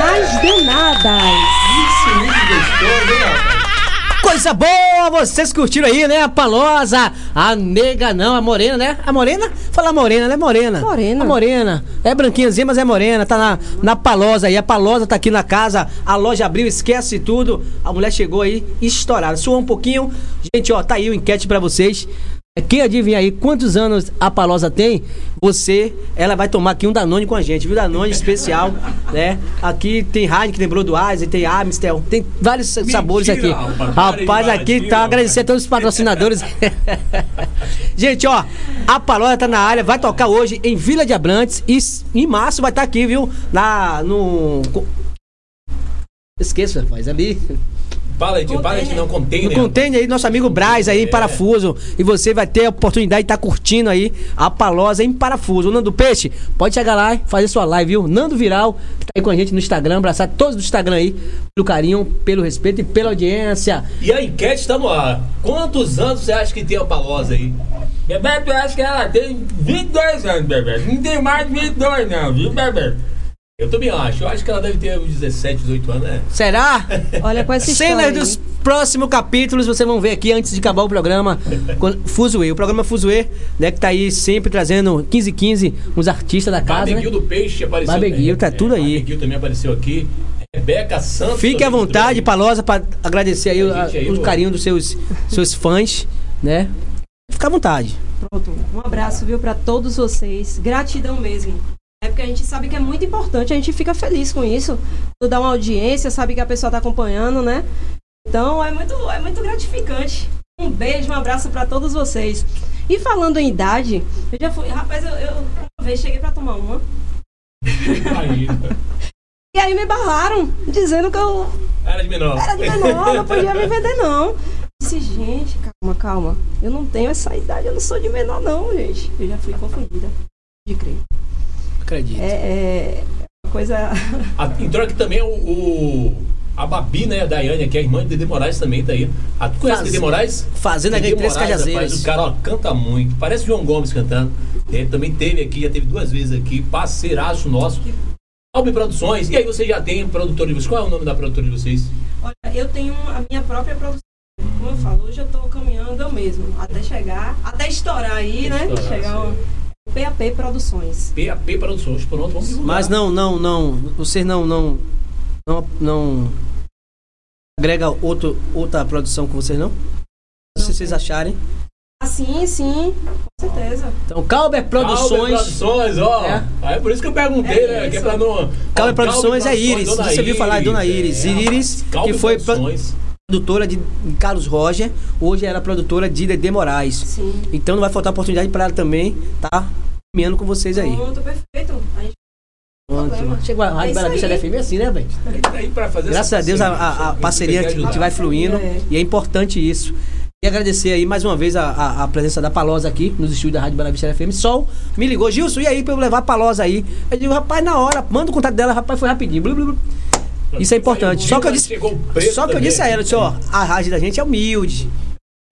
Nas 0.00 0.32
danadas. 0.40 1.22
Coisa 4.22 4.54
boa, 4.54 5.10
vocês 5.10 5.52
curtiram 5.52 5.86
aí, 5.86 6.08
né? 6.08 6.22
A 6.22 6.28
Palosa, 6.28 7.12
a 7.34 7.54
nega 7.54 8.14
não, 8.14 8.34
a 8.34 8.40
morena, 8.40 8.78
né? 8.78 8.96
A 9.04 9.12
morena? 9.12 9.52
Fala 9.70 9.92
morena, 9.92 10.26
né? 10.26 10.38
Morena. 10.38 10.80
Morena. 10.80 11.22
A 11.22 11.26
morena. 11.26 11.84
É 12.02 12.14
branquinhazinha, 12.14 12.64
mas 12.64 12.78
é 12.78 12.84
morena. 12.84 13.26
Tá 13.26 13.36
na, 13.36 13.58
na 13.82 13.94
Palosa 13.94 14.46
aí. 14.46 14.56
A 14.56 14.62
Palosa 14.62 15.06
tá 15.06 15.16
aqui 15.16 15.30
na 15.30 15.42
casa. 15.42 15.86
A 16.06 16.16
loja 16.16 16.46
abriu, 16.46 16.66
esquece 16.66 17.18
tudo. 17.18 17.62
A 17.84 17.92
mulher 17.92 18.10
chegou 18.10 18.40
aí 18.40 18.64
estourada. 18.80 19.36
Suou 19.36 19.58
um 19.58 19.66
pouquinho. 19.66 20.10
Gente, 20.54 20.72
ó, 20.72 20.82
tá 20.82 20.94
aí 20.94 21.10
o 21.10 21.14
enquete 21.14 21.46
pra 21.46 21.58
vocês. 21.58 22.08
Quem 22.60 22.82
adivinha 22.82 23.18
aí 23.18 23.30
quantos 23.30 23.76
anos 23.76 24.12
a 24.18 24.30
Palosa 24.30 24.70
tem? 24.70 25.02
Você, 25.42 25.92
ela 26.14 26.34
vai 26.34 26.48
tomar 26.48 26.72
aqui 26.72 26.86
um 26.86 26.92
Danone 26.92 27.26
com 27.26 27.34
a 27.34 27.42
gente, 27.42 27.66
viu? 27.66 27.74
Danone 27.74 28.10
especial, 28.10 28.72
né? 29.12 29.38
Aqui 29.62 30.02
tem 30.02 30.24
Heineken, 30.24 30.52
tem 30.52 30.68
Brodoise, 30.68 31.26
tem 31.26 31.46
Amstel, 31.46 32.02
tem 32.08 32.24
vários 32.40 32.68
sabores 32.68 33.28
aqui. 33.28 33.50
rapaz, 33.50 33.96
Rapaz, 33.96 34.48
aqui 34.48 34.88
tá, 34.88 35.04
agradecer 35.04 35.40
a 35.40 35.44
todos 35.44 35.62
os 35.62 35.68
patrocinadores. 35.68 36.40
gente, 37.96 38.26
ó, 38.26 38.44
a 38.86 39.00
Palosa 39.00 39.36
tá 39.36 39.48
na 39.48 39.60
área, 39.60 39.82
vai 39.82 39.98
tocar 39.98 40.26
hoje 40.26 40.60
em 40.62 40.76
Vila 40.76 41.06
de 41.06 41.12
Abrantes 41.12 41.64
e 41.66 41.78
em 42.14 42.26
março 42.26 42.60
vai 42.60 42.70
estar 42.70 42.82
aqui, 42.82 43.06
viu? 43.06 43.30
Na, 43.52 44.02
no... 44.02 44.62
Esqueça, 46.40 46.80
rapaz, 46.80 47.06
ali. 47.06 47.38
Pallet, 48.20 48.46
pallet 48.60 48.94
não 48.94 49.08
contém, 49.08 49.48
No 49.48 49.54
container 49.54 49.98
aí, 49.98 50.06
nosso 50.06 50.26
amigo 50.26 50.50
Braz 50.50 50.90
aí 50.90 51.04
em 51.04 51.06
Parafuso. 51.06 51.74
E 51.98 52.02
você 52.02 52.34
vai 52.34 52.46
ter 52.46 52.66
a 52.66 52.68
oportunidade 52.68 53.22
de 53.22 53.24
estar 53.24 53.38
curtindo 53.38 53.88
aí 53.88 54.12
a 54.36 54.50
Palosa 54.50 55.02
em 55.02 55.10
Parafuso. 55.10 55.70
O 55.70 55.72
Nando 55.72 55.90
Peixe, 55.90 56.30
pode 56.58 56.74
chegar 56.74 56.94
lá 56.94 57.14
e 57.14 57.20
fazer 57.26 57.48
sua 57.48 57.64
live, 57.64 57.92
viu? 57.92 58.06
Nando 58.06 58.36
Viral, 58.36 58.74
que 58.74 59.06
tá 59.06 59.12
aí 59.16 59.22
com 59.22 59.30
a 59.30 59.34
gente 59.34 59.54
no 59.54 59.58
Instagram. 59.58 59.96
Abraçar 59.96 60.28
todos 60.28 60.54
do 60.54 60.60
Instagram 60.60 60.96
aí, 60.96 61.16
pelo 61.54 61.64
carinho, 61.64 62.04
pelo 62.22 62.42
respeito 62.42 62.82
e 62.82 62.84
pela 62.84 63.08
audiência. 63.08 63.84
E 64.02 64.12
a 64.12 64.22
enquete 64.22 64.68
tá 64.68 64.76
no 64.76 64.90
ar. 64.90 65.22
Quantos 65.42 65.98
anos 65.98 66.20
você 66.20 66.32
acha 66.32 66.52
que 66.52 66.62
tem 66.62 66.76
a 66.76 66.84
Palosa 66.84 67.32
aí? 67.32 67.54
Bebeto, 68.06 68.50
eu 68.50 68.56
acho 68.58 68.74
que 68.76 68.82
ela 68.82 69.08
tem 69.08 69.46
22 69.60 70.26
anos, 70.26 70.44
Bebeto. 70.44 70.86
Não 70.86 70.98
tem 70.98 71.22
mais 71.22 71.48
de 71.48 71.58
22, 71.58 72.10
não, 72.10 72.34
viu, 72.34 72.50
Bebeto? 72.50 72.98
Eu 73.60 73.68
também 73.68 73.90
acho. 73.90 74.24
Eu 74.24 74.28
acho 74.28 74.42
que 74.42 74.50
ela 74.50 74.60
deve 74.62 74.78
ter 74.78 74.98
uns 74.98 75.08
17, 75.20 75.58
18 75.62 75.92
anos, 75.92 76.02
né? 76.04 76.20
Será? 76.30 76.86
Olha 77.22 77.44
com 77.44 77.52
essa 77.52 77.66
Cenas 77.74 78.06
história. 78.06 78.18
dos 78.20 78.40
próximos 78.64 79.08
capítulos, 79.10 79.66
vocês 79.66 79.86
vão 79.86 80.00
ver 80.00 80.12
aqui 80.12 80.32
antes 80.32 80.50
de 80.52 80.58
acabar 80.60 80.82
o 80.82 80.88
programa. 80.88 81.38
Fuzuê. 82.06 82.50
O 82.50 82.56
programa 82.56 82.82
Fuzuê, 82.82 83.26
né, 83.58 83.70
que 83.70 83.78
tá 83.78 83.88
aí 83.88 84.10
sempre 84.10 84.50
trazendo 84.50 85.06
15 85.10 85.30
15 85.32 85.74
uns 85.94 86.08
artistas 86.08 86.50
da 86.52 86.62
casa. 86.62 86.86
Barbeguil 86.86 87.10
Né? 87.10 87.18
do 87.18 87.22
Peixe 87.22 87.64
apareceu. 87.64 87.92
Barbeguil, 87.92 88.36
tá 88.36 88.46
É, 88.46 88.50
tudo 88.50 88.74
aí. 88.74 88.82
Barbeguil 88.94 89.18
também 89.20 89.36
apareceu 89.36 89.72
aqui. 89.74 90.08
Rebeca 90.56 90.98
Santos. 90.98 91.38
Fique 91.40 91.62
à 91.62 91.68
vontade. 91.70 92.22
Palosa, 92.22 92.62
para 92.62 92.82
agradecer 93.04 93.50
aí, 93.50 93.60
A 93.70 93.84
aí, 93.84 94.10
o 94.10 94.20
carinho 94.20 94.50
dos 94.50 94.62
seus, 94.62 94.96
seus 95.28 95.52
fãs, 95.54 96.08
né? 96.42 96.68
Fica 97.30 97.46
à 97.46 97.50
vontade. 97.50 97.94
Pronto. 98.28 98.52
Um 98.74 98.80
abraço, 98.80 99.24
viu, 99.26 99.38
pra 99.38 99.54
todos 99.54 99.96
vocês. 99.96 100.58
Gratidão 100.58 101.20
mesmo. 101.20 101.54
Porque 102.10 102.22
a 102.22 102.26
gente 102.26 102.44
sabe 102.44 102.68
que 102.68 102.76
é 102.76 102.80
muito 102.80 103.04
importante, 103.04 103.52
a 103.52 103.56
gente 103.56 103.72
fica 103.72 103.94
feliz 103.94 104.32
com 104.32 104.44
isso. 104.44 104.78
Dá 105.28 105.38
uma 105.40 105.50
audiência, 105.50 106.10
sabe 106.10 106.34
que 106.34 106.40
a 106.40 106.46
pessoa 106.46 106.70
tá 106.70 106.78
acompanhando, 106.78 107.40
né? 107.42 107.64
Então 108.26 108.62
é 108.62 108.70
muito, 108.72 108.94
é 109.10 109.20
muito 109.20 109.40
gratificante. 109.40 110.28
Um 110.60 110.70
beijo, 110.70 111.10
um 111.10 111.14
abraço 111.14 111.48
pra 111.50 111.64
todos 111.64 111.92
vocês. 111.92 112.44
E 112.88 112.98
falando 112.98 113.38
em 113.38 113.48
idade, 113.48 114.04
eu 114.32 114.38
já 114.40 114.50
fui. 114.50 114.68
Rapaz, 114.68 115.04
eu, 115.04 115.12
eu 115.12 115.36
uma 115.78 115.84
vez 115.84 116.00
cheguei 116.00 116.18
pra 116.18 116.32
tomar 116.32 116.56
uma. 116.56 116.80
E 119.52 119.58
aí 119.58 119.74
me 119.74 119.84
barraram, 119.84 120.46
dizendo 120.68 121.10
que 121.10 121.18
eu 121.18 121.44
Era 121.84 122.04
de 122.04 122.08
menor. 122.08 122.38
era 122.38 122.54
de 122.54 122.70
menor, 122.70 123.14
não 123.14 123.26
podia 123.26 123.52
me 123.52 123.66
vender, 123.66 123.96
não. 123.96 124.36
Disse, 124.80 125.00
gente, 125.00 125.58
calma, 125.58 125.94
calma. 125.96 126.36
Eu 126.62 126.70
não 126.70 126.86
tenho 126.86 127.10
essa 127.10 127.34
idade, 127.36 127.66
eu 127.66 127.72
não 127.72 127.80
sou 127.80 127.98
de 127.98 128.08
menor, 128.08 128.40
não, 128.40 128.72
gente. 128.72 129.10
Eu 129.18 129.26
já 129.26 129.36
fui 129.38 129.52
confundida. 129.54 130.08
De 130.68 130.76
crer. 130.76 130.98
Acredito. 131.90 132.20
É, 132.20 132.24
é 133.02 133.04
uma 133.44 133.52
coisa. 133.52 133.76
A, 134.38 134.46
entrou 134.62 134.84
aqui 134.84 134.94
também 134.94 135.20
o, 135.22 135.26
o- 135.26 136.16
a 136.56 136.66
Babi, 136.66 137.06
né? 137.06 137.22
A 137.22 137.26
Daiane, 137.26 137.68
que 137.68 137.76
é 137.78 137.80
a 137.80 137.84
irmã 137.84 138.02
de 138.02 138.08
Dede 138.10 138.26
Moraes 138.26 138.58
também 138.58 138.84
tá 138.84 138.92
aí. 138.92 139.10
A, 139.40 139.48
tu 139.48 139.58
conhece 139.58 139.80
Faz- 139.80 139.90
Dede 139.90 140.00
Moraes? 140.00 140.46
Fazenda 140.54 140.96
Dede 141.00 141.08
Gangue 141.10 141.18
Três 141.18 141.36
Cajazeiras. 141.36 141.82
rapaz, 141.90 142.00
O 142.00 142.04
cara 142.04 142.22
ó, 142.22 142.32
canta 142.42 142.72
muito. 142.74 143.16
Parece 143.16 143.44
João 143.46 143.64
Gomes 143.64 143.92
cantando. 143.92 144.30
Ele 144.70 144.86
também 144.88 145.12
teve 145.12 145.40
aqui, 145.42 145.62
já 145.62 145.70
teve 145.70 145.86
duas 145.86 146.12
vezes 146.12 146.38
aqui. 146.38 146.62
Parceiraço 146.62 147.48
nosso. 147.48 147.80
Albi 148.54 148.72
Produções. 148.72 149.28
E 149.30 149.36
aí 149.36 149.44
você 149.44 149.66
já 149.66 149.80
tem 149.80 150.06
produtor 150.08 150.46
de 150.46 150.52
vocês. 150.54 150.66
Qual 150.68 150.84
é 150.84 150.86
o 150.86 150.90
nome 150.90 151.04
da 151.04 151.14
produtora 151.14 151.44
de 151.44 151.50
vocês? 151.52 151.86
Olha, 152.22 152.34
eu 152.54 152.68
tenho 152.68 152.94
a 153.08 153.24
minha 153.28 153.42
própria 153.42 153.74
produção. 153.74 154.00
Como 154.58 154.70
eu 154.70 154.76
falo, 154.76 155.04
hoje 155.04 155.20
eu 155.20 155.26
tô 155.28 155.38
caminhando 155.48 156.00
eu 156.02 156.12
mesmo. 156.12 156.44
Até 156.58 156.82
chegar, 156.82 157.36
até 157.42 157.68
estourar 157.68 158.12
aí, 158.16 158.48
né? 158.50 158.66
Estourar, 158.66 158.88
chegar 158.88 159.26
PAP 159.94 160.34
Produções. 160.36 161.12
PAP 161.14 161.58
Produções. 161.58 162.04
Pronto, 162.04 162.28
vamos 162.32 162.48
divulgar. 162.48 162.66
Mas 162.76 162.88
não, 162.88 163.10
não, 163.10 163.38
não. 163.38 163.72
Vocês 163.96 164.24
não, 164.24 164.46
não. 164.46 164.78
Não. 165.46 165.66
não 165.80 166.32
agrega 167.58 167.90
outro, 168.02 168.36
outra 168.54 168.84
produção 168.84 169.26
com 169.26 169.34
vocês, 169.34 169.58
não? 169.58 169.70
Se 170.58 170.72
vocês 170.72 170.92
acharem. 170.92 171.36
Ah, 172.02 172.06
sim, 172.06 172.46
sim, 172.46 172.94
com 173.04 173.46
certeza. 173.50 173.92
Então, 174.06 174.24
Calber 174.24 174.62
Calber 174.66 174.70
Produções. 174.70 175.34
Produções, 175.34 175.98
ó. 175.98 176.24
É. 176.24 176.44
É 176.62 176.80
por 176.80 176.90
isso 176.92 177.02
que 177.02 177.08
eu 177.08 177.12
perguntei, 177.12 177.64
É 177.64 177.80
né? 177.82 177.90
Que 177.90 177.98
é 177.98 178.00
pra 178.00 178.16
não. 178.16 178.50
Calber 178.74 178.92
Ó, 178.92 178.94
Produções 178.94 179.44
é 179.44 179.54
Iris. 179.54 179.86
Dona 179.88 180.04
Você 180.04 180.18
ouviu 180.20 180.34
falar 180.36 180.60
de 180.60 180.64
Dona 180.64 180.84
Iris. 180.86 181.24
é, 181.26 181.28
Iris, 181.28 181.84
Calber 181.90 182.12
que 182.14 182.18
foi 182.18 182.36
pro- 182.36 182.44
Produções. 182.46 182.94
Produtora 183.30 183.66
de 183.66 183.78
Carlos 184.18 184.46
Roger. 184.46 184.90
Hoje 185.20 185.46
ela 185.46 185.58
é 185.58 185.60
produtora 185.60 186.10
de 186.10 186.26
Dedê 186.26 186.50
Moraes. 186.50 186.96
Sim. 186.96 187.32
Então 187.52 187.76
não 187.76 187.80
vai 187.80 187.90
faltar 187.90 188.10
oportunidade 188.12 188.48
para 188.48 188.64
ela 188.64 188.72
também 188.72 189.16
tá 189.40 189.66
caminhando 190.12 190.36
com 190.36 190.44
vocês 190.44 190.76
aí. 190.76 190.94
Pronto, 190.96 191.20
perfeito. 191.20 191.80
A 191.96 192.00
gente 192.02 192.12
Pronto. 192.90 193.44
Chegou 193.44 193.64
a 193.64 193.68
É 193.68 193.70
Rádio 193.70 193.90
isso 193.92 193.94
Bela 194.00 194.08
Vista 194.10 194.28
da 194.28 194.36
FM 194.38 194.54
assim, 194.58 194.78
né, 194.78 194.90
velho? 194.90 195.06
Tá 195.72 196.00
Graças 196.00 196.32
a 196.32 196.40
Deus 196.40 196.60
a, 196.60 196.70
parceria, 196.70 196.84
a- 196.84 197.08
a 197.10 197.14
parceria 197.14 197.64
que, 197.64 197.86
que 197.86 197.98
vai 198.00 198.10
fluindo 198.10 198.56
É. 198.56 198.80
e 198.90 198.96
é 198.96 199.00
importante 199.00 199.60
isso. 199.60 199.94
E 200.42 200.48
agradecer 200.48 200.90
aí 200.92 201.06
mais 201.06 201.24
uma 201.24 201.36
vez 201.36 201.54
a, 201.54 201.66
a- 201.70 202.02
a 202.02 202.08
presença 202.08 202.40
da 202.42 202.50
Palosa 202.50 202.88
aqui 202.88 203.14
nos 203.16 203.30
estúdios 203.30 203.52
da 203.52 203.60
Rádio 203.60 203.76
Bela 203.76 203.92
Vista 203.92 204.12
FM. 204.12 204.32
Sol 204.32 204.66
me 204.96 205.06
ligou, 205.06 205.30
Gilson, 205.30 205.60
e 205.60 205.66
aí 205.68 205.84
pra 205.84 205.94
eu 205.94 205.98
levar 205.98 206.18
a 206.18 206.22
Palosa 206.22 206.64
aí? 206.64 206.84
Eu 207.10 207.16
digo, 207.18 207.32
rapaz, 207.32 207.62
na 207.64 207.78
hora, 207.78 208.04
manda 208.10 208.32
o 208.32 208.34
contato 208.34 208.54
dela, 208.54 208.72
rapaz, 208.72 208.98
foi 208.98 209.08
rapidinho. 209.08 209.40
Blu, 209.42 209.54
blu, 209.54 209.64
blu. 209.66 209.78
Isso 210.58 210.74
é 210.74 210.76
importante. 210.76 211.26
Só 211.26 211.40
que 211.40 211.48
eu 211.48 211.52
disse, 211.52 211.78
só 212.32 212.46
que 212.46 212.56
eu 212.56 212.60
disse 212.60 212.82
a 212.82 212.88
ela, 212.88 213.02
disse, 213.02 213.14
ó, 213.14 213.34
a 213.52 213.64
rádio 213.64 213.90
da 213.90 213.98
gente 213.98 214.18
é 214.18 214.22
humilde. 214.22 214.90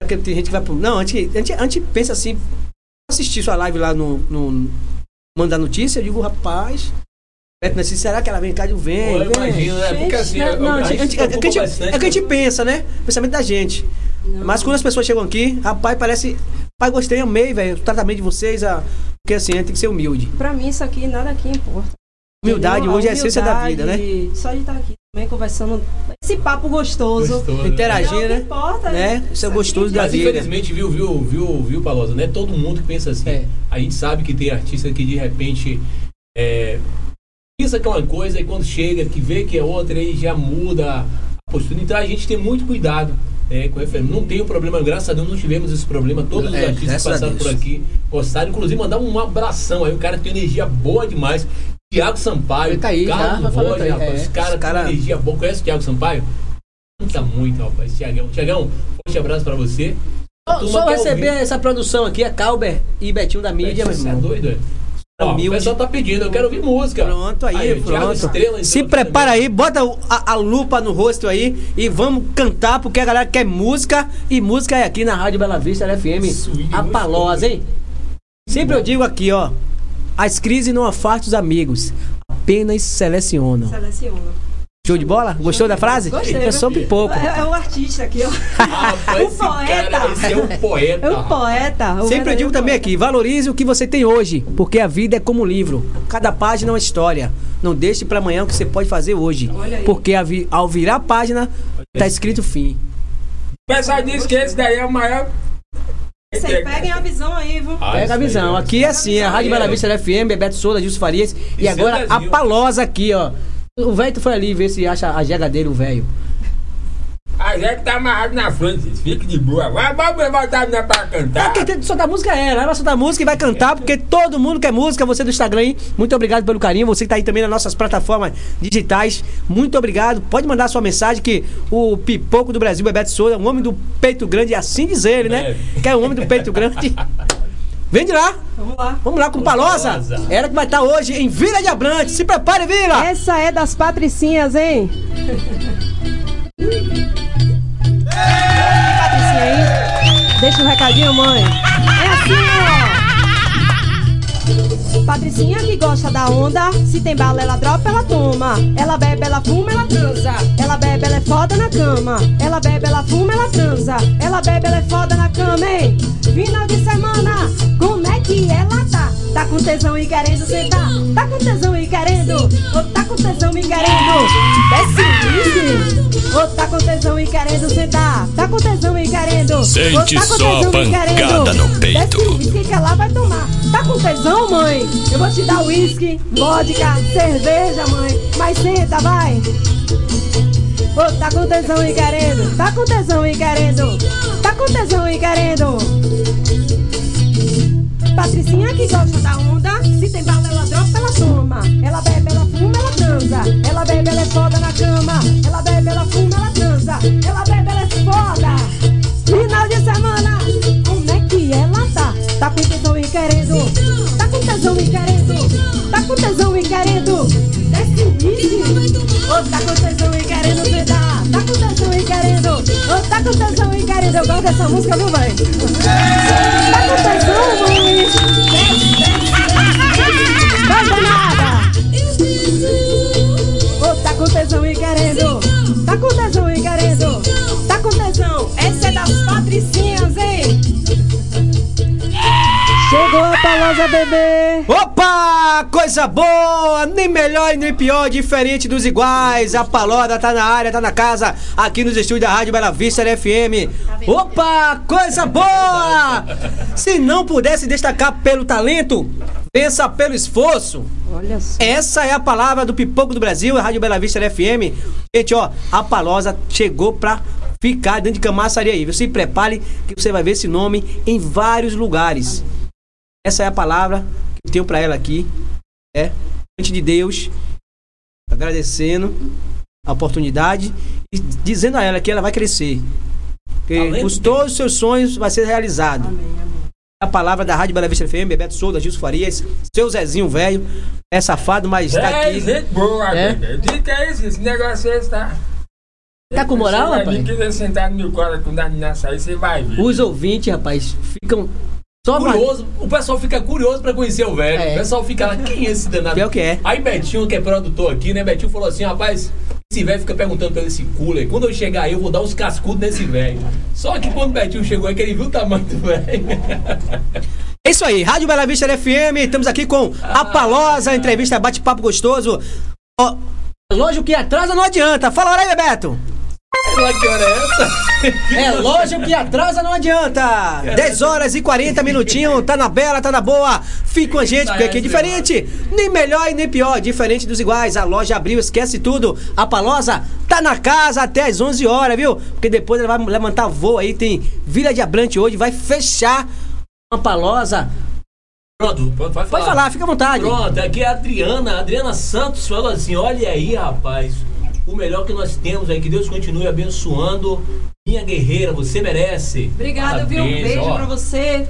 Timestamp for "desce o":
217.69-218.09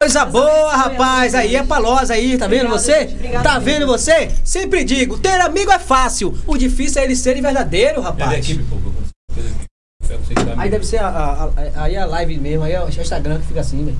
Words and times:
Coisa 0.00 0.24
boa, 0.24 0.74
rapaz. 0.74 1.34
Aí 1.34 1.54
é 1.56 1.62
Palosa 1.62 2.14
aí, 2.14 2.38
tá 2.38 2.46
vendo 2.46 2.66
Obrigada, 2.72 2.78
você? 2.82 3.00
gente. 3.00 3.14
Obrigada 3.16 3.44
Tá 3.50 3.58
vendo 3.58 3.86
você? 3.86 4.30
Sempre 4.44 4.82
digo, 4.84 5.18
ter 5.18 5.38
amigo 5.40 5.70
é 5.70 5.78
fácil. 5.78 6.34
O 6.46 6.56
difícil 6.56 7.02
é 7.02 7.04
ele 7.04 7.16
ser 7.16 7.40
verdadeiro, 7.42 8.00
rapaz. 8.00 8.46
Aí 10.56 10.70
deve 10.70 10.86
ser 10.86 10.98
a, 10.98 11.08
a- 11.08 11.44
a- 11.44 11.82
aí 11.84 11.96
a 11.96 12.06
live 12.06 12.38
mesmo, 12.38 12.64
aí 12.64 12.72
é 12.72 12.82
o 12.82 12.88
Instagram 12.88 13.40
que 13.40 13.46
fica 13.48 13.60
assim, 13.60 13.84
velho. 13.84 13.96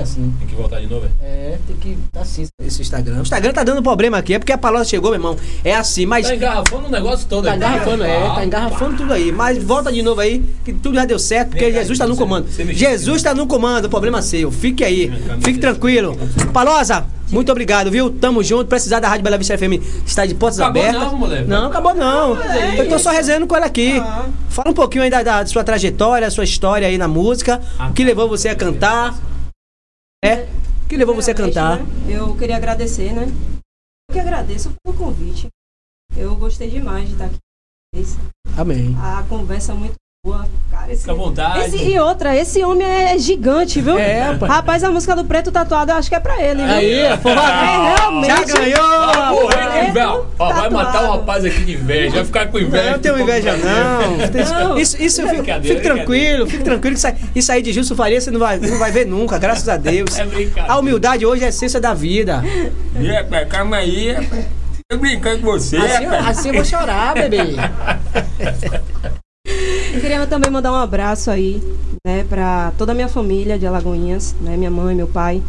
Assim. 0.00 0.32
Tem 0.38 0.48
que 0.48 0.54
voltar 0.54 0.80
de 0.80 0.86
novo, 0.86 1.06
é? 1.06 1.24
É, 1.26 1.58
tem 1.66 1.76
que 1.76 1.98
tá 2.10 2.20
assim 2.22 2.46
esse 2.64 2.80
Instagram. 2.80 3.18
O 3.18 3.22
Instagram 3.22 3.52
tá 3.52 3.62
dando 3.62 3.82
problema 3.82 4.16
aqui, 4.18 4.34
é 4.34 4.38
porque 4.38 4.52
a 4.52 4.56
Palosa 4.58 4.86
chegou, 4.86 5.10
meu 5.10 5.18
irmão. 5.18 5.36
É 5.64 5.74
assim, 5.74 6.06
mas. 6.06 6.26
Tá 6.26 6.34
engarrafando 6.34 6.86
o 6.86 6.90
negócio 6.90 7.26
todo 7.28 7.44
Tá 7.44 7.50
aqui. 7.50 7.58
engarrafando, 7.58 8.04
é, 8.04 8.26
Ah, 8.26 8.30
tá 8.34 8.44
engarrafando 8.44 8.96
tudo 8.96 9.12
aí. 9.12 9.30
Mas 9.30 9.62
volta 9.62 9.92
de 9.92 10.02
novo 10.02 10.20
aí, 10.20 10.42
que 10.64 10.72
tudo 10.72 10.94
já 10.94 11.04
deu 11.04 11.18
certo, 11.18 11.50
porque 11.50 11.70
Jesus 11.72 11.98
tá 11.98 12.06
no 12.06 12.16
comando. 12.16 12.46
Jesus 12.72 13.22
tá 13.22 13.34
no 13.34 13.46
comando, 13.46 13.84
o 13.84 13.90
problema 13.90 14.18
é 14.18 14.22
seu. 14.22 14.50
Fique 14.50 14.82
aí, 14.82 15.12
fique 15.42 15.58
tranquilo. 15.58 16.16
Palosa, 16.52 17.04
muito 17.30 17.52
obrigado, 17.52 17.90
viu? 17.90 18.10
Tamo 18.10 18.42
junto. 18.42 18.66
Precisar 18.68 18.98
da 18.98 19.08
Rádio 19.08 19.24
Bela 19.24 19.36
Vista 19.38 19.56
FM 19.58 19.74
está 20.06 20.24
de 20.24 20.34
portas 20.34 20.58
Acabou 20.60 20.82
abertas. 20.82 21.02
não, 21.02 21.18
moleque. 21.18 21.48
Não, 21.48 21.66
acabou 21.66 21.94
não. 21.94 22.34
aí. 22.40 22.78
Eu 22.78 22.88
tô 22.88 22.98
só 22.98 23.10
resenhando 23.10 23.46
com 23.46 23.54
ela 23.56 23.66
aqui. 23.66 24.02
Fala 24.48 24.70
um 24.70 24.74
pouquinho 24.74 25.04
aí 25.04 25.10
da, 25.10 25.22
da 25.22 25.46
sua 25.46 25.62
trajetória, 25.62 26.30
sua 26.30 26.44
história 26.44 26.88
aí 26.88 26.96
na 26.96 27.08
música. 27.08 27.60
O 27.90 27.92
que 27.92 28.02
levou 28.04 28.28
você 28.28 28.48
a 28.48 28.54
cantar? 28.54 29.14
É? 30.24 30.44
O 30.84 30.88
que 30.88 30.96
levou 30.96 31.14
você 31.14 31.32
a 31.32 31.34
cantar? 31.34 31.82
Né, 31.82 32.16
Eu 32.16 32.36
queria 32.36 32.56
agradecer, 32.56 33.12
né? 33.12 33.24
Eu 33.24 34.14
que 34.14 34.20
agradeço 34.20 34.72
pelo 34.84 34.96
convite. 34.96 35.48
Eu 36.16 36.36
gostei 36.36 36.70
demais 36.70 37.08
de 37.08 37.14
estar 37.14 37.24
aqui. 37.24 37.38
com 37.38 38.00
vocês. 38.00 38.16
Amém. 38.56 38.94
A 38.98 39.24
conversa 39.28 39.74
muito 39.74 39.94
boa. 40.24 40.48
Esse, 40.88 41.00
Fica 41.00 41.12
à 41.12 41.14
vontade. 41.14 41.60
esse- 41.60 41.84
e 41.84 41.98
outra, 41.98 42.36
esse 42.36 42.62
homem 42.64 42.86
é 42.86 43.18
gigante, 43.18 43.80
viu? 43.80 43.98
É, 43.98 44.22
rapaz. 44.22 44.52
Rapaz, 44.52 44.84
a 44.84 44.90
música 44.90 45.14
do 45.16 45.24
Preto 45.24 45.50
Tatuado, 45.52 45.92
eu 45.92 45.96
acho 45.96 46.08
que 46.08 46.14
é 46.14 46.20
pra 46.20 46.42
ele, 46.42 46.62
viu? 46.64 46.74
Aí, 46.74 47.16
porra. 47.18 47.42
É, 47.42 47.94
realmente. 47.96 48.28
Já 48.28 48.44
ganhou! 48.58 48.80
Ah, 48.82 49.28
porra, 49.30 49.54
É, 49.54 49.84
que 49.84 49.90
inveja. 49.90 50.20
Ó, 50.38 50.52
vai 50.52 50.70
matar 50.70 51.04
o 51.04 51.12
rapaz 51.12 51.44
aqui 51.44 51.64
de 51.64 51.74
inveja. 51.74 52.14
Vai 52.16 52.24
ficar 52.24 52.46
com 52.48 52.58
inveja. 52.58 52.84
Não, 52.84 52.92
não 52.92 52.98
tenho 52.98 53.20
inveja, 53.20 53.56
não. 53.56 54.68
Não. 54.68 54.78
Isso, 54.78 55.02
isso 55.02 55.22
Brincadeira, 55.26 55.76
fique 55.76 55.80
tranquilo, 55.88 56.46
fique 56.46 56.64
tranquilo. 56.64 56.94
que 56.94 56.98
Isso 56.98 57.06
aí, 57.06 57.14
isso 57.34 57.52
aí 57.52 57.62
de 57.62 57.72
Gilson 57.72 57.94
Faria 57.94 58.20
você 58.20 58.30
não 58.30 58.40
vai, 58.40 58.58
não 58.58 58.78
vai 58.78 58.90
ver 58.90 59.06
nunca, 59.06 59.38
graças 59.38 59.68
a 59.68 59.76
Deus. 59.76 60.16
É 60.18 60.24
brincadeira. 60.24 60.72
A 60.72 60.78
humildade 60.78 61.24
hoje 61.26 61.42
é 61.42 61.46
a 61.46 61.48
essência 61.48 61.80
da 61.80 61.94
vida. 61.94 62.42
E, 62.98 63.08
rapaz, 63.10 63.48
calma 63.48 63.76
aí, 63.76 64.12
rapaz. 64.12 64.44
Tô 64.88 64.98
brincando 64.98 65.38
com 65.38 65.46
você, 65.52 65.76
Assim, 65.78 66.04
rapaz. 66.04 66.28
assim 66.28 66.48
eu 66.48 66.54
vou 66.54 66.64
chorar, 66.64 67.14
bebê. 67.14 67.38
Queria 69.46 70.26
também 70.26 70.50
mandar 70.50 70.72
um 70.72 70.76
abraço 70.76 71.30
aí, 71.30 71.60
né, 72.06 72.24
pra 72.24 72.72
toda 72.78 72.92
a 72.92 72.94
minha 72.94 73.08
família 73.08 73.58
de 73.58 73.66
Alagoinhas, 73.66 74.34
né, 74.40 74.56
minha 74.56 74.70
mãe, 74.70 74.94
meu 74.94 75.08
pai. 75.08 75.42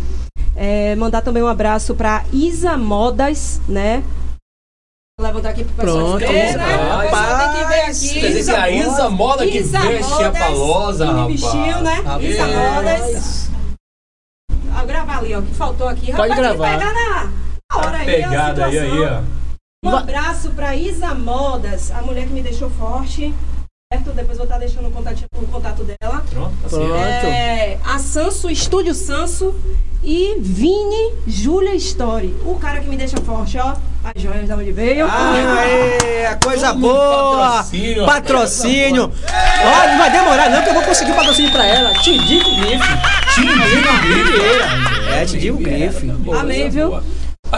É, 0.56 0.96
mandar 0.96 1.22
também 1.22 1.42
um 1.42 1.48
abraço 1.48 1.96
pra 1.96 2.26
Isa 2.32 2.78
Modas, 2.78 3.60
né? 3.68 4.04
Vou 5.20 5.28
levantar 5.28 5.50
aqui 5.50 5.64
pro 5.64 5.76
pessoal 5.76 6.18
Pronto, 6.18 6.20
ver, 6.20 6.50
Isa. 6.50 6.58
né? 6.58 6.66
Tem 6.68 6.78
que 6.78 7.66
ver 7.66 7.76
Rapaz, 7.76 8.04
aqui. 8.04 8.20
Que 8.20 8.52
a 8.52 8.70
Isa 8.70 9.10
Moda 9.10 9.48
que 9.48 9.58
Isa 9.60 9.80
veste 9.80 10.14
a 10.14 10.18
Modas, 10.26 10.40
palosa, 10.40 11.06
que 11.06 11.12
me 11.14 11.20
rapaz. 11.20 11.42
vestiu, 11.42 11.82
né? 11.82 11.94
Rapaz. 11.96 12.24
Isa 12.24 12.48
Modas. 12.48 13.50
Vou 14.76 14.86
gravar 14.88 15.18
ali, 15.20 15.36
ó, 15.36 15.42
que 15.42 15.54
faltou 15.54 15.88
aqui. 15.88 16.12
Pode 16.12 16.30
Rapaz, 16.34 16.40
gravar. 16.40 16.80
pegar 16.80 16.94
na, 16.94 17.32
na 17.72 17.78
hora 17.78 17.98
aí, 17.98 18.24
a 18.24 18.28
Pegada 18.28 18.66
aí, 18.66 18.80
aí, 18.80 19.00
ó. 19.06 19.22
Um 19.86 19.96
abraço 19.96 20.50
pra 20.52 20.76
Isa 20.76 21.14
Modas, 21.14 21.92
a 21.92 22.02
mulher 22.02 22.26
que 22.28 22.34
me 22.34 22.42
deixou 22.42 22.70
forte. 22.72 23.34
Certo? 23.94 24.12
Depois 24.12 24.38
vou 24.40 24.46
estar 24.46 24.58
deixando 24.58 24.88
o 24.88 24.92
contato, 24.92 25.24
o 25.38 25.48
contato 25.48 25.84
dela. 25.84 26.24
Pronto, 26.28 26.56
assim. 26.66 26.78
Pronto. 26.78 26.98
É, 26.98 27.78
a 27.86 28.00
Sanso, 28.00 28.50
Estúdio 28.50 28.96
Sanso 28.96 29.54
e 30.04 30.36
Vini 30.40 31.14
Júlia 31.28 31.76
Story. 31.76 32.36
O 32.44 32.56
cara 32.56 32.80
que 32.80 32.90
me 32.90 32.98
deixa 32.98 33.18
forte, 33.18 33.60
ó. 33.60 33.76
As 34.04 34.20
joias 34.20 34.50
da 34.50 34.56
onde 34.58 34.72
veio. 34.72 35.06
Aê, 35.08 36.26
a 36.26 36.36
coisa 36.36 36.70
Todo 36.70 36.80
mundo 36.80 36.92
boa! 36.92 37.48
patrocínio. 37.50 38.06
Patrocínio! 38.06 39.12
Ó, 39.64 39.88
não 39.88 39.98
vai 40.00 40.12
demorar 40.12 40.50
não, 40.50 40.64
que 40.64 40.70
eu 40.70 40.74
vou 40.74 40.84
conseguir 40.84 41.12
o 41.12 41.16
patrocínio 41.16 41.52
pra 41.52 41.64
ela. 41.64 41.94
Te 42.00 42.18
digo 42.18 42.50
grife. 42.62 42.94
Te 43.36 43.42
digo 43.42 43.54
grife. 44.02 45.14
É, 45.14 45.26
te 45.26 45.38
digo 45.38 45.58
grife. 45.60 46.12
Amém, 46.40 46.68
viu? 46.68 47.00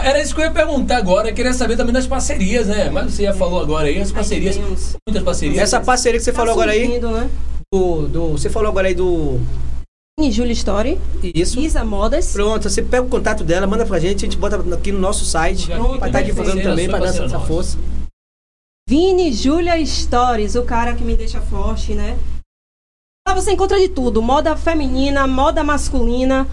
Era 0.02 0.20
isso 0.20 0.34
que 0.34 0.40
eu 0.40 0.44
ia 0.44 0.50
perguntar 0.50 0.96
agora. 0.98 1.28
Eu 1.30 1.34
queria 1.34 1.52
saber 1.54 1.76
também 1.76 1.92
das 1.92 2.06
parcerias, 2.06 2.66
né? 2.66 2.90
Mas 2.90 3.14
você 3.14 3.24
já 3.24 3.34
falou 3.34 3.60
agora 3.60 3.88
aí, 3.88 4.00
as 4.00 4.12
parcerias. 4.12 4.56
Muitas 5.08 5.22
parcerias. 5.24 5.58
Essa 5.58 5.80
parceria 5.80 6.18
que 6.18 6.24
você 6.24 6.32
Tá 6.32 6.36
falou 6.38 6.52
agora 6.52 6.72
aí, 6.72 6.86
né? 6.98 7.30
do, 7.72 8.08
do- 8.08 8.28
você 8.32 8.48
falou 8.50 8.70
agora 8.70 8.88
aí 8.88 8.94
do... 8.94 9.40
Vini 10.18 10.32
Júlia 10.32 10.52
Story, 10.54 10.98
Isso. 11.22 11.60
Isa 11.60 11.84
Modas. 11.84 12.32
Pronto, 12.32 12.70
você 12.70 12.82
pega 12.82 13.02
o 13.04 13.08
contato 13.08 13.44
dela, 13.44 13.66
manda 13.66 13.84
pra 13.84 13.98
gente, 13.98 14.24
a 14.24 14.28
gente 14.28 14.38
bota 14.38 14.56
aqui 14.74 14.90
no 14.90 14.98
nosso 14.98 15.26
site. 15.26 15.66
Pronto, 15.66 15.98
Vai 16.00 16.08
estar 16.08 16.22
perfeito. 16.22 16.26
divulgando 16.36 16.62
também 16.62 16.88
pra 16.88 16.98
dar 17.00 17.06
essa, 17.08 17.22
nossa. 17.24 17.40
força. 17.40 17.78
Vini 18.88 19.32
Júlia 19.32 19.84
Stories, 19.84 20.54
o 20.54 20.62
cara 20.62 20.94
que 20.94 21.04
me 21.04 21.16
deixa 21.16 21.40
forte, 21.40 21.92
né? 21.92 22.16
Lá 23.28 23.34
você 23.34 23.52
encontra 23.52 23.78
de 23.78 23.88
tudo: 23.88 24.22
moda 24.22 24.56
feminina, 24.56 25.26
moda 25.26 25.62
masculina, 25.62 26.46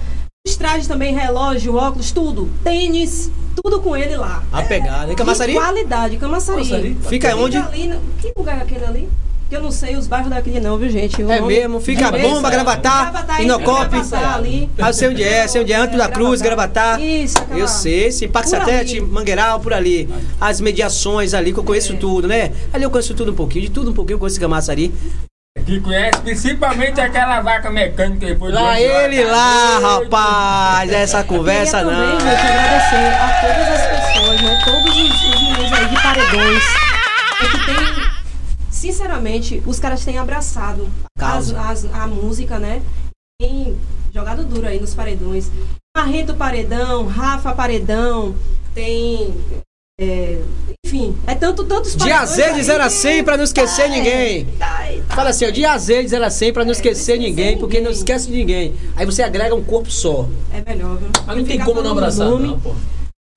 trajes 0.52 0.88
também, 0.88 1.14
relógio, 1.14 1.76
óculos, 1.76 2.12
tudo. 2.12 2.50
Tênis, 2.64 3.32
tudo 3.64 3.80
com 3.82 3.96
ele 3.96 4.18
lá. 4.18 4.44
A 4.52 4.62
pegada. 4.62 5.12
Em 5.12 5.16
Camaçari? 5.16 5.54
De 5.54 5.58
qualidade, 5.58 6.18
Camaçari. 6.18 6.58
Camaçari? 6.68 6.98
Fica 7.08 7.36
onde? 7.36 7.58
ali 7.58 7.88
no- 7.88 8.02
que 8.22 8.32
lugar 8.38 8.60
é 8.60 8.62
aquele 8.64 8.86
ali? 8.86 9.10
Que 9.50 9.56
eu 9.56 9.62
não 9.62 9.72
sei 9.72 9.96
os 9.96 10.06
bairros 10.08 10.30
daquele 10.30 10.60
não, 10.60 10.78
viu, 10.78 10.90
gente? 10.90 11.22
O 11.24 11.32
É 11.32 11.40
nome- 11.40 11.54
mesmo, 11.56 11.80
fica 11.80 12.08
É 12.08 12.22
bomba, 12.22 12.50
Gravatar, 12.50 13.12
Gravatar, 13.12 13.42
Inocop. 13.42 13.90
Gravatar 13.90 14.36
ali. 14.36 14.70
Ah, 14.78 14.90
eu 14.90 14.94
sei 14.94 15.08
onde 15.10 15.24
é, 15.24 15.48
sei 15.48 15.62
onde 15.62 15.72
é, 15.72 15.76
Anto 15.78 15.98
da 15.98 16.10
Cruz, 16.10 16.42
Gravatar. 16.42 17.00
Isso, 17.02 17.38
aquela... 17.38 17.60
Eu 17.60 17.68
sei, 17.68 18.12
sim, 18.12 18.28
Parque 18.28 18.50
Satélite. 18.50 19.00
Mangueiral, 19.00 19.60
por 19.60 19.74
ali. 19.74 20.10
As 20.42 20.60
mediações 20.60 21.34
ali, 21.34 21.54
que 21.54 21.60
eu 21.60 21.64
conheço 21.64 21.96
tudo, 21.98 22.28
né? 22.28 22.52
Ali 22.74 22.84
eu 22.84 22.90
conheço 22.90 23.14
tudo 23.14 23.32
um 23.32 23.36
pouquinho, 23.36 23.66
de 23.66 23.72
tudo 23.72 23.92
um 23.92 23.94
pouquinho 23.94 24.16
eu 24.16 24.20
conheço 24.20 24.40
Camaçari. 24.40 24.94
Que 25.66 25.80
conhece 25.80 26.20
principalmente 26.22 27.00
aquela 27.00 27.40
vaca 27.42 27.70
mecânica 27.70 28.26
que 28.26 28.36
foi 28.36 28.52
Lá 28.52 28.80
ele 28.80 29.24
lá, 29.24 29.76
Eita. 29.76 29.88
rapaz, 29.88 30.92
essa 30.94 31.24
conversa 31.24 31.80
Queria 31.80 31.92
também, 31.94 32.14
não. 32.14 32.20
gente, 32.20 32.42
agradecer 32.42 33.14
a 33.16 33.42
todas 33.42 33.68
as 33.70 33.88
pessoas, 33.88 34.42
né? 34.42 34.62
Todos 34.66 34.98
os, 34.98 35.12
os 35.14 35.40
meninos 35.42 35.74
aí 35.74 35.88
de 35.88 36.02
paredões. 36.02 36.64
É 37.42 37.48
que 37.48 37.66
tem, 37.66 38.12
sinceramente, 38.70 39.64
os 39.66 39.80
caras 39.80 40.04
têm 40.04 40.18
abraçado 40.18 40.90
as, 41.20 41.54
as- 41.54 41.86
a 41.94 42.08
música, 42.08 42.60
né? 42.60 42.82
Tem 43.42 43.78
jogado 44.14 44.44
duro 44.44 44.68
aí 44.68 44.80
nos 44.80 44.94
paredões. 44.94 45.50
Marrento 45.96 46.34
Paredão, 46.34 47.08
Rafa 47.08 47.54
Paredão, 47.54 48.36
tem. 48.76 49.34
É, 50.04 50.40
enfim, 50.86 51.16
é 51.26 51.34
tanto, 51.34 51.64
tantos 51.64 51.96
De 51.96 52.12
A 52.12 52.26
Z 52.26 52.54
de 52.54 52.64
0 52.64 52.84
a 52.84 52.90
100 52.90 53.24
pra 53.24 53.38
não 53.38 53.44
esquecer 53.44 53.90
ninguém. 53.90 54.48
Fala 55.10 55.30
assim, 55.30 55.46
ó, 55.46 55.50
de 55.50 55.66
A 55.66 55.78
Z 55.78 56.04
de 56.04 56.10
0 56.10 56.26
a 56.26 56.30
100 56.30 56.54
pra 56.54 56.66
não 56.66 56.72
esquecer 56.72 57.18
ninguém, 57.18 57.58
porque 57.58 57.80
não 57.80 57.92
esquece 57.92 58.28
de 58.28 58.34
ninguém. 58.34 58.76
Aí 58.96 59.06
você 59.06 59.24
agrega 59.24 59.56
um 59.56 59.64
corpo 59.64 59.90
só. 59.90 60.28
É 60.54 60.62
melhor, 60.70 60.98
viu? 60.98 61.10
Mas 61.26 61.38
não 61.38 61.46
tem 61.46 61.60
como 61.60 61.82
não 61.82 61.92
abraçar, 61.92 62.28
nome. 62.28 62.48
não, 62.48 62.60
pô. 62.60 62.76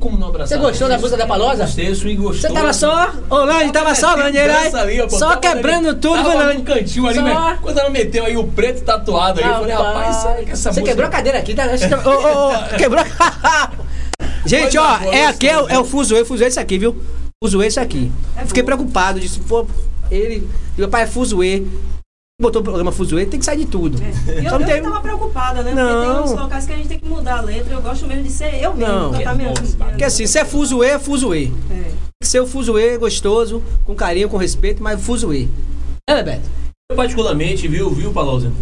Como 0.00 0.18
não 0.18 0.28
abraçar? 0.28 0.58
Você 0.58 0.64
gostou 0.64 0.88
da 0.88 0.98
música 0.98 1.16
da 1.16 1.26
Palosa? 1.26 1.64
Gostei, 1.64 1.90
o 1.90 1.96
swing 1.96 2.20
gostou. 2.20 2.50
Você 2.50 2.54
tava 2.54 2.72
só, 2.72 3.12
Holândia, 3.30 3.72
tava 3.72 3.94
só, 3.94 4.14
ó, 4.14 5.08
pô, 5.08 5.18
só 5.18 5.36
quebrando 5.36 5.88
ali, 5.88 5.98
tudo, 5.98 6.22
tava 6.22 6.52
num 6.52 6.62
cantinho 6.62 7.06
ali, 7.06 7.16
Só. 7.16 7.22
né? 7.22 7.58
Quando 7.62 7.78
ela 7.78 7.88
meteu 7.88 8.26
aí 8.26 8.36
o 8.36 8.46
preto 8.46 8.84
tatuado 8.84 9.40
aí, 9.40 9.46
eu 9.46 9.54
falei, 9.54 9.74
rapaz, 9.74 10.16
será 10.16 10.34
que 10.34 10.50
essa 10.50 10.72
Você 10.72 10.80
música... 10.80 10.86
quebrou 10.86 11.08
a 11.08 11.10
cadeira 11.10 11.38
aqui, 11.38 11.54
tá? 11.54 11.64
Ô, 11.64 12.10
ô, 12.10 12.50
ô, 12.50 12.68
quebrou 12.76 13.02
a... 13.02 13.72
Gente, 14.44 14.76
ó, 14.76 14.98
é 15.00 15.26
aqui, 15.26 15.48
é, 15.48 15.52
é 15.52 15.78
o 15.78 15.84
fuzuê, 15.84 16.24
fuzuê 16.24 16.46
esse 16.46 16.60
aqui, 16.60 16.78
viu? 16.78 17.02
Fuzuê 17.42 17.66
esse 17.66 17.80
aqui. 17.80 18.12
Fiquei 18.46 18.62
preocupado, 18.62 19.18
disse, 19.18 19.40
pô, 19.40 19.66
ele, 20.10 20.46
meu 20.76 20.88
pai 20.88 21.02
é 21.02 21.06
fuzuê, 21.06 21.64
botou 22.40 22.60
o 22.60 22.64
programa 22.64 22.92
fuzuê, 22.92 23.24
tem 23.24 23.38
que 23.40 23.46
sair 23.46 23.58
de 23.58 23.66
tudo. 23.66 23.98
Eu, 24.28 24.50
Só 24.50 24.58
não 24.58 24.60
eu 24.60 24.66
tem... 24.66 24.82
tava 24.82 25.00
preocupada, 25.00 25.62
né? 25.62 25.72
Não. 25.72 25.88
Porque 25.88 26.06
tem 26.06 26.22
uns 26.34 26.40
locais 26.40 26.66
que 26.66 26.72
a 26.72 26.76
gente 26.76 26.88
tem 26.88 26.98
que 27.00 27.08
mudar 27.08 27.38
a 27.38 27.40
letra. 27.40 27.72
Eu 27.74 27.82
gosto 27.82 28.06
mesmo 28.06 28.24
de 28.24 28.30
ser 28.30 28.62
eu 28.62 28.74
mesmo, 28.74 28.92
Não. 28.94 29.12
cantar 29.12 29.34
música. 29.36 29.84
Porque 29.86 30.04
assim, 30.04 30.26
se 30.26 30.38
é 30.38 30.44
fuzuê, 30.44 30.88
é 30.90 30.98
fuzuê. 30.98 31.50
Tem 31.68 31.78
É. 31.78 31.92
que 32.22 32.28
ser 32.28 32.40
o 32.40 32.46
fuzuê 32.46 32.98
gostoso, 32.98 33.62
com 33.84 33.94
carinho, 33.94 34.28
com 34.28 34.36
respeito, 34.36 34.82
mas 34.82 35.00
fuzuê. 35.02 35.48
É, 36.08 36.16
Bebeto? 36.16 36.48
Eu 36.90 36.96
particularmente, 36.96 37.66
viu, 37.66 37.90
viu, 37.90 38.12
Palosa? 38.12 38.52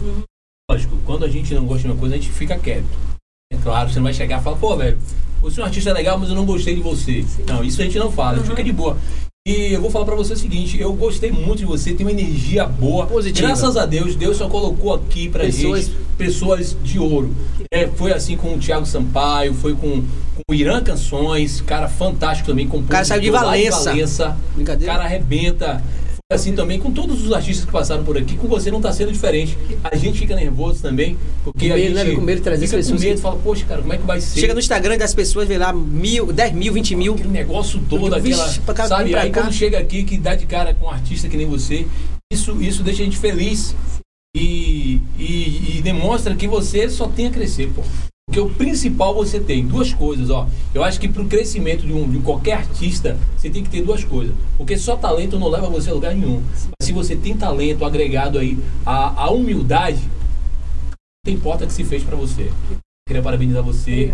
Lógico, 0.71 0.97
quando 1.05 1.25
a 1.25 1.29
gente 1.29 1.53
não 1.55 1.67
gosta 1.67 1.83
de 1.83 1.89
uma 1.89 1.97
coisa, 1.99 2.15
a 2.15 2.19
gente 2.19 2.31
fica 2.31 2.57
quieto. 2.57 2.87
É 3.53 3.57
claro, 3.57 3.91
você 3.91 3.97
não 3.97 4.05
vai 4.05 4.15
chegar 4.15 4.41
e 4.41 4.43
falar, 4.43 4.57
pô, 4.57 4.75
velho, 4.77 4.99
você 5.43 5.61
é 5.61 5.63
um 5.63 5.67
artista 5.67 5.93
legal, 5.93 6.19
mas 6.19 6.31
eu 6.31 6.35
não 6.35 6.47
gostei 6.47 6.75
de 6.75 6.81
você. 6.81 7.25
Não, 7.47 7.63
isso 7.63 7.83
a 7.83 7.85
gente 7.85 7.99
não 7.99 8.11
fala, 8.11 8.43
fica 8.43 8.65
de 8.65 8.73
boa. 8.73 8.97
E 9.47 9.75
eu 9.75 9.81
vou 9.83 9.91
falar 9.91 10.07
pra 10.07 10.15
você 10.15 10.33
o 10.33 10.37
seguinte, 10.39 10.81
eu 10.81 10.91
gostei 10.95 11.31
muito 11.31 11.59
de 11.59 11.67
você, 11.67 11.93
tem 11.93 12.07
uma 12.07 12.11
energia 12.13 12.65
boa. 12.65 13.07
Positiva. 13.07 13.47
Graças 13.49 13.77
a 13.77 13.85
Deus, 13.85 14.17
Deus 14.17 14.39
só 14.39 14.49
colocou 14.49 14.95
aqui 14.95 15.29
pra 15.29 15.45
Pessoas- 15.45 15.85
gente 15.85 15.97
pessoas 16.17 16.75
de 16.83 16.99
ouro. 16.99 17.35
É, 17.71 17.87
foi 17.89 18.11
assim 18.15 18.39
com 18.39 18.55
o 18.55 18.59
Thiago 18.59 18.87
Sampaio, 18.87 19.53
foi 19.53 19.75
com, 19.75 20.01
com 20.01 20.43
o 20.51 20.55
Irã 20.55 20.83
Canções, 20.83 21.61
cara 21.61 21.89
fantástico 21.91 22.49
também, 22.49 22.67
com 22.67 22.83
cara 22.85 23.05
saiu 23.05 23.21
de 23.21 23.31
Valença. 23.31 23.91
Valença. 23.91 24.37
Brincadeira. 24.55 24.91
O 24.91 24.97
cara 24.97 25.07
arrebenta. 25.07 25.85
Assim 26.35 26.53
também 26.53 26.79
com 26.81 26.91
todos 26.91 27.25
os 27.25 27.33
artistas 27.33 27.65
que 27.65 27.71
passaram 27.73 28.03
por 28.05 28.19
aqui. 28.19 28.37
Com 28.37 28.49
você 28.49 28.71
não 28.71 28.81
tá 28.81 28.93
sendo 28.93 29.13
diferente. 29.13 29.57
A 29.85 29.95
gente 29.97 30.19
fica 30.19 30.35
nervoso 30.35 30.83
também. 30.83 31.17
Porque 31.45 31.69
Com 31.69 31.75
a 31.75 31.77
medo, 31.77 31.97
gente 31.97 32.09
né? 32.09 32.15
Com 32.17 32.21
medo 32.23 32.37
de 32.39 32.43
trazer 32.43 32.67
fica 32.67 32.77
pessoas 32.79 33.01
com 33.01 33.07
medo, 33.07 33.17
que- 33.17 33.23
fala, 33.23 33.37
poxa, 33.37 33.65
cara, 33.67 33.81
como 33.83 33.93
é 33.93 33.99
que 33.99 34.07
vai 34.07 34.21
ser? 34.21 34.41
Chega 34.41 34.53
no 34.55 34.61
Instagram 34.61 34.99
das 34.99 35.15
pessoas, 35.15 35.47
vê 35.47 35.57
lá 35.59 35.73
mil, 35.73 36.33
10 36.33 36.53
mil, 36.53 36.73
20 36.73 36.97
mil. 36.97 37.15
Aquele 37.15 37.29
negócio 37.29 37.81
todo, 37.89 38.21
Vixe, 38.21 38.41
aquela. 38.61 38.75
cá, 38.75 38.89
sabe? 38.89 39.15
Aí 39.15 39.31
cá. 39.31 39.43
quando 39.43 39.53
chega 39.53 39.79
aqui, 39.79 40.03
que 40.03 40.19
dá 40.19 40.35
de 40.35 40.47
cara 40.47 40.75
com 40.75 40.87
um 40.87 40.91
artista 40.91 41.29
que 41.29 41.37
nem 41.37 41.47
você, 41.47 41.87
isso, 42.33 42.61
isso 42.61 42.83
deixa 42.83 43.03
a 43.03 43.05
gente 43.05 43.17
feliz. 43.19 43.75
E, 44.37 45.01
e, 45.17 45.77
e 45.79 45.83
demonstra 45.83 46.35
que 46.35 46.49
você 46.49 46.89
só 46.91 47.07
tem 47.07 47.29
a 47.29 47.31
crescer, 47.31 47.71
pô. 47.73 47.83
Porque 48.35 48.41
o 48.41 48.51
principal 48.51 49.15
você 49.15 49.39
tem 49.39 49.65
duas 49.65 49.95
coisas, 49.95 50.29
ó. 50.29 50.49
Eu 50.75 50.83
acho 50.83 50.99
que 50.99 51.07
pro 51.07 51.25
crescimento 51.25 51.87
de, 51.87 51.93
um, 51.93 52.11
de 52.11 52.19
qualquer 52.19 52.55
artista, 52.55 53.17
você 53.37 53.49
tem 53.49 53.63
que 53.63 53.71
ter 53.71 53.81
duas 53.81 54.03
coisas. 54.03 54.35
Porque 54.57 54.77
só 54.77 54.97
talento 54.97 55.39
não 55.39 55.47
leva 55.49 55.69
você 55.69 55.91
a 55.91 55.95
lugar 55.95 56.17
nenhum. 56.17 56.43
Mas 56.51 56.85
se 56.85 56.93
você 56.93 57.15
tem 57.15 57.37
talento 57.37 57.85
agregado 57.85 58.41
aí 58.41 58.59
à, 58.85 59.27
à 59.27 59.31
humildade, 59.31 60.01
não 61.25 61.33
importa 61.33 61.63
o 61.63 61.69
que 61.69 61.73
se 61.73 61.85
fez 61.85 62.03
pra 62.03 62.17
você. 62.17 62.51
Queria 63.07 63.23
parabenizar 63.23 63.63
você 63.63 64.13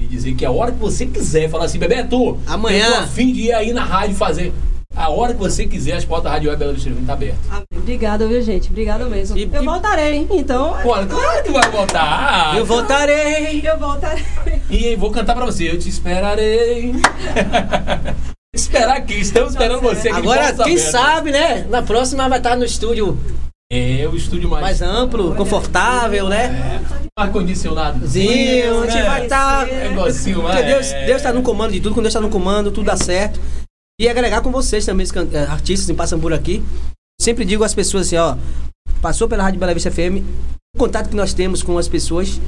e 0.00 0.04
dizer 0.04 0.34
que 0.34 0.44
a 0.44 0.50
hora 0.50 0.72
que 0.72 0.78
você 0.80 1.06
quiser 1.06 1.48
falar 1.48 1.66
assim, 1.66 1.78
Bebeto, 1.78 2.40
Amanhã. 2.48 2.86
eu 2.86 2.92
tô 2.92 2.98
a 2.98 3.06
fim 3.06 3.32
de 3.32 3.42
ir 3.42 3.52
aí 3.52 3.72
na 3.72 3.84
rádio 3.84 4.16
fazer. 4.16 4.52
A 4.94 5.08
hora 5.08 5.32
que 5.32 5.38
você 5.38 5.66
quiser, 5.66 5.92
as 5.94 6.04
portas 6.04 6.24
da 6.24 6.30
Rádio 6.32 6.50
Web 6.50 6.58
Bela 6.60 6.72
Vista 6.72 6.90
tá 7.06 7.12
abertas. 7.12 7.38
Amém. 7.50 7.64
Obrigada, 7.76 8.26
viu, 8.26 8.42
gente? 8.42 8.68
Obrigada 8.68 9.04
mesmo. 9.06 9.36
E- 9.38 9.48
eu 9.52 9.62
e- 9.62 9.64
voltarei, 9.64 10.26
então. 10.30 10.76
Pô, 10.82 10.92
claro 11.06 11.42
que 11.44 11.50
vai 11.52 11.70
voltar. 11.70 12.56
Eu 12.58 12.66
voltarei. 12.66 13.60
Eu 13.64 13.78
voltarei. 13.78 14.24
E 14.68 14.96
vou 14.96 15.10
cantar 15.10 15.34
pra 15.34 15.46
você. 15.46 15.70
Eu 15.70 15.78
te 15.78 15.88
esperarei. 15.88 16.92
Esperar 18.52 18.96
aqui. 18.96 19.14
Estamos 19.14 19.50
esperando 19.52 19.80
você 19.80 20.08
aqui 20.08 20.22
de 20.22 20.28
Agora, 20.28 20.52
quem 20.64 20.76
sabe, 20.76 21.30
né? 21.30 21.64
Na 21.70 21.82
próxima 21.82 22.28
vai 22.28 22.38
estar 22.38 22.56
no 22.56 22.64
estúdio 22.64 23.16
É, 23.72 24.08
o 24.12 24.16
estúdio 24.16 24.50
mais... 24.50 24.62
mais 24.62 24.82
amplo, 24.82 25.34
confortável, 25.36 26.28
né? 26.28 26.80
ar-condicionado. 27.16 28.04
Zinho, 28.06 28.82
a 28.82 28.86
gente 28.88 29.02
vai 29.04 29.22
estar. 29.24 29.66
Negocinho 29.66 30.42
mais. 30.42 30.56
Porque 30.56 30.72
Deus, 30.72 30.92
Deus 31.06 31.22
tá 31.22 31.32
no 31.32 31.42
comando 31.42 31.72
de 31.72 31.80
tudo, 31.80 31.94
quando 31.94 32.04
Deus 32.04 32.14
tá 32.14 32.20
no 32.20 32.28
comando, 32.30 32.72
tudo 32.72 32.86
dá 32.86 32.96
certo. 32.96 33.38
E 34.00 34.08
agregar 34.08 34.40
com 34.40 34.50
vocês 34.50 34.86
também, 34.86 35.06
eh, 35.30 35.38
artistas 35.40 35.86
que 35.86 35.92
passam 35.92 36.18
por 36.18 36.32
aqui. 36.32 36.62
Sempre 37.20 37.44
digo 37.44 37.62
às 37.62 37.74
pessoas 37.74 38.06
assim, 38.06 38.16
ó, 38.16 38.34
passou 39.02 39.28
pela 39.28 39.42
Rádio 39.42 39.60
Bela 39.60 39.74
Vista 39.74 39.90
FM, 39.90 40.24
o 40.74 40.78
contato 40.78 41.10
que 41.10 41.14
nós 41.14 41.34
temos 41.34 41.62
com 41.62 41.76
as 41.76 41.86
pessoas, 41.86 42.40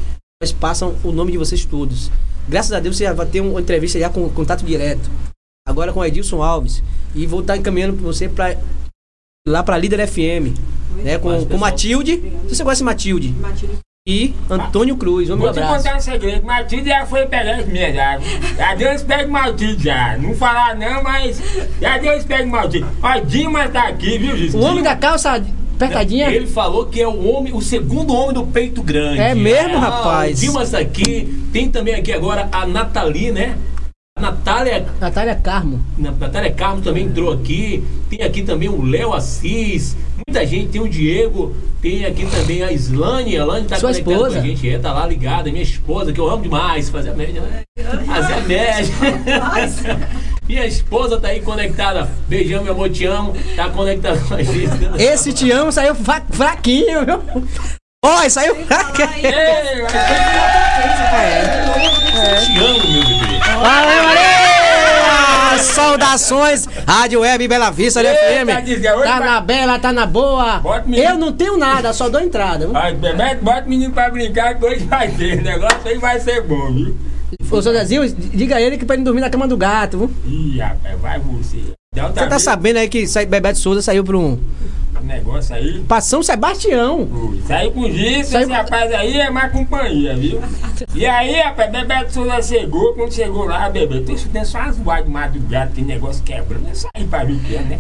nós 0.43 0.51
passam 0.51 0.97
o 1.05 1.13
nome 1.13 1.31
de 1.31 1.37
vocês 1.37 1.67
todos. 1.67 2.11
Graças 2.49 2.73
a 2.73 2.81
Deus 2.81 2.97
você 2.97 3.05
já 3.05 3.13
vai 3.13 3.27
ter 3.27 3.43
uma 3.43 3.61
entrevista 3.61 3.99
já 3.99 4.09
com 4.09 4.27
contato 4.31 4.65
direto. 4.65 5.11
Agora 5.69 5.93
com 5.93 6.01
o 6.01 6.05
Edilson 6.07 6.43
Alves. 6.43 6.83
E 7.15 7.27
vou 7.27 7.41
estar 7.41 7.55
encaminhando 7.59 7.97
você 7.97 8.31
pra, 8.31 8.57
lá 9.47 9.63
pra 9.63 9.77
Líder 9.77 10.09
FM. 10.09 10.57
Né, 11.05 11.19
com, 11.19 11.45
com 11.45 11.59
Matilde. 11.59 12.17
Você 12.49 12.65
conhece 12.65 12.83
Matilde. 12.83 13.29
Matilde. 13.29 13.79
E 14.07 14.35
Antônio 14.51 14.97
Cruz. 14.97 15.29
Vamos 15.29 15.43
Vou 15.43 15.51
um 15.51 15.53
te 15.53 15.61
abraço. 15.61 15.85
contar 15.85 15.97
um 15.97 16.01
segredo, 16.01 16.45
Matilde 16.45 16.89
já 16.89 17.07
foi 17.07 17.25
pegar 17.27 17.55
as 17.61 17.67
minhas 17.69 17.95
já. 17.95 18.19
Já 18.57 18.75
Deus 18.75 19.03
pega 19.05 19.29
Matilde 19.31 19.85
já. 19.85 20.19
Não 20.19 20.35
falar 20.35 20.75
não, 20.75 21.05
mas 21.05 21.41
já 21.81 21.99
Deus 21.99 22.25
pega 22.25 22.45
Matilde. 22.45 22.85
Ó, 23.01 23.19
Dimas 23.21 23.71
tá 23.71 23.85
aqui, 23.85 24.19
viu, 24.19 24.37
Gis? 24.37 24.55
O 24.55 24.59
homem 24.61 24.83
da 24.83 24.97
calça 24.97 25.41
apertadinha. 25.77 26.29
Ele 26.33 26.49
falou 26.49 26.87
que 26.87 27.01
é 27.01 27.07
o 27.07 27.25
homem, 27.29 27.53
o 27.55 27.61
segundo 27.61 28.13
homem 28.13 28.35
do 28.35 28.45
peito 28.45 28.83
grande. 28.83 29.21
É 29.21 29.37
mesmo, 29.37 29.77
Ah, 29.77 29.81
rapaz? 29.81 30.37
O 30.37 30.41
Dimas 30.41 30.75
aqui. 30.75 31.47
Tem 31.53 31.69
também 31.71 31.95
aqui 31.95 32.13
agora 32.13 32.49
a 32.51 32.67
Nathalie, 32.67 33.31
né? 33.31 33.57
A 34.19 34.21
Natália 34.21 34.85
Natália 35.01 35.35
Carmo. 35.37 35.81
Na- 35.97 36.11
Natália 36.11 36.53
Carmo 36.53 36.83
também 36.83 37.05
entrou 37.05 37.33
aqui. 37.33 37.85
Tem 38.11 38.21
aqui 38.23 38.43
também 38.43 38.69
o 38.69 38.83
Léo 38.85 39.13
Assis. 39.15 39.97
Muita 40.33 40.47
gente. 40.47 40.69
Tem 40.71 40.81
o 40.81 40.89
Diego. 40.89 41.55
Tem 41.83 42.07
aqui 42.07 42.25
também 42.25 42.63
a 42.63 42.73
Islane. 42.73 43.37
A 43.37 43.43
Islane 43.43 43.67
tá 43.67 43.77
Sua 43.77 43.91
conectada 43.91 44.17
esposa. 44.17 44.35
com 44.37 44.41
a 44.43 44.47
gente. 44.49 44.71
É, 44.71 44.79
tá 44.79 44.93
lá 44.95 45.07
ligada. 45.07 45.51
Minha 45.51 45.63
esposa, 45.63 46.11
que 46.11 46.19
eu 46.19 46.31
amo 46.31 46.43
demais. 46.43 46.89
Fazer 46.89 47.11
a 47.11 47.15
média, 47.15 47.43
né? 47.43 47.63
Fazer 48.07 48.33
a 48.33 48.41
média. 48.41 48.95
Minha 50.49 50.67
esposa 50.67 51.21
tá 51.21 51.29
aí 51.29 51.41
conectada. 51.41 52.09
Beijão, 52.29 52.65
meu 52.65 52.73
amor, 52.73 52.89
te 52.89 53.05
amo. 53.05 53.35
Tá 53.55 53.69
conectada 53.69 54.19
com 54.21 54.35
a 54.35 54.43
gente. 54.43 54.71
Esse 54.99 55.33
te 55.35 55.51
amo 55.53 55.71
saiu 55.71 55.95
fra- 55.95 56.25
fraquinho, 56.31 57.05
viu? 57.05 57.23
Oi, 58.05 58.31
saiu 58.31 58.55
fraquinho. 58.65 59.09
Ei, 59.23 59.83
Te 62.47 62.59
amo, 62.59 62.91
meu 62.91 63.03
bebê. 63.03 63.39
Valeu, 63.61 64.03
Maria! 64.03 64.22
Saudações, 65.65 66.67
Rádio 66.87 67.21
Web 67.21 67.49
Bela 67.49 67.71
Vista 67.71 68.01
Eita, 68.03 68.13
FM. 68.15 68.65
desgraça. 68.65 68.99
Oi, 68.99 69.05
Tá 69.07 69.21
na 69.21 69.41
bela, 69.41 69.79
tá 69.79 69.93
na 69.93 70.07
boa. 70.07 70.63
Eu 70.93 71.17
não 71.17 71.33
tenho 71.33 71.57
nada, 71.57 71.93
só 71.93 72.09
dou 72.09 72.21
entrada. 72.21 72.69
bota 73.41 73.67
o 73.67 73.69
menino 73.69 73.93
pra 73.93 74.11
brincar 74.11 74.55
que 74.59 74.65
hoje 74.65 74.85
vai 74.85 75.09
ter. 75.11 75.39
O 75.39 75.43
negócio 75.43 75.81
aí 75.85 75.99
vai 75.99 76.19
ser 76.21 76.43
bom, 76.43 76.73
viu? 76.73 76.97
Ô, 77.51 77.61
seu 77.63 77.73
Zezinho, 77.73 78.09
diga 78.09 78.57
a 78.57 78.63
ele 78.63 78.79
que 78.79 78.85
pra 78.85 78.95
ele 78.97 79.05
dormir 79.05 79.21
na 79.21 79.31
cama 79.31 79.47
do 79.49 79.57
gato, 79.57 79.99
viu? 79.99 80.11
Ih, 80.27 80.59
rapaz, 80.59 81.01
vai 81.01 81.19
você. 81.19 81.59
Você 81.95 82.27
tá 82.27 82.39
sabendo 82.39 82.79
aí 82.79 82.89
que 82.89 83.05
Bebeto 83.27 83.59
Souza 83.59 83.83
saiu 83.83 84.03
pra 84.03 84.17
um. 84.17 84.39
negócio 85.03 85.55
aí. 85.55 85.81
Pra 85.87 86.01
São 86.01 86.23
Sebastião. 86.23 87.03
Ui, 87.03 87.43
Saiu 87.47 87.71
com 87.73 87.91
giz, 87.91 88.29
Saiu- 88.29 88.45
esse 88.45 88.53
rapaz 88.53 88.93
aí 88.95 89.21
é 89.21 89.29
mais 89.29 89.53
companhia, 89.53 90.17
viu? 90.17 90.41
E 90.95 91.05
aí, 91.05 91.39
rapaz, 91.41 91.71
Bebeto 91.71 92.13
Souza 92.15 92.41
chegou, 92.43 92.95
quando 92.95 93.13
chegou 93.13 93.45
lá, 93.45 93.69
Bebeto, 93.69 94.07
tô 94.07 94.13
estudando 94.13 94.45
só 94.47 94.59
as 94.61 94.79
voadas 94.79 95.05
de 95.05 95.11
madrugada, 95.11 95.71
tem 95.75 95.85
negócio 95.85 96.23
quebrando, 96.25 96.67
eu 96.69 96.75
saí 96.75 97.05
pra 97.09 97.25
ver 97.25 97.35
o 97.35 97.41
que 97.41 97.57
é, 97.57 97.61
né? 97.61 97.79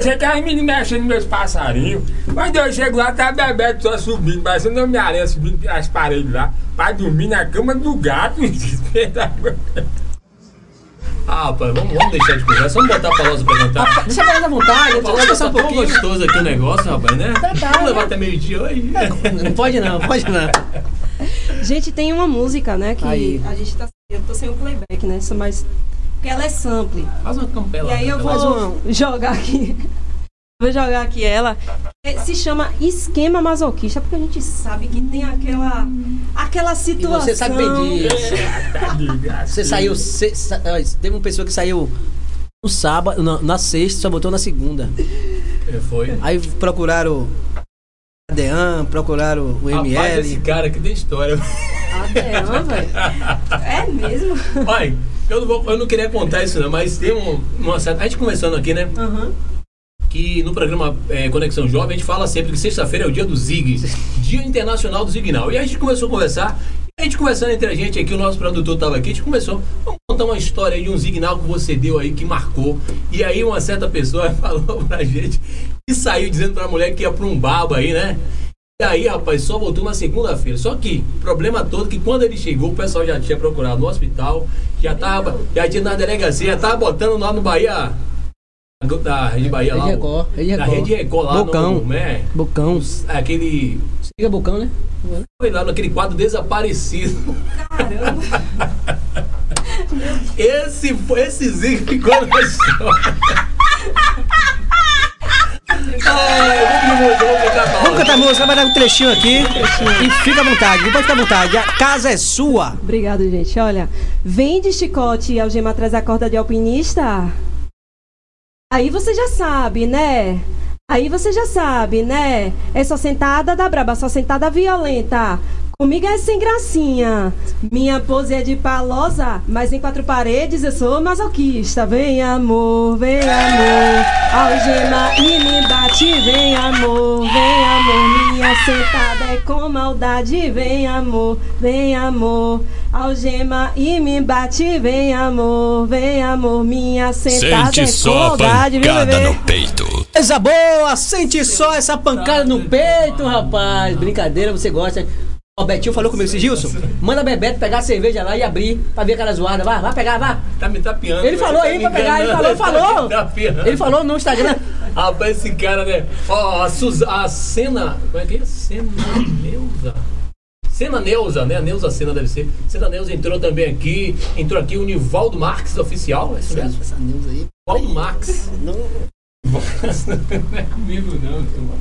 Você 0.00 0.14
os 0.14 0.44
meninos 0.44 0.64
mexendo 0.64 0.98
nos 1.00 1.08
meus 1.08 1.24
passarinhos. 1.24 2.02
Quando 2.34 2.56
eu 2.56 2.72
chego 2.72 2.98
lá, 2.98 3.12
tá 3.12 3.32
Bebeto 3.32 3.82
só 3.82 3.96
subindo, 3.96 4.42
parecendo 4.42 4.82
Homem-Aranha 4.82 5.26
subindo 5.26 5.56
pelas 5.58 5.88
paredes 5.88 6.30
lá, 6.30 6.52
pra 6.76 6.92
dormir 6.92 7.28
na 7.28 7.46
cama 7.46 7.74
do 7.74 7.94
gato. 7.96 8.40
Desesperador. 8.46 9.54
Ah, 11.26 11.44
rapaz, 11.46 11.74
vamos, 11.74 11.92
vamos 11.94 12.10
deixar 12.12 12.36
de 12.36 12.44
conversa. 12.44 12.74
Vamos 12.74 12.94
botar 12.96 13.08
a 13.08 13.16
Palosa 13.16 13.44
pra 13.44 13.58
cantar. 13.58 14.04
Deixa 14.04 14.24
pra 14.24 14.44
à 14.44 14.48
vontade, 14.48 14.92
Pô, 14.96 15.02
vamos 15.02 15.26
passar 15.26 15.44
tá 15.46 15.50
um 15.50 15.52
tão 15.54 15.62
pouquinho. 15.62 15.86
gostoso 15.88 16.24
aqui 16.24 16.38
o 16.38 16.42
negócio, 16.42 16.90
rapaz, 16.90 17.16
né? 17.16 17.32
tá, 17.40 17.52
Vamos 17.72 17.88
levar 17.88 18.04
até 18.04 18.16
meio-dia 18.16 18.62
hoje. 18.62 18.92
Não 19.42 19.52
pode 19.52 19.80
não, 19.80 20.00
pode 20.06 20.24
não. 20.30 20.50
Gente, 21.62 21.92
tem 21.92 22.12
uma 22.12 22.26
música, 22.26 22.76
né? 22.76 22.94
Que 22.94 23.06
Aí. 23.06 23.40
a 23.46 23.54
gente 23.54 23.74
tá. 23.74 23.88
Eu 24.10 24.20
tô 24.26 24.34
sem 24.34 24.48
o 24.50 24.52
playback, 24.52 25.06
né? 25.06 25.18
Mas. 25.34 25.64
Porque 26.16 26.28
ela 26.28 26.44
é 26.44 26.48
sample. 26.48 27.06
Faz 27.22 27.38
uma 27.38 27.48
campela. 27.48 27.90
E 27.90 27.94
aí 27.94 28.08
eu 28.08 28.20
Faz 28.20 28.42
vou 28.42 28.80
jogar 28.88 29.32
aqui. 29.32 29.76
Vou 30.64 30.72
jogar 30.72 31.02
aqui 31.02 31.22
ela. 31.22 31.58
É, 32.06 32.16
Se 32.20 32.34
chama 32.34 32.72
esquema 32.80 33.42
masoquista, 33.42 34.00
porque 34.00 34.16
a 34.16 34.18
gente 34.18 34.40
sabe 34.40 34.88
que 34.88 34.98
tem 34.98 35.22
aquela. 35.22 35.86
aquela 36.34 36.72
E 36.72 36.76
situação. 36.76 37.20
você 37.20 37.36
sabe 37.36 37.56
pedir. 37.58 38.08
De 38.96 39.16
graça. 39.18 39.46
Você 39.52 39.62
saiu. 39.64 39.92
ó, 39.92 40.96
teve 41.02 41.14
uma 41.14 41.20
pessoa 41.22 41.44
que 41.44 41.52
saiu 41.52 41.90
no 42.64 42.70
sábado, 42.70 43.22
na, 43.22 43.42
na 43.42 43.58
sexta, 43.58 44.00
só 44.00 44.08
botou 44.08 44.30
na 44.30 44.38
segunda. 44.38 44.88
É, 45.68 45.78
Foi. 45.80 46.16
Aí 46.22 46.38
procuraram 46.40 47.28
Dean, 48.32 48.86
procuraram 48.86 49.58
o 49.62 49.68
Rapaz, 49.70 49.86
ML. 49.86 50.20
esse 50.20 50.36
cara 50.40 50.68
aqui 50.68 50.80
tem 50.80 50.92
história. 50.94 51.34
Adeão, 51.34 52.64
velho. 52.64 52.88
É 53.66 53.86
mesmo? 53.92 54.34
Olha, 54.66 54.96
eu 55.28 55.40
não, 55.42 55.46
vou- 55.46 55.70
eu 55.70 55.76
não 55.78 55.86
queria 55.86 56.08
contar 56.08 56.42
isso 56.42 56.58
não, 56.58 56.70
mas 56.70 56.96
tem 56.96 57.12
um- 57.12 57.38
uma 57.60 57.78
certa... 57.78 58.00
A 58.00 58.04
gente 58.04 58.16
conversando 58.16 58.56
aqui, 58.56 58.72
né? 58.72 58.88
Aham. 58.96 59.30
Que 60.14 60.44
no 60.44 60.54
programa 60.54 60.96
é, 61.08 61.28
Conexão 61.28 61.66
Jovem 61.66 61.96
a 61.96 61.98
gente 61.98 62.06
fala 62.06 62.28
sempre 62.28 62.52
que 62.52 62.58
sexta-feira 62.58 63.04
é 63.04 63.08
o 63.08 63.10
dia 63.10 63.24
do 63.24 63.34
Zig, 63.34 63.82
Dia 64.22 64.44
Internacional 64.44 65.04
do 65.04 65.10
Zignal. 65.10 65.50
E 65.50 65.58
a 65.58 65.62
gente 65.62 65.76
começou 65.76 66.06
a 66.06 66.10
conversar, 66.12 66.60
e 66.96 67.02
a 67.02 67.04
gente 67.04 67.18
conversando 67.18 67.50
entre 67.50 67.66
a 67.66 67.74
gente 67.74 67.98
aqui, 67.98 68.14
o 68.14 68.16
nosso 68.16 68.38
produtor 68.38 68.74
estava 68.76 68.96
aqui, 68.96 69.10
a 69.10 69.12
gente 69.12 69.24
começou, 69.24 69.60
vamos 69.84 69.98
contar 70.08 70.24
uma 70.24 70.38
história 70.38 70.76
aí 70.76 70.84
de 70.84 70.88
um 70.88 70.96
Zignal 70.96 71.40
que 71.40 71.48
você 71.48 71.74
deu 71.74 71.98
aí, 71.98 72.12
que 72.12 72.24
marcou. 72.24 72.78
E 73.10 73.24
aí 73.24 73.42
uma 73.42 73.60
certa 73.60 73.88
pessoa 73.88 74.30
falou 74.40 74.84
pra 74.84 75.02
gente 75.02 75.40
e 75.90 75.92
saiu 75.92 76.30
dizendo 76.30 76.54
pra 76.54 76.68
mulher 76.68 76.94
que 76.94 77.02
ia 77.02 77.10
pra 77.10 77.26
um 77.26 77.36
baba 77.36 77.78
aí, 77.78 77.92
né? 77.92 78.16
E 78.80 78.84
aí, 78.84 79.08
rapaz, 79.08 79.42
só 79.42 79.58
voltou 79.58 79.82
na 79.82 79.94
segunda-feira. 79.94 80.56
Só 80.56 80.76
que, 80.76 81.04
problema 81.20 81.64
todo 81.64 81.88
que 81.88 81.98
quando 81.98 82.22
ele 82.22 82.36
chegou, 82.36 82.70
o 82.70 82.74
pessoal 82.74 83.04
já 83.04 83.18
tinha 83.18 83.36
procurado 83.36 83.80
no 83.80 83.88
hospital, 83.88 84.46
já 84.80 84.94
tava, 84.94 85.40
já 85.54 85.68
tinha 85.68 85.82
na 85.82 85.94
delegacia, 85.94 86.52
já 86.52 86.56
tava 86.56 86.76
botando 86.76 87.18
lá 87.18 87.32
no 87.32 87.40
Bahia, 87.40 87.92
da 89.02 89.28
Rede 89.28 89.48
Bahia 89.48 89.74
lá. 89.74 89.84
Rede 89.86 89.96
o- 89.96 90.00
Record, 90.00 90.26
Rede 90.36 90.56
da. 90.56 90.64
Rede 90.64 90.94
Record 90.94 91.26
lá 91.26 91.44
Bocão. 91.44 91.74
no. 91.74 91.84
Né, 91.86 92.22
Bocão. 92.34 92.80
aquele. 93.08 93.80
Liga 94.18 94.30
Bocão, 94.30 94.58
né? 94.58 94.68
Foi 95.40 95.50
lá 95.50 95.64
naquele 95.64 95.90
quadro 95.90 96.16
desaparecido. 96.16 97.34
Caramba. 97.70 98.22
Esse, 100.36 100.94
foi- 100.94 101.20
esse 101.22 101.48
Zig 101.48 101.84
ficou 101.86 102.26
na 102.26 102.40
história. 102.40 103.16
Vamos, 107.82 107.98
cantar 107.98 108.16
música, 108.16 108.46
vai 108.46 108.56
dar 108.56 108.66
um 108.66 108.72
trechinho 108.72 109.10
aqui. 109.12 109.38
E 110.04 110.10
fica 110.22 110.40
à 110.40 110.44
vontade, 110.44 110.82
pode 110.90 110.98
ficar 111.02 111.12
à 111.12 111.16
vontade. 111.16 111.56
A 111.56 111.62
casa 111.76 112.10
é 112.10 112.16
sua. 112.16 112.76
Obrigado, 112.82 113.28
gente. 113.30 113.58
Olha, 113.58 113.88
vende 114.24 114.72
chicote 114.72 115.32
e 115.34 115.40
algema 115.40 115.70
atrás 115.70 115.92
da 115.92 116.00
corda 116.02 116.28
de 116.30 116.36
alpinista? 116.36 117.28
Aí 118.74 118.90
você 118.90 119.14
já 119.14 119.28
sabe, 119.28 119.86
né? 119.86 120.40
Aí 120.94 121.08
você 121.08 121.32
já 121.32 121.44
sabe, 121.44 122.04
né? 122.04 122.52
É 122.72 122.84
só 122.84 122.96
sentada 122.96 123.56
da 123.56 123.68
braba, 123.68 123.96
só 123.96 124.08
sentada 124.08 124.48
violenta. 124.48 125.40
Comigo 125.76 126.06
é 126.06 126.16
sem 126.18 126.38
gracinha. 126.38 127.34
Minha 127.60 127.98
pose 127.98 128.32
é 128.32 128.42
de 128.42 128.54
palosa, 128.54 129.42
mas 129.48 129.72
em 129.72 129.80
quatro 129.80 130.04
paredes 130.04 130.62
eu 130.62 130.70
sou 130.70 131.00
masoquista. 131.00 131.84
Vem 131.84 132.22
amor, 132.22 132.96
vem 132.96 133.18
amor. 133.18 134.04
Algema 134.32 135.14
e 135.18 135.38
me 135.42 135.66
bate, 135.66 136.12
vem 136.20 136.54
amor, 136.54 137.22
vem 137.22 137.64
amor. 137.64 138.32
Minha 138.32 138.54
sentada 138.64 139.32
é 139.32 139.36
com 139.44 139.68
maldade, 139.68 140.48
vem 140.52 140.86
amor, 140.86 141.40
vem 141.60 141.96
amor. 141.96 142.60
Algema 142.92 143.72
e 143.74 143.98
me 143.98 144.20
bate, 144.20 144.78
vem 144.78 145.12
amor, 145.12 145.88
vem 145.88 146.22
amor. 146.22 146.62
Minha 146.62 147.12
sentada 147.12 147.72
Sente 147.72 147.80
é 147.80 148.10
com 148.12 148.16
maldade, 148.16 148.78
pancada 148.78 149.06
bebê? 149.06 149.26
no 149.26 149.34
peito. 149.40 149.93
Coisa 150.14 150.38
boa, 150.38 150.94
sente 150.94 151.44
só 151.44 151.74
essa 151.74 151.98
pancada 151.98 152.44
no 152.44 152.60
peito, 152.68 153.24
rapaz. 153.24 153.96
Brincadeira, 153.96 154.52
você 154.52 154.70
gosta. 154.70 155.04
O 155.58 155.64
Betinho 155.64 155.92
falou 155.92 156.08
comigo, 156.08 156.24
esse 156.24 156.38
Gilson, 156.38 156.68
manda 157.00 157.20
a 157.20 157.24
Bebeto 157.24 157.58
pegar 157.58 157.78
a 157.78 157.82
cerveja 157.82 158.22
lá 158.22 158.36
e 158.36 158.42
abrir 158.42 158.78
pra 158.94 159.02
ver 159.02 159.14
aquela 159.14 159.32
zoada. 159.32 159.64
Vai, 159.64 159.82
vai 159.82 159.92
pegar, 159.92 160.18
vai. 160.18 160.38
Tá 160.60 160.68
me 160.68 160.80
tapeando. 160.80 161.26
Ele 161.26 161.36
velho, 161.36 161.38
falou 161.38 161.60
tá 161.62 161.66
aí 161.66 161.80
pra 161.80 161.90
pegar, 161.90 162.20
ele 162.20 162.32
falou, 162.32 162.56
tá 162.56 162.56
falou. 162.56 163.08
tapeando. 163.08 163.68
Ele 163.68 163.76
falou 163.76 164.04
no 164.04 164.16
Instagram. 164.16 164.54
Rapaz, 164.94 165.36
esse 165.36 165.52
cara, 165.56 165.84
né? 165.84 166.06
Ó, 166.28 166.62
a, 166.62 166.66
a 167.24 167.28
Cena. 167.28 167.98
Como 168.12 168.22
é 168.22 168.26
que 168.26 168.36
é? 168.36 168.44
Cena 168.44 168.92
Neuza. 169.42 169.94
Cena 170.70 171.00
Neuza, 171.00 171.44
né? 171.44 171.56
A 171.56 171.60
Neuza 171.60 171.90
Cena 171.90 172.14
deve 172.14 172.28
ser. 172.28 172.48
Cena 172.68 172.88
Neuza 172.88 173.12
entrou 173.12 173.40
também 173.40 173.68
aqui. 173.68 174.16
Entrou 174.36 174.62
aqui 174.62 174.76
o 174.76 174.84
Nivaldo 174.84 175.36
Marques, 175.38 175.76
oficial. 175.76 176.36
É 176.36 176.40
isso 176.40 176.54
mesmo? 176.54 176.80
Essa 176.80 176.96
news 176.96 177.26
aí. 177.28 177.46
Nivaldo 177.68 177.92
Marques. 177.92 178.48
Não. 178.62 178.74
Não 179.62 180.58
é 180.58 180.62
comigo, 180.62 181.18
não. 181.22 181.44
turma. 181.46 181.74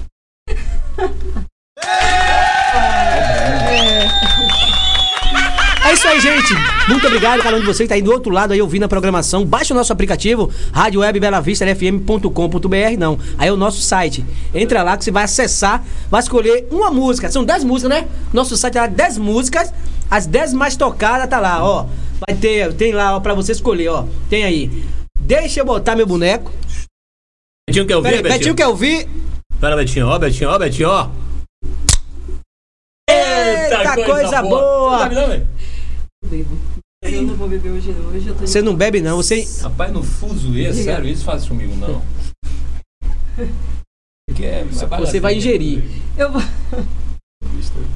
É 5.85 5.93
isso 5.93 6.07
aí, 6.07 6.19
gente. 6.19 6.53
Muito 6.87 7.05
obrigado 7.05 7.43
cada 7.43 7.57
um 7.57 7.59
de 7.59 7.65
vocês 7.65 7.79
que 7.79 7.89
tá 7.89 7.95
aí 7.95 8.01
do 8.01 8.11
outro 8.11 8.31
lado 8.31 8.53
aí 8.53 8.61
ouvindo 8.61 8.83
a 8.83 8.87
programação. 8.87 9.45
Baixa 9.45 9.73
o 9.73 9.77
nosso 9.77 9.91
aplicativo, 9.91 10.49
Rádio 10.71 11.01
Web 11.01 11.19
Bela 11.19 11.41
Vista 11.41 11.65
FM.com.br, 11.67 12.97
não. 12.97 13.19
Aí 13.37 13.49
é 13.49 13.51
o 13.51 13.57
nosso 13.57 13.81
site. 13.81 14.25
Entra 14.55 14.81
lá 14.81 14.97
que 14.97 15.03
você 15.03 15.11
vai 15.11 15.25
acessar, 15.25 15.83
vai 16.09 16.21
escolher 16.21 16.67
uma 16.71 16.89
música. 16.89 17.29
São 17.29 17.43
10 17.43 17.65
músicas, 17.65 17.89
né? 17.89 18.07
Nosso 18.31 18.55
site 18.55 18.77
é 18.77 18.81
lá 18.81 18.87
10 18.87 19.17
músicas. 19.17 19.73
As 20.09 20.25
10 20.25 20.53
mais 20.53 20.75
tocadas 20.75 21.29
tá 21.29 21.39
lá, 21.39 21.63
ó. 21.63 21.85
Vai 22.27 22.35
ter, 22.37 22.73
tem 22.73 22.93
lá 22.93 23.17
ó, 23.17 23.19
pra 23.19 23.33
você 23.33 23.51
escolher, 23.51 23.89
ó. 23.89 24.05
Tem 24.29 24.45
aí. 24.45 24.85
Deixa 25.19 25.59
eu 25.59 25.65
botar 25.65 25.95
meu 25.95 26.07
boneco. 26.07 26.51
Betinho 27.67 27.87
quer 27.87 27.95
ouvir, 27.95 28.09
Peraí, 28.09 28.23
Betinho? 28.23 28.37
Betinho 28.39 28.55
quer 28.55 28.67
ouvir? 28.67 29.09
Pera, 29.59 29.75
Betinho, 29.75 30.07
ó, 30.07 30.19
Betinho, 30.19 30.49
ó, 30.49 30.59
Betinho, 30.59 30.89
ó. 30.89 31.09
Eita, 33.09 34.05
coisa 34.05 34.41
boa. 34.41 34.59
Você 34.59 34.91
não 34.91 34.99
sabe 34.99 35.15
não, 35.15 35.27
velho? 35.27 35.47
Bebo. 36.25 36.57
Eu 37.03 37.21
não 37.23 37.35
vou 37.35 37.47
beber 37.49 37.71
hoje, 37.71 37.91
não. 37.91 38.09
Hoje 38.09 38.27
eu 38.27 38.35
tô 38.35 38.47
Você 38.47 38.61
não 38.61 38.75
bebe, 38.75 39.01
não. 39.01 39.17
Você. 39.17 39.45
Rapaz, 39.61 39.91
no 39.91 40.03
fuso 40.03 40.57
esse, 40.57 40.83
sério, 40.83 41.07
isso 41.07 41.23
faz 41.23 41.45
comigo, 41.45 41.75
não. 41.75 42.01
Que 44.33 44.45
é, 44.45 44.63
Você 44.63 45.19
vai 45.19 45.35
ingerir. 45.35 45.83
Eu 46.17 46.31
vou. 46.31 46.41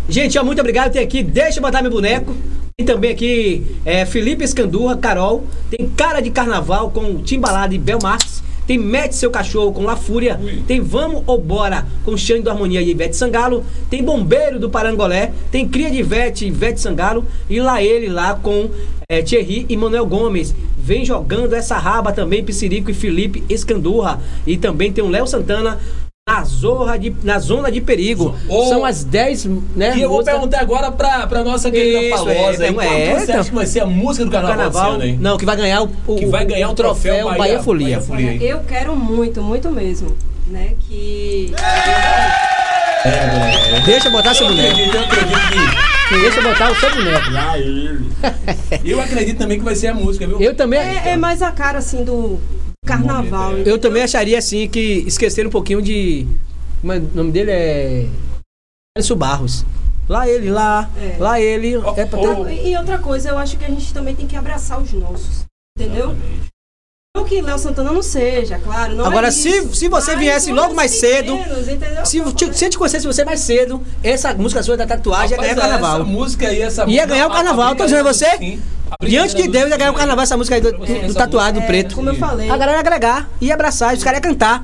Gente, 0.09 0.37
ó, 0.37 0.43
muito 0.43 0.59
obrigado. 0.59 0.91
Tem 0.91 1.01
aqui, 1.01 1.23
deixa 1.23 1.57
eu 1.57 1.63
botar 1.63 1.81
meu 1.81 1.89
boneco. 1.89 2.35
Tem 2.77 2.85
também 2.85 3.11
aqui 3.11 3.77
é, 3.85 4.05
Felipe 4.05 4.43
Escandurra, 4.43 4.97
Carol. 4.97 5.45
Tem 5.71 5.89
Cara 5.89 6.19
de 6.19 6.29
Carnaval 6.29 6.91
com 6.91 7.23
Timbalada 7.23 7.73
e 7.73 7.79
Bel 7.79 7.97
Marques. 8.03 8.43
Tem 8.67 8.77
Mete 8.77 9.15
Seu 9.15 9.31
Cachorro 9.31 9.71
com 9.71 9.83
La 9.83 9.95
Fúria. 9.95 10.39
Tem 10.67 10.81
Vamos 10.81 11.23
ou 11.25 11.39
Bora 11.39 11.87
com 12.03 12.17
Xande 12.17 12.41
do 12.41 12.49
Harmonia 12.49 12.81
e 12.81 12.91
Ivete 12.91 13.15
Sangalo. 13.15 13.65
Tem 13.89 14.03
Bombeiro 14.03 14.59
do 14.59 14.69
Parangolé. 14.69 15.31
Tem 15.49 15.67
Cria 15.67 15.89
de 15.89 15.99
Ivete 15.99 16.43
e 16.43 16.49
Ivete 16.49 16.81
Sangalo. 16.81 17.25
E 17.49 17.61
lá 17.61 17.81
ele 17.81 18.09
lá 18.09 18.35
com 18.35 18.69
é, 19.09 19.21
Thierry 19.21 19.65
e 19.69 19.77
Manuel 19.77 20.05
Gomes. 20.05 20.53
Vem 20.77 21.05
jogando 21.05 21.53
essa 21.53 21.77
raba 21.77 22.11
também, 22.11 22.43
Piscirico 22.43 22.91
e 22.91 22.93
Felipe 22.93 23.43
Escandurra. 23.49 24.21
E 24.45 24.57
também 24.57 24.91
tem 24.91 25.03
o 25.03 25.09
Léo 25.09 25.25
Santana. 25.25 25.79
Na, 26.27 26.43
zorra 26.43 26.99
de, 26.99 27.15
na 27.23 27.39
zona 27.39 27.71
de 27.71 27.79
perigo. 27.79 28.35
Ô, 28.49 28.65
São 28.67 28.83
as 28.83 29.01
10, 29.05 29.45
né? 29.77 29.93
E 29.95 30.01
eu 30.01 30.09
vou 30.09 30.17
músicas- 30.17 30.33
perguntar 30.35 30.59
agora 30.59 30.91
pra, 30.91 31.25
pra 31.25 31.41
nossa 31.41 31.71
querida 31.71 31.99
Isso, 32.01 32.25
Palosa. 32.25 32.65
é, 32.65 32.67
aí, 32.67 32.73
qual 32.73 32.85
é, 32.85 33.15
você 33.15 33.23
então. 33.23 33.39
acha 33.39 33.49
que 33.49 33.55
vai 33.55 33.65
ser 33.65 33.79
a 33.79 33.85
música 33.85 34.25
do 34.25 34.31
carnaval, 34.31 34.57
Carnaval. 34.57 34.91
ano, 34.95 35.03
hein? 35.05 35.17
Não, 35.21 35.37
que 35.37 35.45
vai 35.45 35.55
ganhar 35.55 35.83
o, 35.83 35.89
o- 36.05 36.15
Que 36.17 36.25
vai 36.25 36.43
ganhar 36.43 36.69
o 36.69 36.73
troféu 36.73 37.27
Bahia, 37.33 37.63
Folia. 37.63 37.87
Bahia 37.97 38.01
Folia. 38.01 38.27
Olha, 38.31 38.43
eu 38.43 38.59
quero 38.67 38.93
muito, 38.93 39.41
muito 39.41 39.71
mesmo, 39.71 40.17
né? 40.47 40.73
Que. 40.81 41.53
Deixa 43.85 44.09
eu 44.09 44.11
botar 44.11 44.33
seu 44.35 44.47
Eu 44.47 44.51
boneco. 44.53 44.97
acredito, 44.99 45.77
Deixa 46.21 46.39
eu 46.39 46.43
botar 46.43 46.71
o 46.71 46.75
seu 46.75 46.89
boneco. 46.93 47.25
Ah, 47.37 47.57
ele. 47.57 48.05
Eu 48.83 48.99
acredito 48.99 49.37
também 49.37 49.57
que 49.59 49.63
vai 49.63 49.75
ser 49.75 49.87
a 49.87 49.93
música, 49.93 50.27
viu? 50.27 50.41
Eu 50.41 50.53
também. 50.53 50.77
É, 50.81 51.11
é 51.11 51.15
mais 51.15 51.41
a 51.41 51.51
cara, 51.53 51.77
assim, 51.77 52.03
do 52.03 52.37
carnaval. 52.87 53.51
Momento, 53.51 53.67
é. 53.67 53.71
Eu 53.71 53.77
também 53.77 54.03
acharia 54.03 54.37
assim 54.37 54.67
que 54.67 55.03
esqueceram 55.05 55.49
um 55.49 55.51
pouquinho 55.51 55.81
de. 55.81 56.25
É, 56.83 56.97
o 56.97 57.15
nome 57.15 57.31
dele 57.31 57.51
é. 57.51 58.07
Alisson 58.97 59.15
Barros. 59.15 59.65
Lá 60.09 60.27
ele, 60.27 60.49
lá. 60.49 60.89
É. 60.97 61.17
Lá 61.19 61.39
ele. 61.39 61.75
É 61.97 62.05
pra 62.05 62.19
ter... 62.19 62.27
Oh, 62.27 62.47
E 62.47 62.77
outra 62.77 62.97
coisa, 62.97 63.29
eu 63.29 63.37
acho 63.37 63.57
que 63.57 63.65
a 63.65 63.69
gente 63.69 63.93
também 63.93 64.15
tem 64.15 64.25
que 64.25 64.35
abraçar 64.35 64.81
os 64.81 64.91
nossos. 64.93 65.45
Entendeu? 65.77 66.15
Não 67.17 67.25
que 67.25 67.41
Léo 67.41 67.57
Santana 67.59 67.91
não 67.91 68.01
seja, 68.03 68.59
claro. 68.63 68.95
Não 68.95 69.05
Agora, 69.05 69.27
é 69.27 69.31
se- 69.31 69.49
isso, 69.49 69.75
se 69.75 69.87
você 69.89 70.11
mas 70.11 70.19
viesse 70.19 70.51
logo 70.51 70.73
mais 70.73 70.91
cedo? 70.91 71.37
Se, 72.05 72.21
te- 72.33 72.45
se 72.53 72.63
a 72.65 72.67
gente 72.67 72.77
conhecesse 72.77 73.05
você 73.05 73.25
mais 73.25 73.39
cedo, 73.41 73.81
essa 74.03 74.33
música 74.33 74.61
sua 74.63 74.77
da 74.77 74.85
tatuagem 74.87 75.31
ia 75.31 75.37
Rapaz, 75.37 75.55
ganhar 75.55 75.69
carnaval. 75.69 75.95
Essa 76.01 76.03
música 76.05 76.47
aí, 76.47 76.61
essa 76.61 76.85
Ia 76.85 77.05
ganhar 77.05 77.27
o 77.27 77.31
carnaval, 77.31 77.75
tô 77.75 77.85
dizendo 77.85 78.07
a 78.07 78.13
você. 78.13 78.37
sim. 78.37 78.61
Diante 79.01 79.35
de 79.35 79.47
Deus 79.49 79.69
ia 79.69 79.75
ganhar 79.77 79.91
o 79.91 79.95
carnaval 79.95 80.23
essa 80.23 80.37
música 80.37 80.55
aí 80.55 80.61
do, 80.61 80.71
do- 80.71 80.85
do 81.07 81.13
tatuado, 81.13 81.59
do 81.59 81.63
É, 81.63 81.67
preto. 81.67 81.95
como 81.95 82.09
eu 82.09 82.15
falei. 82.15 82.49
A 82.49 82.55
galera 82.55 82.77
ia 82.77 82.79
agregar, 82.79 83.29
ia 83.41 83.53
abraçar, 83.53 83.93
os 83.93 84.01
caras 84.03 84.21
iam 84.23 84.31
cantar. 84.31 84.63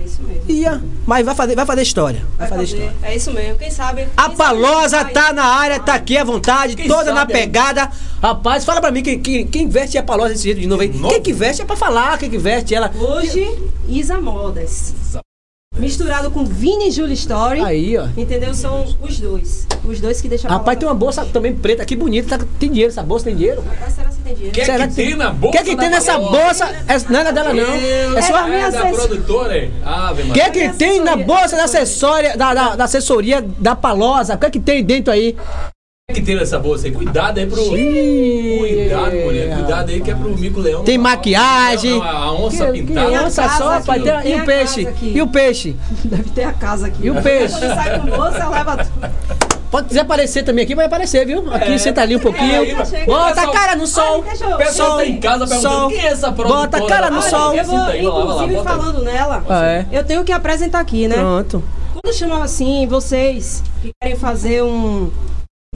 É 0.00 0.04
isso 0.04 0.22
mesmo. 0.22 0.42
Ia. 0.48 0.82
Mas 1.06 1.24
vai 1.26 1.34
fazer, 1.34 1.54
vai 1.54 1.66
fazer 1.66 1.82
história. 1.82 2.20
Vai, 2.38 2.48
Vai 2.48 2.58
fazer, 2.58 2.72
fazer. 2.72 2.86
história. 2.88 2.96
É 3.12 3.16
isso 3.16 3.30
mesmo. 3.32 3.58
Quem 3.58 3.70
sabe. 3.70 4.02
A 4.16 4.28
quem 4.28 4.36
sabe 4.36 4.36
Palosa 4.36 5.02
vai. 5.04 5.12
tá 5.12 5.32
na 5.32 5.44
área, 5.44 5.78
tá 5.80 5.94
aqui 5.94 6.16
à 6.16 6.24
vontade, 6.24 6.76
Quem 6.76 6.88
toda 6.88 7.12
na 7.12 7.20
sabe 7.20 7.32
pegada. 7.32 7.90
Rapaz, 8.22 8.64
fala 8.64 8.80
pra 8.80 8.90
mim 8.90 9.02
quem, 9.02 9.20
quem, 9.20 9.46
quem 9.46 9.68
veste 9.68 9.96
a 9.98 10.02
Palosa 10.02 10.30
desse 10.30 10.44
jeito 10.44 10.60
de 10.60 10.66
novo 10.66 10.82
aí. 10.82 10.88
Quem 10.88 11.22
que 11.22 11.32
veste 11.32 11.62
é 11.62 11.64
pra 11.64 11.76
falar, 11.76 12.18
quem 12.18 12.30
que 12.30 12.38
veste 12.38 12.74
ela. 12.74 12.90
Hoje, 12.98 13.48
Isa 13.88 14.20
Modas. 14.20 14.94
Misturado 15.80 16.30
com 16.30 16.44
Vini 16.44 16.88
e 16.88 16.90
Julie 16.90 17.14
Story. 17.14 17.60
Aí, 17.60 17.96
ó. 17.98 18.06
Entendeu? 18.16 18.54
São 18.54 18.84
os 19.02 19.18
dois. 19.18 19.66
Os 19.84 20.00
dois 20.00 20.20
que 20.20 20.28
deixam 20.28 20.50
a 20.50 20.54
Rapaz, 20.54 20.78
tem 20.78 20.86
uma 20.86 20.94
bolsa 20.94 21.24
também 21.32 21.54
preta 21.54 21.82
aqui 21.82 21.96
bonita. 21.96 22.38
Tá- 22.38 22.44
tem 22.58 22.68
dinheiro, 22.70 22.90
essa 22.92 23.02
bolsa 23.02 23.24
tem 23.24 23.34
dinheiro? 23.36 23.62
Rapaz, 23.62 23.94
será 23.94 24.08
que 24.10 24.16
tem 24.18 24.34
dinheiro? 24.34 24.50
O 24.50 24.54
que 24.54 24.60
é 24.60 24.64
Será 24.64 24.88
que 24.88 24.94
tem 24.94 25.14
na 25.16 25.30
bolsa? 25.30 25.48
O 25.48 25.50
que 25.50 25.58
é 25.58 25.70
que 25.74 25.76
tem 25.80 25.88
nessa 25.90 26.18
bolsa? 26.18 26.66
É, 26.86 26.98
não 27.12 27.20
é 27.20 27.32
dela, 27.32 27.54
não. 27.54 27.74
É 28.16 28.22
só 28.22 28.36
a 28.36 28.44
minha 28.44 28.58
É 28.66 28.70
da 28.70 28.78
assess- 28.80 28.96
produtora? 28.96 29.70
Ave 29.84 30.22
O 30.22 30.24
que 30.24 30.28
Maria. 30.28 30.42
é 30.44 30.50
que 30.50 30.68
tem 30.76 31.00
na 31.00 31.16
bolsa 31.16 31.56
da 31.56 31.64
assessoria, 31.64 32.36
da, 32.36 32.52
da, 32.54 32.76
da 32.76 32.84
assessoria 32.84 33.40
da 33.58 33.74
Palosa? 33.74 34.34
O 34.34 34.38
que 34.38 34.46
é 34.46 34.50
que 34.50 34.60
tem 34.60 34.84
dentro 34.84 35.12
aí? 35.12 35.34
Que 36.12 36.20
é 36.20 36.22
tem 36.22 36.36
nessa 36.36 36.58
bolsa 36.58 36.86
aí? 36.86 36.92
Cuidado 36.92 37.38
aí 37.38 37.46
pro... 37.46 37.64
Cuidado, 37.64 39.16
mulher. 39.24 39.54
Cuidado 39.54 39.90
aí 39.90 40.00
que 40.00 40.10
é 40.10 40.14
pro 40.14 40.36
mico-leão. 40.38 40.82
Tem 40.84 40.98
maquiagem. 40.98 41.98
Não, 41.98 42.02
a 42.02 42.32
onça 42.32 42.66
Que- 42.66 42.82
pintada. 42.82 43.10
Que 43.10 43.18
onça 43.18 43.48
só, 43.50 43.80
pai. 43.80 44.00
Tem- 44.00 44.20
tem 44.20 44.32
E 44.36 44.40
o 44.40 44.44
peixe? 44.44 44.88
E 45.02 45.22
o 45.22 45.26
peixe? 45.26 45.76
Deve 46.04 46.30
ter 46.30 46.44
a 46.44 46.52
casa 46.52 46.86
aqui. 46.86 47.06
E 47.06 47.10
o 47.10 47.22
peixe? 47.22 47.58
Quando 47.58 47.74
sai 47.74 48.00
com 48.00 48.06
bolsa, 48.06 48.48
leva 48.48 48.76
tudo. 48.76 49.10
Pode 49.70 49.86
quiser 49.86 50.00
aparecer 50.00 50.42
também 50.42 50.64
aqui, 50.64 50.74
vai 50.74 50.86
aparecer, 50.86 51.24
viu? 51.24 51.44
Aqui, 51.54 51.72
É. 51.74 51.78
senta 51.78 52.02
ali 52.02 52.16
um 52.16 52.18
pouquinho. 52.18 52.52
É, 52.52 52.58
aí, 52.58 53.06
Bota 53.06 53.40
a 53.42 53.52
cara 53.52 53.76
no 53.76 53.86
sol. 53.86 54.16
Eu- 54.40 54.54
O 54.54 54.56
pessoal 54.56 54.88
Sol, 54.90 54.96
tá 54.96 55.06
em 55.06 55.20
casa 55.20 55.46
perguntando 55.46 55.74
sol. 55.78 55.88
quem 55.90 56.00
é 56.00 56.06
essa 56.08 56.32
produtora. 56.32 56.62
Bota 56.66 56.76
a 56.78 56.86
cara 56.88 57.10
no 57.10 57.20
Olha, 57.20 57.30
sol. 57.30 57.54
Eu 57.54 57.64
vou, 57.64 57.78
vai 57.78 58.02
lá, 58.02 58.12
lá, 58.14 58.20
inclusive, 58.24 58.54
bota 58.56 58.70
aí. 58.72 58.76
falando 58.78 59.02
nela, 59.04 59.44
Ah, 59.48 59.64
é? 59.66 59.86
eu 59.92 60.02
tenho 60.02 60.24
que 60.24 60.32
apresentar 60.32 60.80
aqui, 60.80 61.06
né? 61.06 61.14
Pronto. 61.14 61.62
Quando 61.94 62.12
chamam 62.14 62.42
assim, 62.42 62.84
vocês 62.88 63.62
que 63.80 63.92
querem 64.02 64.16
fazer 64.16 64.60
um. 64.64 65.08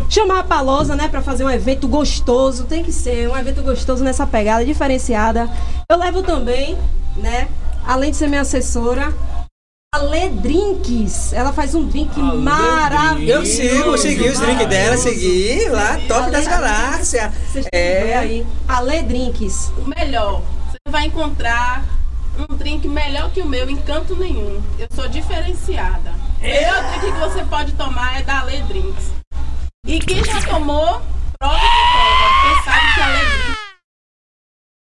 Chamar 0.09 0.41
a 0.41 0.45
Palosa, 0.45 0.95
né, 0.95 1.09
pra 1.09 1.23
fazer 1.23 1.45
um 1.45 1.51
evento 1.51 1.89
gostoso, 1.89 2.65
tem 2.65 2.85
que 2.85 2.93
ser 2.93 3.29
um 3.29 3.37
evento 3.37 3.63
gostoso 3.63 4.05
nessa 4.05 4.27
pegada 4.27 4.65
diferenciada. 4.65 5.51
Eu 5.91 5.99
levo 5.99 6.23
também, 6.23 6.79
né, 7.17 7.49
além 7.87 8.11
de 8.11 8.17
ser 8.17 8.29
minha 8.29 8.43
assessora, 8.43 9.13
a 9.95 9.99
Lê 9.99 10.29
Drinks. 10.29 11.33
Ela 11.33 11.53
faz 11.53 11.73
um 11.75 11.87
drink 11.87 12.21
Ale 12.21 12.39
maravilhoso. 12.39 13.31
Eu 13.31 13.47
sigo, 13.47 13.97
segui 13.99 14.29
os 14.29 14.41
drinks 14.41 14.67
dela, 14.67 14.97
segui 14.97 15.69
lá, 15.69 15.99
top 16.09 16.33
das 16.33 16.49
galáxias. 16.49 17.33
É. 17.73 18.17
aí. 18.17 18.47
A 18.67 18.81
Lê 18.81 19.03
Drinks. 19.03 19.73
o 19.79 19.89
melhor. 19.89 20.43
Você 20.69 20.79
vai 20.91 21.07
encontrar 21.07 21.85
um 22.39 22.57
drink 22.57 22.89
melhor 22.89 23.31
que 23.31 23.41
o 23.41 23.47
meu 23.47 23.71
em 23.71 23.77
canto 23.77 24.17
nenhum. 24.17 24.61
Eu 24.79 24.89
sou 24.93 25.09
diferenciada. 25.09 26.13
O 26.39 26.43
melhor 26.43 26.83
drink 26.91 27.13
que 27.13 27.21
você 27.21 27.45
pode 27.45 27.73
tomar 27.75 28.19
é 28.19 28.23
da 28.25 28.41
Ale 28.41 28.63
Drinks. 28.63 29.13
E 29.87 29.99
quem 29.99 30.25
já 30.25 30.41
tomou, 30.43 31.01
prova 31.39 31.59
que 31.59 31.93
prova. 31.93 32.27
Porque 32.41 32.65
sabe 32.65 32.95
que 32.95 33.01
a 33.01 33.07
Ale 33.07 33.27
Drinks 33.27 33.65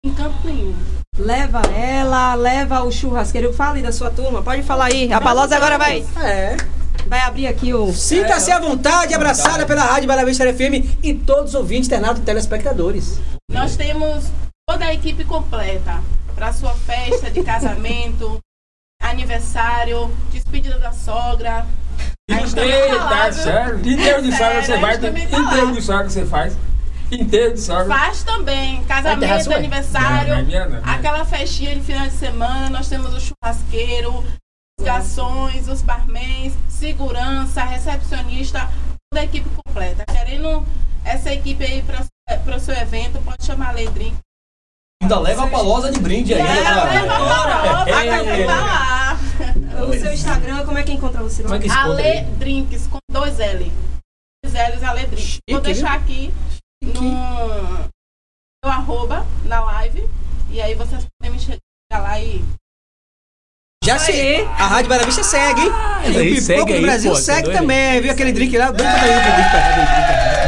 em 0.06 0.14
canto 0.14 0.48
nenhum. 0.48 0.76
Leva 1.18 1.62
ela, 1.74 2.36
leva 2.36 2.84
o 2.84 2.92
churrasqueiro. 2.92 3.54
Fale 3.54 3.82
da 3.82 3.92
sua 3.92 4.10
turma, 4.12 4.42
pode 4.42 4.64
falar 4.64 4.86
aí. 4.86 5.12
A 5.12 5.20
Palosa 5.20 5.56
agora 5.56 5.78
vai, 5.78 6.06
É. 6.24 6.56
vai 7.08 7.20
abrir 7.22 7.48
aqui 7.48 7.74
o. 7.74 7.92
Sinta-se 7.94 8.52
à 8.52 8.60
vontade, 8.60 9.14
abraçada 9.14 9.66
pela 9.66 9.84
Rádio 9.84 10.08
Bela 10.08 10.24
Vista 10.26 10.44
FM 10.54 10.86
e 11.04 11.14
todos 11.14 11.50
os 11.50 11.56
ouvintes, 11.56 11.88
internautas 11.88 12.22
e 12.22 12.26
telespectadores. 12.26 13.20
Nós 13.52 13.76
temos 13.76 14.26
toda 14.70 14.86
a 14.86 14.94
equipe 14.94 15.24
completa 15.26 16.02
para 16.36 16.54
sua 16.54 16.74
festa 16.74 17.32
de 17.32 17.42
casamento, 17.44 18.40
aniversário, 19.02 20.10
despedida 20.32 20.78
da 20.80 20.92
sogra. 20.92 21.66
Fala, 22.30 23.30
viu? 23.30 23.44
sério? 23.44 23.80
Inteiro 23.80 24.22
de 24.22 24.30
É 24.30 24.38
sogra 24.38 24.64
sério, 24.64 24.66
você 24.66 24.78
vai? 24.78 24.96
Inteiro 24.96 25.72
de 25.74 25.82
sogra 25.82 26.10
você 26.10 26.26
faz? 26.26 26.58
Inteiro 27.12 27.54
de 27.54 27.62
sogra? 27.62 27.86
Faz 27.86 28.24
também, 28.24 28.84
casamento, 28.86 29.52
é? 29.52 29.56
aniversário, 29.56 30.28
Não, 30.30 30.36
não 30.36 30.40
é 30.40 30.44
minha, 30.44 30.66
não 30.68 30.78
é 30.78 30.82
aquela 30.86 31.24
festinha 31.26 31.76
de 31.76 31.82
final 31.82 32.08
de 32.08 32.14
semana, 32.14 32.70
nós 32.70 32.90
temos 32.90 33.14
o 33.14 33.20
churrasqueiro, 33.20 34.24
os 34.80 34.86
garçons, 34.86 35.68
os 35.68 35.82
barmans, 35.82 36.54
segurança, 36.68 37.64
recepcionista, 37.64 38.68
toda 39.12 39.22
a 39.22 39.26
equipe 39.26 39.48
completa. 39.64 40.04
Querendo 40.06 40.66
essa 41.04 41.32
equipe 41.32 41.64
aí 41.64 41.84
para 41.84 42.56
o 42.56 42.60
seu 42.60 42.76
evento, 42.76 43.22
pode 43.24 43.46
chamar 43.46 43.70
a 43.70 43.74
Ledrin. 43.74 44.16
Ainda 45.04 45.20
leva 45.20 45.44
a 45.44 45.48
palosa 45.48 45.92
de 45.92 46.00
brinde 46.00 46.34
ainda. 46.34 46.50
É, 46.50 47.02
leva 47.02 47.14
a 47.14 47.20
farofa, 47.20 47.90
É, 47.90 47.94
a 47.94 48.24
é, 48.24 48.46
tá 48.46 48.56
lá. 48.56 48.95
O 49.84 49.94
seu 50.00 50.14
Instagram, 50.14 50.66
como 50.66 50.78
é 50.78 50.84
que 50.84 50.92
encontra 50.94 51.22
você? 51.22 51.44
Como 51.44 51.56
é 51.56 51.60
que 51.60 51.70
Ale 51.70 52.02
aí? 52.02 52.24
Drinks 52.38 52.88
com 52.88 52.98
dois 53.12 53.40
L. 53.40 53.72
Dois 54.44 54.54
L's, 54.56 54.84
Ale 54.84 55.06
Drinks. 55.08 55.38
Vou 55.50 55.62
deixar 55.62 55.94
aqui 55.94 56.34
no 56.82 57.02
meu 57.02 58.72
arroba 58.72 59.26
na 59.46 59.62
live. 59.64 60.08
E 60.50 60.62
aí 60.62 60.74
vocês 60.76 61.06
podem 61.20 61.36
me 61.36 61.40
chegar 61.40 61.60
lá 61.92 62.20
e. 62.20 62.44
Já 63.84 64.00
sei. 64.00 64.44
A 64.46 64.68
Rádio 64.68 64.90
Bela 64.90 65.04
Vista 65.06 65.24
segue, 65.24 65.62
hein? 65.62 65.72
aí, 65.74 66.14
E 66.14 66.18
o 66.18 66.36
Pipoco 66.36 66.42
segue 66.42 66.66
do 66.66 66.74
aí, 66.74 66.82
Brasil 66.82 67.12
pô, 67.12 67.18
tá 67.18 67.24
segue 67.24 67.44
doido? 67.44 67.58
também. 67.60 68.02
Viu 68.02 68.12
aquele 68.12 68.32
drink 68.32 68.58
lá? 68.58 68.72
Doido 68.72 68.92
pra 68.92 69.04
mim, 69.04 69.14
aquele 69.14 69.36
drink 69.36 69.50
pra 69.52 69.60
mim. 69.62 69.86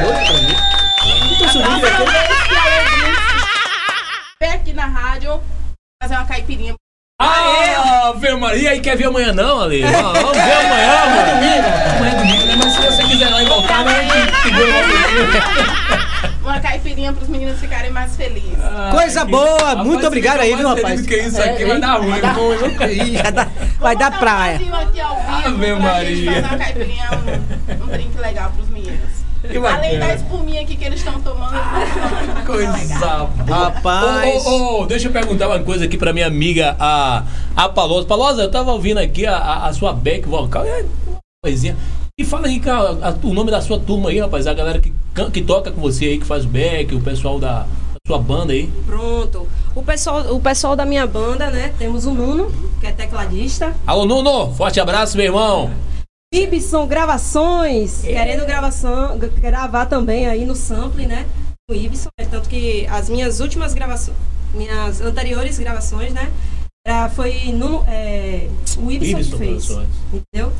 Doido 0.04 0.18
pra 0.26 0.34
mim. 0.42 0.56
Então, 1.38 1.62
aqui. 2.08 2.12
vem 4.42 4.52
aqui 4.52 4.74
na 4.74 4.86
rádio, 4.88 5.42
fazer 6.02 6.16
uma 6.16 6.26
caipirinha. 6.26 6.76
Aê, 7.20 7.74
Ave 8.10 8.36
Maria. 8.36 8.76
E 8.76 8.80
quer 8.80 8.96
ver 8.96 9.06
amanhã 9.06 9.34
não, 9.34 9.62
Ale? 9.62 9.82
Vamos 9.82 10.38
ver 10.38 10.66
amanhã, 10.66 11.06
mano. 11.08 11.32
Amanhã 11.98 12.12
é 12.12 12.16
domingo, 12.16 12.46
né? 12.46 12.56
Mas 12.64 12.74
se 12.74 12.82
você 12.82 13.04
quiser 13.06 13.30
lá 13.30 13.42
e 13.42 13.46
voltar, 13.48 13.84
né? 13.84 14.00
a 14.00 14.04
gente 14.04 14.42
segura 14.44 14.68
uma 16.44 16.52
Uma 16.52 16.60
caipirinha 16.60 17.12
para 17.12 17.24
os 17.24 17.28
meninos 17.28 17.60
ficarem 17.60 17.90
mais 17.90 18.16
felizes. 18.16 18.60
Coisa 18.92 19.26
boa, 19.26 19.78
muito 19.78 20.06
obrigado 20.06 20.42
aí, 20.42 20.56
viu, 20.56 20.68
rapaz? 20.70 21.02
que 21.02 21.16
isso 21.16 21.42
aqui 21.42 21.66
vai 21.66 21.80
dar 21.80 21.94
ruim, 21.96 22.12
Vai 22.12 22.22
dar 22.22 23.48
Vai 23.82 23.96
dar 23.96 24.12
um 24.12 24.20
praia. 24.20 24.56
aqui 24.56 25.02
ao 25.02 25.16
vivo 25.16 25.48
Ave 25.48 25.74
Maria. 25.74 26.32
fazer 26.34 26.46
uma 26.46 26.58
caipirinha, 26.58 27.10
um, 27.14 27.84
um 27.84 27.88
drink 27.88 28.16
legal 28.20 28.52
pros 28.52 28.70
meninos. 28.70 29.17
Que. 29.48 29.58
Além 29.58 30.00
da 30.00 30.14
espuminha 30.14 30.62
aqui 30.62 30.76
que 30.76 30.86
eles 30.86 31.00
estão 31.00 31.20
tomando, 31.22 31.56
coisa 32.46 32.72
boa. 33.00 33.30
Rapaz. 33.48 34.46
Ô, 34.46 34.50
ô, 34.50 34.82
ô, 34.82 34.86
deixa 34.86 35.08
eu 35.08 35.12
perguntar 35.12 35.48
uma 35.48 35.60
coisa 35.60 35.86
aqui 35.86 35.98
pra 35.98 36.14
minha 36.14 36.28
amiga, 36.28 36.76
a, 36.80 37.24
a 37.56 37.70
Palosa. 37.70 38.08
Palosa, 38.08 38.42
eu 38.44 38.52
tava 38.52 38.72
ouvindo 38.72 38.98
aqui 39.00 39.26
a, 39.26 39.36
a, 39.38 39.68
a 39.68 39.74
sua 39.74 39.94
back 39.94 40.28
vocal. 40.28 40.66
É 40.66 40.84
uma 41.08 41.18
coisinha. 41.44 41.76
E 42.20 42.26
fala 42.26 42.48
aí 42.48 42.60
cara, 42.60 42.98
a- 43.02 43.16
o 43.28 43.34
nome 43.34 43.52
da 43.52 43.62
sua 43.62 43.80
turma 43.80 44.10
aí, 44.10 44.20
rapaz. 44.20 44.48
A 44.48 44.54
galera 44.54 44.80
que, 44.80 44.92
que 45.32 45.42
toca 45.42 45.72
com 45.72 45.82
você 45.82 46.06
aí, 46.06 46.18
que 46.18 46.26
faz 46.26 46.46
back, 46.46 46.94
o 46.96 47.00
pessoal 47.02 47.40
da, 47.40 47.60
da 47.62 47.66
sua 48.08 48.18
banda 48.20 48.54
aí. 48.54 48.68
Pronto. 48.86 49.48
O 49.76 49.84
pessoal, 49.84 50.34
o 50.34 50.40
pessoal 50.40 50.76
da 50.76 50.86
minha 50.86 51.06
banda, 51.06 51.52
né? 51.52 51.72
Temos 51.78 52.06
o 52.08 52.12
Nuno, 52.14 52.52
que 52.82 52.88
é 52.88 52.92
tecladista. 52.92 53.76
Alô, 53.86 54.06
Nuno! 54.06 54.52
Forte 54.56 54.80
abraço, 54.80 55.16
meu 55.16 55.28
irmão! 55.28 55.70
Ibson 56.34 56.86
Gravações, 56.88 58.02
querendo 58.02 58.46
gravação, 58.46 59.18
gravar 59.18 59.86
também 59.86 60.28
aí 60.28 60.46
no 60.46 60.56
sample, 60.56 61.06
né? 61.06 61.26
O 61.70 61.74
Ibson, 61.74 62.10
é 62.20 62.26
tanto 62.26 62.50
que 62.50 62.86
as 62.88 63.10
minhas 63.10 63.40
últimas 63.40 63.74
gravações, 63.74 64.18
minhas 64.54 65.00
anteriores 65.00 65.58
gravações, 65.58 66.14
né? 66.14 66.32
Era, 66.86 67.10
foi 67.10 67.52
no, 67.54 67.84
é, 67.88 68.50
o 68.78 68.92
Ibson, 68.92 69.20
Ibson 69.20 69.32
que 69.32 69.38
fez, 69.38 69.68
Gravações. 69.68 69.90
entendeu? 70.14 70.54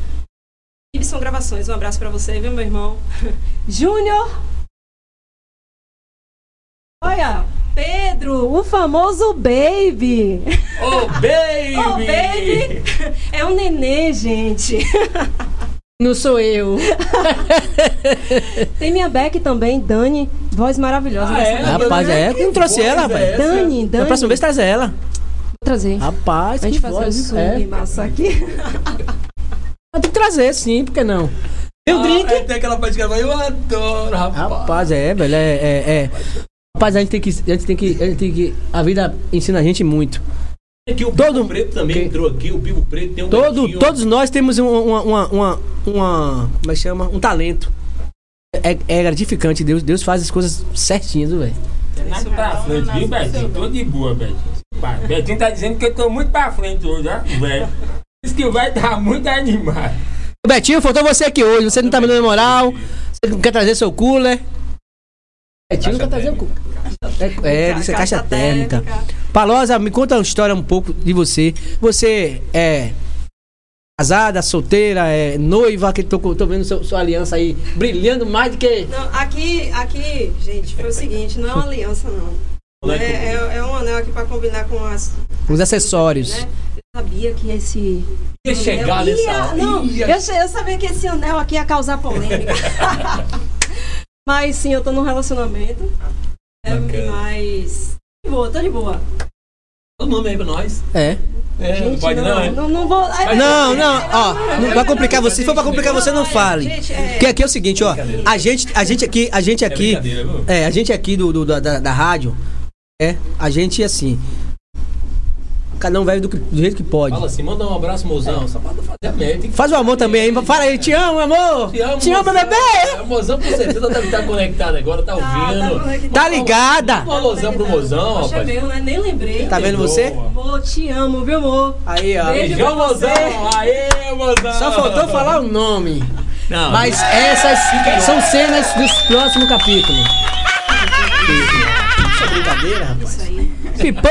Ibson 0.96 1.18
Gravações, 1.20 1.68
um 1.68 1.74
abraço 1.74 1.98
pra 1.98 2.08
você, 2.10 2.40
viu, 2.40 2.50
meu 2.50 2.64
irmão? 2.64 2.98
Júnior! 3.68 4.40
Olha, 7.04 7.44
Pedro, 7.74 8.52
o 8.52 8.64
famoso 8.64 9.32
Baby! 9.34 10.42
Ô, 10.82 11.06
baby! 11.20 11.76
Ô, 11.76 11.92
baby! 11.92 13.18
É 13.32 13.44
um 13.44 13.54
nenê, 13.54 14.12
gente. 14.12 14.78
Não 16.00 16.14
sou 16.14 16.38
eu. 16.38 16.76
Tem 18.78 18.92
minha 18.92 19.08
Beck 19.08 19.40
também, 19.40 19.80
Dani, 19.80 20.30
voz 20.52 20.78
maravilhosa. 20.78 21.32
Ah, 21.32 21.36
dessa 21.38 21.50
é? 21.50 21.60
Rapaz, 21.62 22.08
é. 22.08 22.32
Não 22.34 22.52
trouxe 22.52 22.80
ela, 22.80 23.08
voz 23.08 23.20
é 23.20 23.32
essa? 23.32 23.42
Dani, 23.42 23.82
Na 23.82 23.88
Dani. 23.90 24.06
próxima 24.06 24.28
vez 24.28 24.38
traz 24.38 24.58
ela. 24.58 24.86
Vou 24.86 24.94
trazer. 25.64 25.96
Rapaz, 25.96 26.62
a 26.62 26.66
gente 26.68 26.76
que 26.76 26.82
fazer 26.82 26.94
o 26.94 27.00
voz, 27.00 27.14
swing 27.16 27.64
é. 27.64 27.66
massa 27.66 28.04
aqui. 28.04 28.28
Tem 29.92 30.02
que 30.02 30.08
trazer, 30.10 30.54
sim, 30.54 30.84
por 30.84 30.92
que 30.94 31.02
não? 31.02 31.28
Tem 31.84 31.96
o 31.96 31.98
Ah, 31.98 32.02
drink. 32.02 32.32
aí 32.32 32.44
tem 32.44 32.56
aquela 32.56 32.76
parte 32.78 32.94
que 32.94 33.02
ela 33.02 33.08
vai, 33.08 33.22
eu 33.24 33.32
adoro, 33.32 34.16
rapaz. 34.16 34.36
Rapaz, 34.36 34.92
é, 34.92 35.14
velho, 35.14 35.34
é, 35.34 35.54
é, 35.56 35.90
é. 36.04 36.10
Rapaz, 36.76 36.94
a 36.94 37.00
gente 37.00 37.08
tem 37.08 37.20
que, 37.20 37.30
a 37.30 37.32
gente 37.54 37.66
tem 37.66 37.76
que, 37.76 37.96
a 38.00 38.06
gente 38.06 38.16
tem 38.18 38.32
que, 38.32 38.54
a 38.72 38.82
vida 38.84 39.16
ensina 39.32 39.58
a 39.58 39.62
gente 39.64 39.82
muito. 39.82 40.22
Aqui 40.90 41.04
o 41.04 41.12
Todo- 41.12 41.34
Pivo 41.34 41.48
Preto 41.48 41.74
também 41.74 41.96
que- 41.96 42.02
entrou 42.04 42.26
aqui, 42.28 42.50
o 42.50 42.58
Pivo 42.58 42.82
Preto 42.88 43.14
tem 43.14 43.24
um 43.24 43.28
Todo, 43.28 43.62
gatinho. 43.62 43.78
todos 43.78 44.04
nós 44.04 44.30
temos 44.30 44.58
um- 44.58 44.66
uma, 44.68 45.02
uma, 45.02 45.26
uma, 45.28 45.60
uma, 45.86 46.50
como 46.60 46.72
é 46.72 46.74
que 46.74 46.76
chama? 46.80 47.04
Um 47.12 47.20
talento. 47.20 47.70
É, 48.62 48.76
é 48.88 49.02
gratificante, 49.02 49.62
Deus, 49.62 49.82
Deus 49.82 50.02
faz 50.02 50.22
as 50.22 50.30
coisas 50.30 50.64
certinhas, 50.74 51.30
viu, 51.30 51.40
velho. 51.40 51.54
Nada 52.08 52.30
pra 52.30 52.56
frente, 52.62 52.90
viu, 52.92 53.08
Betinho? 53.08 53.48
Tô 53.50 53.68
de 53.68 53.84
boa, 53.84 54.14
Betinho. 54.14 54.38
Betinho 55.06 55.38
tá 55.38 55.50
dizendo 55.50 55.76
que 55.76 55.84
eu 55.86 55.94
tô 55.94 56.08
muito 56.08 56.30
pra 56.30 56.50
frente 56.52 56.86
hoje, 56.86 57.08
ó, 57.08 57.18
velho. 57.40 57.68
Diz 58.24 58.32
que 58.34 58.48
vai 58.48 58.68
estar 58.70 58.98
muito 59.00 59.28
animado. 59.28 59.94
Betinho, 60.46 60.80
faltou 60.80 61.02
você 61.04 61.24
aqui 61.24 61.44
hoje, 61.44 61.68
você 61.70 61.82
não 61.82 61.90
tá 61.90 62.00
me 62.00 62.06
dando 62.06 62.22
moral, 62.24 62.72
você 62.72 63.30
não 63.30 63.38
quer 63.40 63.50
trazer 63.52 63.74
seu 63.74 63.92
cooler. 63.92 64.40
Betinho 65.70 65.92
não 65.92 65.98
quer 66.00 66.08
trazer 66.08 66.30
o 66.30 66.36
cooler. 66.36 66.54
É, 67.44 67.70
é, 67.72 67.78
isso 67.78 67.90
é 67.90 67.94
caixa 67.94 68.22
térmica. 68.22 68.82
Palosa, 69.34 69.78
me 69.78 69.90
conta 69.90 70.14
uma 70.16 70.22
história 70.22 70.54
um 70.54 70.62
pouco 70.62 70.94
de 70.94 71.12
você. 71.12 71.52
Você 71.78 72.40
é 72.54 72.92
casada, 74.00 74.40
solteira, 74.40 75.06
é, 75.08 75.36
noiva, 75.36 75.92
que 75.92 76.02
tô, 76.02 76.18
tô 76.34 76.46
vendo 76.46 76.64
seu- 76.64 76.82
sua 76.82 77.00
aliança 77.00 77.36
aí 77.36 77.52
brilhando 77.76 78.24
mais 78.24 78.52
do 78.52 78.56
que. 78.58 78.86
Não, 78.86 79.10
aqui, 79.12 79.70
aqui, 79.72 80.32
gente, 80.40 80.74
foi 80.74 80.88
o 80.88 80.92
seguinte, 80.92 81.38
não 81.38 81.50
é 81.50 81.52
uma 81.52 81.64
aliança, 81.66 82.08
não. 82.08 82.32
É, 82.90 82.94
é, 83.34 83.56
é 83.56 83.62
um 83.62 83.74
anel 83.74 83.98
aqui 83.98 84.10
pra 84.10 84.24
combinar 84.24 84.64
com 84.68 84.82
as. 84.86 85.12
Os 85.50 85.60
acessórios. 85.60 86.30
Né? 86.30 86.48
Eu 86.76 86.82
sabia 87.02 87.34
que 87.34 87.50
esse. 87.50 88.02
Ia 88.46 88.54
chegar 88.54 89.00
anel 89.00 89.16
nessa 89.16 89.30
ia- 89.30 89.44
hora. 89.44 89.56
Não, 89.56 89.84
Ia- 89.84 90.06
eu, 90.08 90.34
eu 90.34 90.48
sabia 90.48 90.78
que 90.78 90.86
esse 90.86 91.06
anel 91.06 91.38
aqui 91.38 91.56
ia 91.56 91.64
causar 91.66 91.98
polêmica. 91.98 92.54
mas 94.28 94.56
sim, 94.56 94.74
eu 94.74 94.82
tô 94.84 94.92
num 94.92 95.00
relacionamento. 95.02 95.90
É, 96.62 96.76
Bacana. 96.76 97.12
mas. 97.12 97.96
De 98.22 98.30
boa, 98.30 98.50
tô 98.50 98.60
de 98.60 98.68
boa. 98.68 99.00
O 99.98 100.04
nome 100.04 100.28
aí 100.28 100.36
pra 100.36 100.44
nós. 100.44 100.82
É. 100.92 101.16
É, 101.58 101.80
não 101.80 101.90
Gente, 101.92 102.00
pode 102.00 102.20
não, 102.20 102.38
é? 102.40 102.50
não, 102.52 102.68
não 102.68 102.86
vou. 102.86 103.02
ai, 103.04 103.34
Não, 103.34 103.74
não, 103.74 103.96
ó, 104.12 104.34
não 104.60 104.74
vai 104.74 104.84
complicar 104.84 105.20
você. 105.22 105.36
Se 105.36 105.44
for 105.44 105.54
pra 105.54 105.64
complicar 105.64 105.92
você, 105.94 106.12
não 106.12 106.24
fale. 106.26 106.68
É- 106.70 107.08
Porque 107.14 107.26
aqui 107.26 107.42
é 107.42 107.46
o 107.46 107.48
seguinte, 107.48 107.82
ó. 107.82 107.96
A 108.26 108.38
gente, 108.38 108.68
a 108.74 108.84
gente 108.84 109.04
aqui, 109.04 109.28
a 109.32 109.40
gente 109.40 109.64
aqui. 109.64 109.86
brincadeira, 109.96 110.22
viu? 110.24 110.44
É, 110.46 110.66
a 110.66 110.70
gente 110.70 110.92
aqui 110.92 111.16
do, 111.16 111.32
do- 111.32 111.44
da, 111.46 111.58
da, 111.58 111.80
da 111.80 111.92
rádio. 111.92 112.36
É, 113.02 113.16
a 113.38 113.48
gente 113.50 113.82
assim. 113.82 114.20
Cada 115.78 116.00
um 116.00 116.04
vai 116.04 116.18
do, 116.20 116.28
do 116.28 116.56
jeito 116.58 116.76
que 116.76 116.82
pode. 116.82 117.14
Fala 117.14 117.26
assim, 117.26 117.42
manda 117.42 117.64
um 117.66 117.74
abraço, 117.76 118.06
mozão. 118.06 118.48
Só 118.48 118.58
pra 118.58 118.72
não 118.72 118.82
fazer 118.82 118.96
a 119.06 119.12
merda. 119.12 119.48
Faz 119.52 119.70
o 119.72 119.76
amor 119.76 119.96
também 119.96 120.22
aí. 120.22 120.44
Fala 120.44 120.64
aí, 120.64 120.76
te 120.78 120.92
amo, 120.92 121.20
amor. 121.20 121.70
Te 121.70 121.80
amo, 121.80 121.98
Te 121.98 122.10
amo, 122.12 122.24
bebê. 122.24 122.56
É, 122.96 123.00
O 123.00 123.06
mozão 123.06 123.38
com 123.38 123.44
certeza 123.48 123.88
deve 123.88 124.06
estar 124.06 124.22
conectado 124.24 124.76
agora, 124.76 125.02
tá 125.02 125.14
ouvindo. 125.14 125.80
conectado. 125.80 126.10
Tá 126.12 126.28
ligada? 126.28 127.04
Um 127.06 127.12
alôzão 127.12 127.52
pro 127.52 127.66
mozão, 127.68 128.14
Poxa, 128.22 128.36
rapaz. 128.38 128.46
meu, 128.46 128.62
né? 128.66 128.80
Nem 128.84 128.98
lembrei. 129.00 129.46
Tá 129.46 129.58
vendo 129.60 129.78
você? 129.78 130.06
Amor, 130.06 130.60
te 130.62 130.88
amo, 130.88 131.24
viu, 131.24 131.38
amor? 131.38 131.76
Aí, 131.86 132.18
ó. 132.18 132.24
Beijo 132.32 132.56
Beijão, 132.56 132.76
mozão. 132.76 133.10
Aê, 133.56 133.88
mozão. 134.16 134.52
Só 134.58 134.72
faltou 134.72 135.08
falar 135.08 135.40
o 135.40 135.44
nome. 135.48 136.02
Não, 136.50 136.70
Mas 136.72 137.00
essas 137.02 137.58
são 138.04 138.20
cenas 138.22 138.72
dos 138.74 138.90
próximos 139.02 139.48
capítulos. 139.48 140.06
Isso 141.28 142.24
é 142.24 142.26
brincadeira, 142.28 142.84
rapaz. 142.86 143.10
Isso 143.14 143.22
aí. 143.22 143.48
Pipoca 143.78 144.02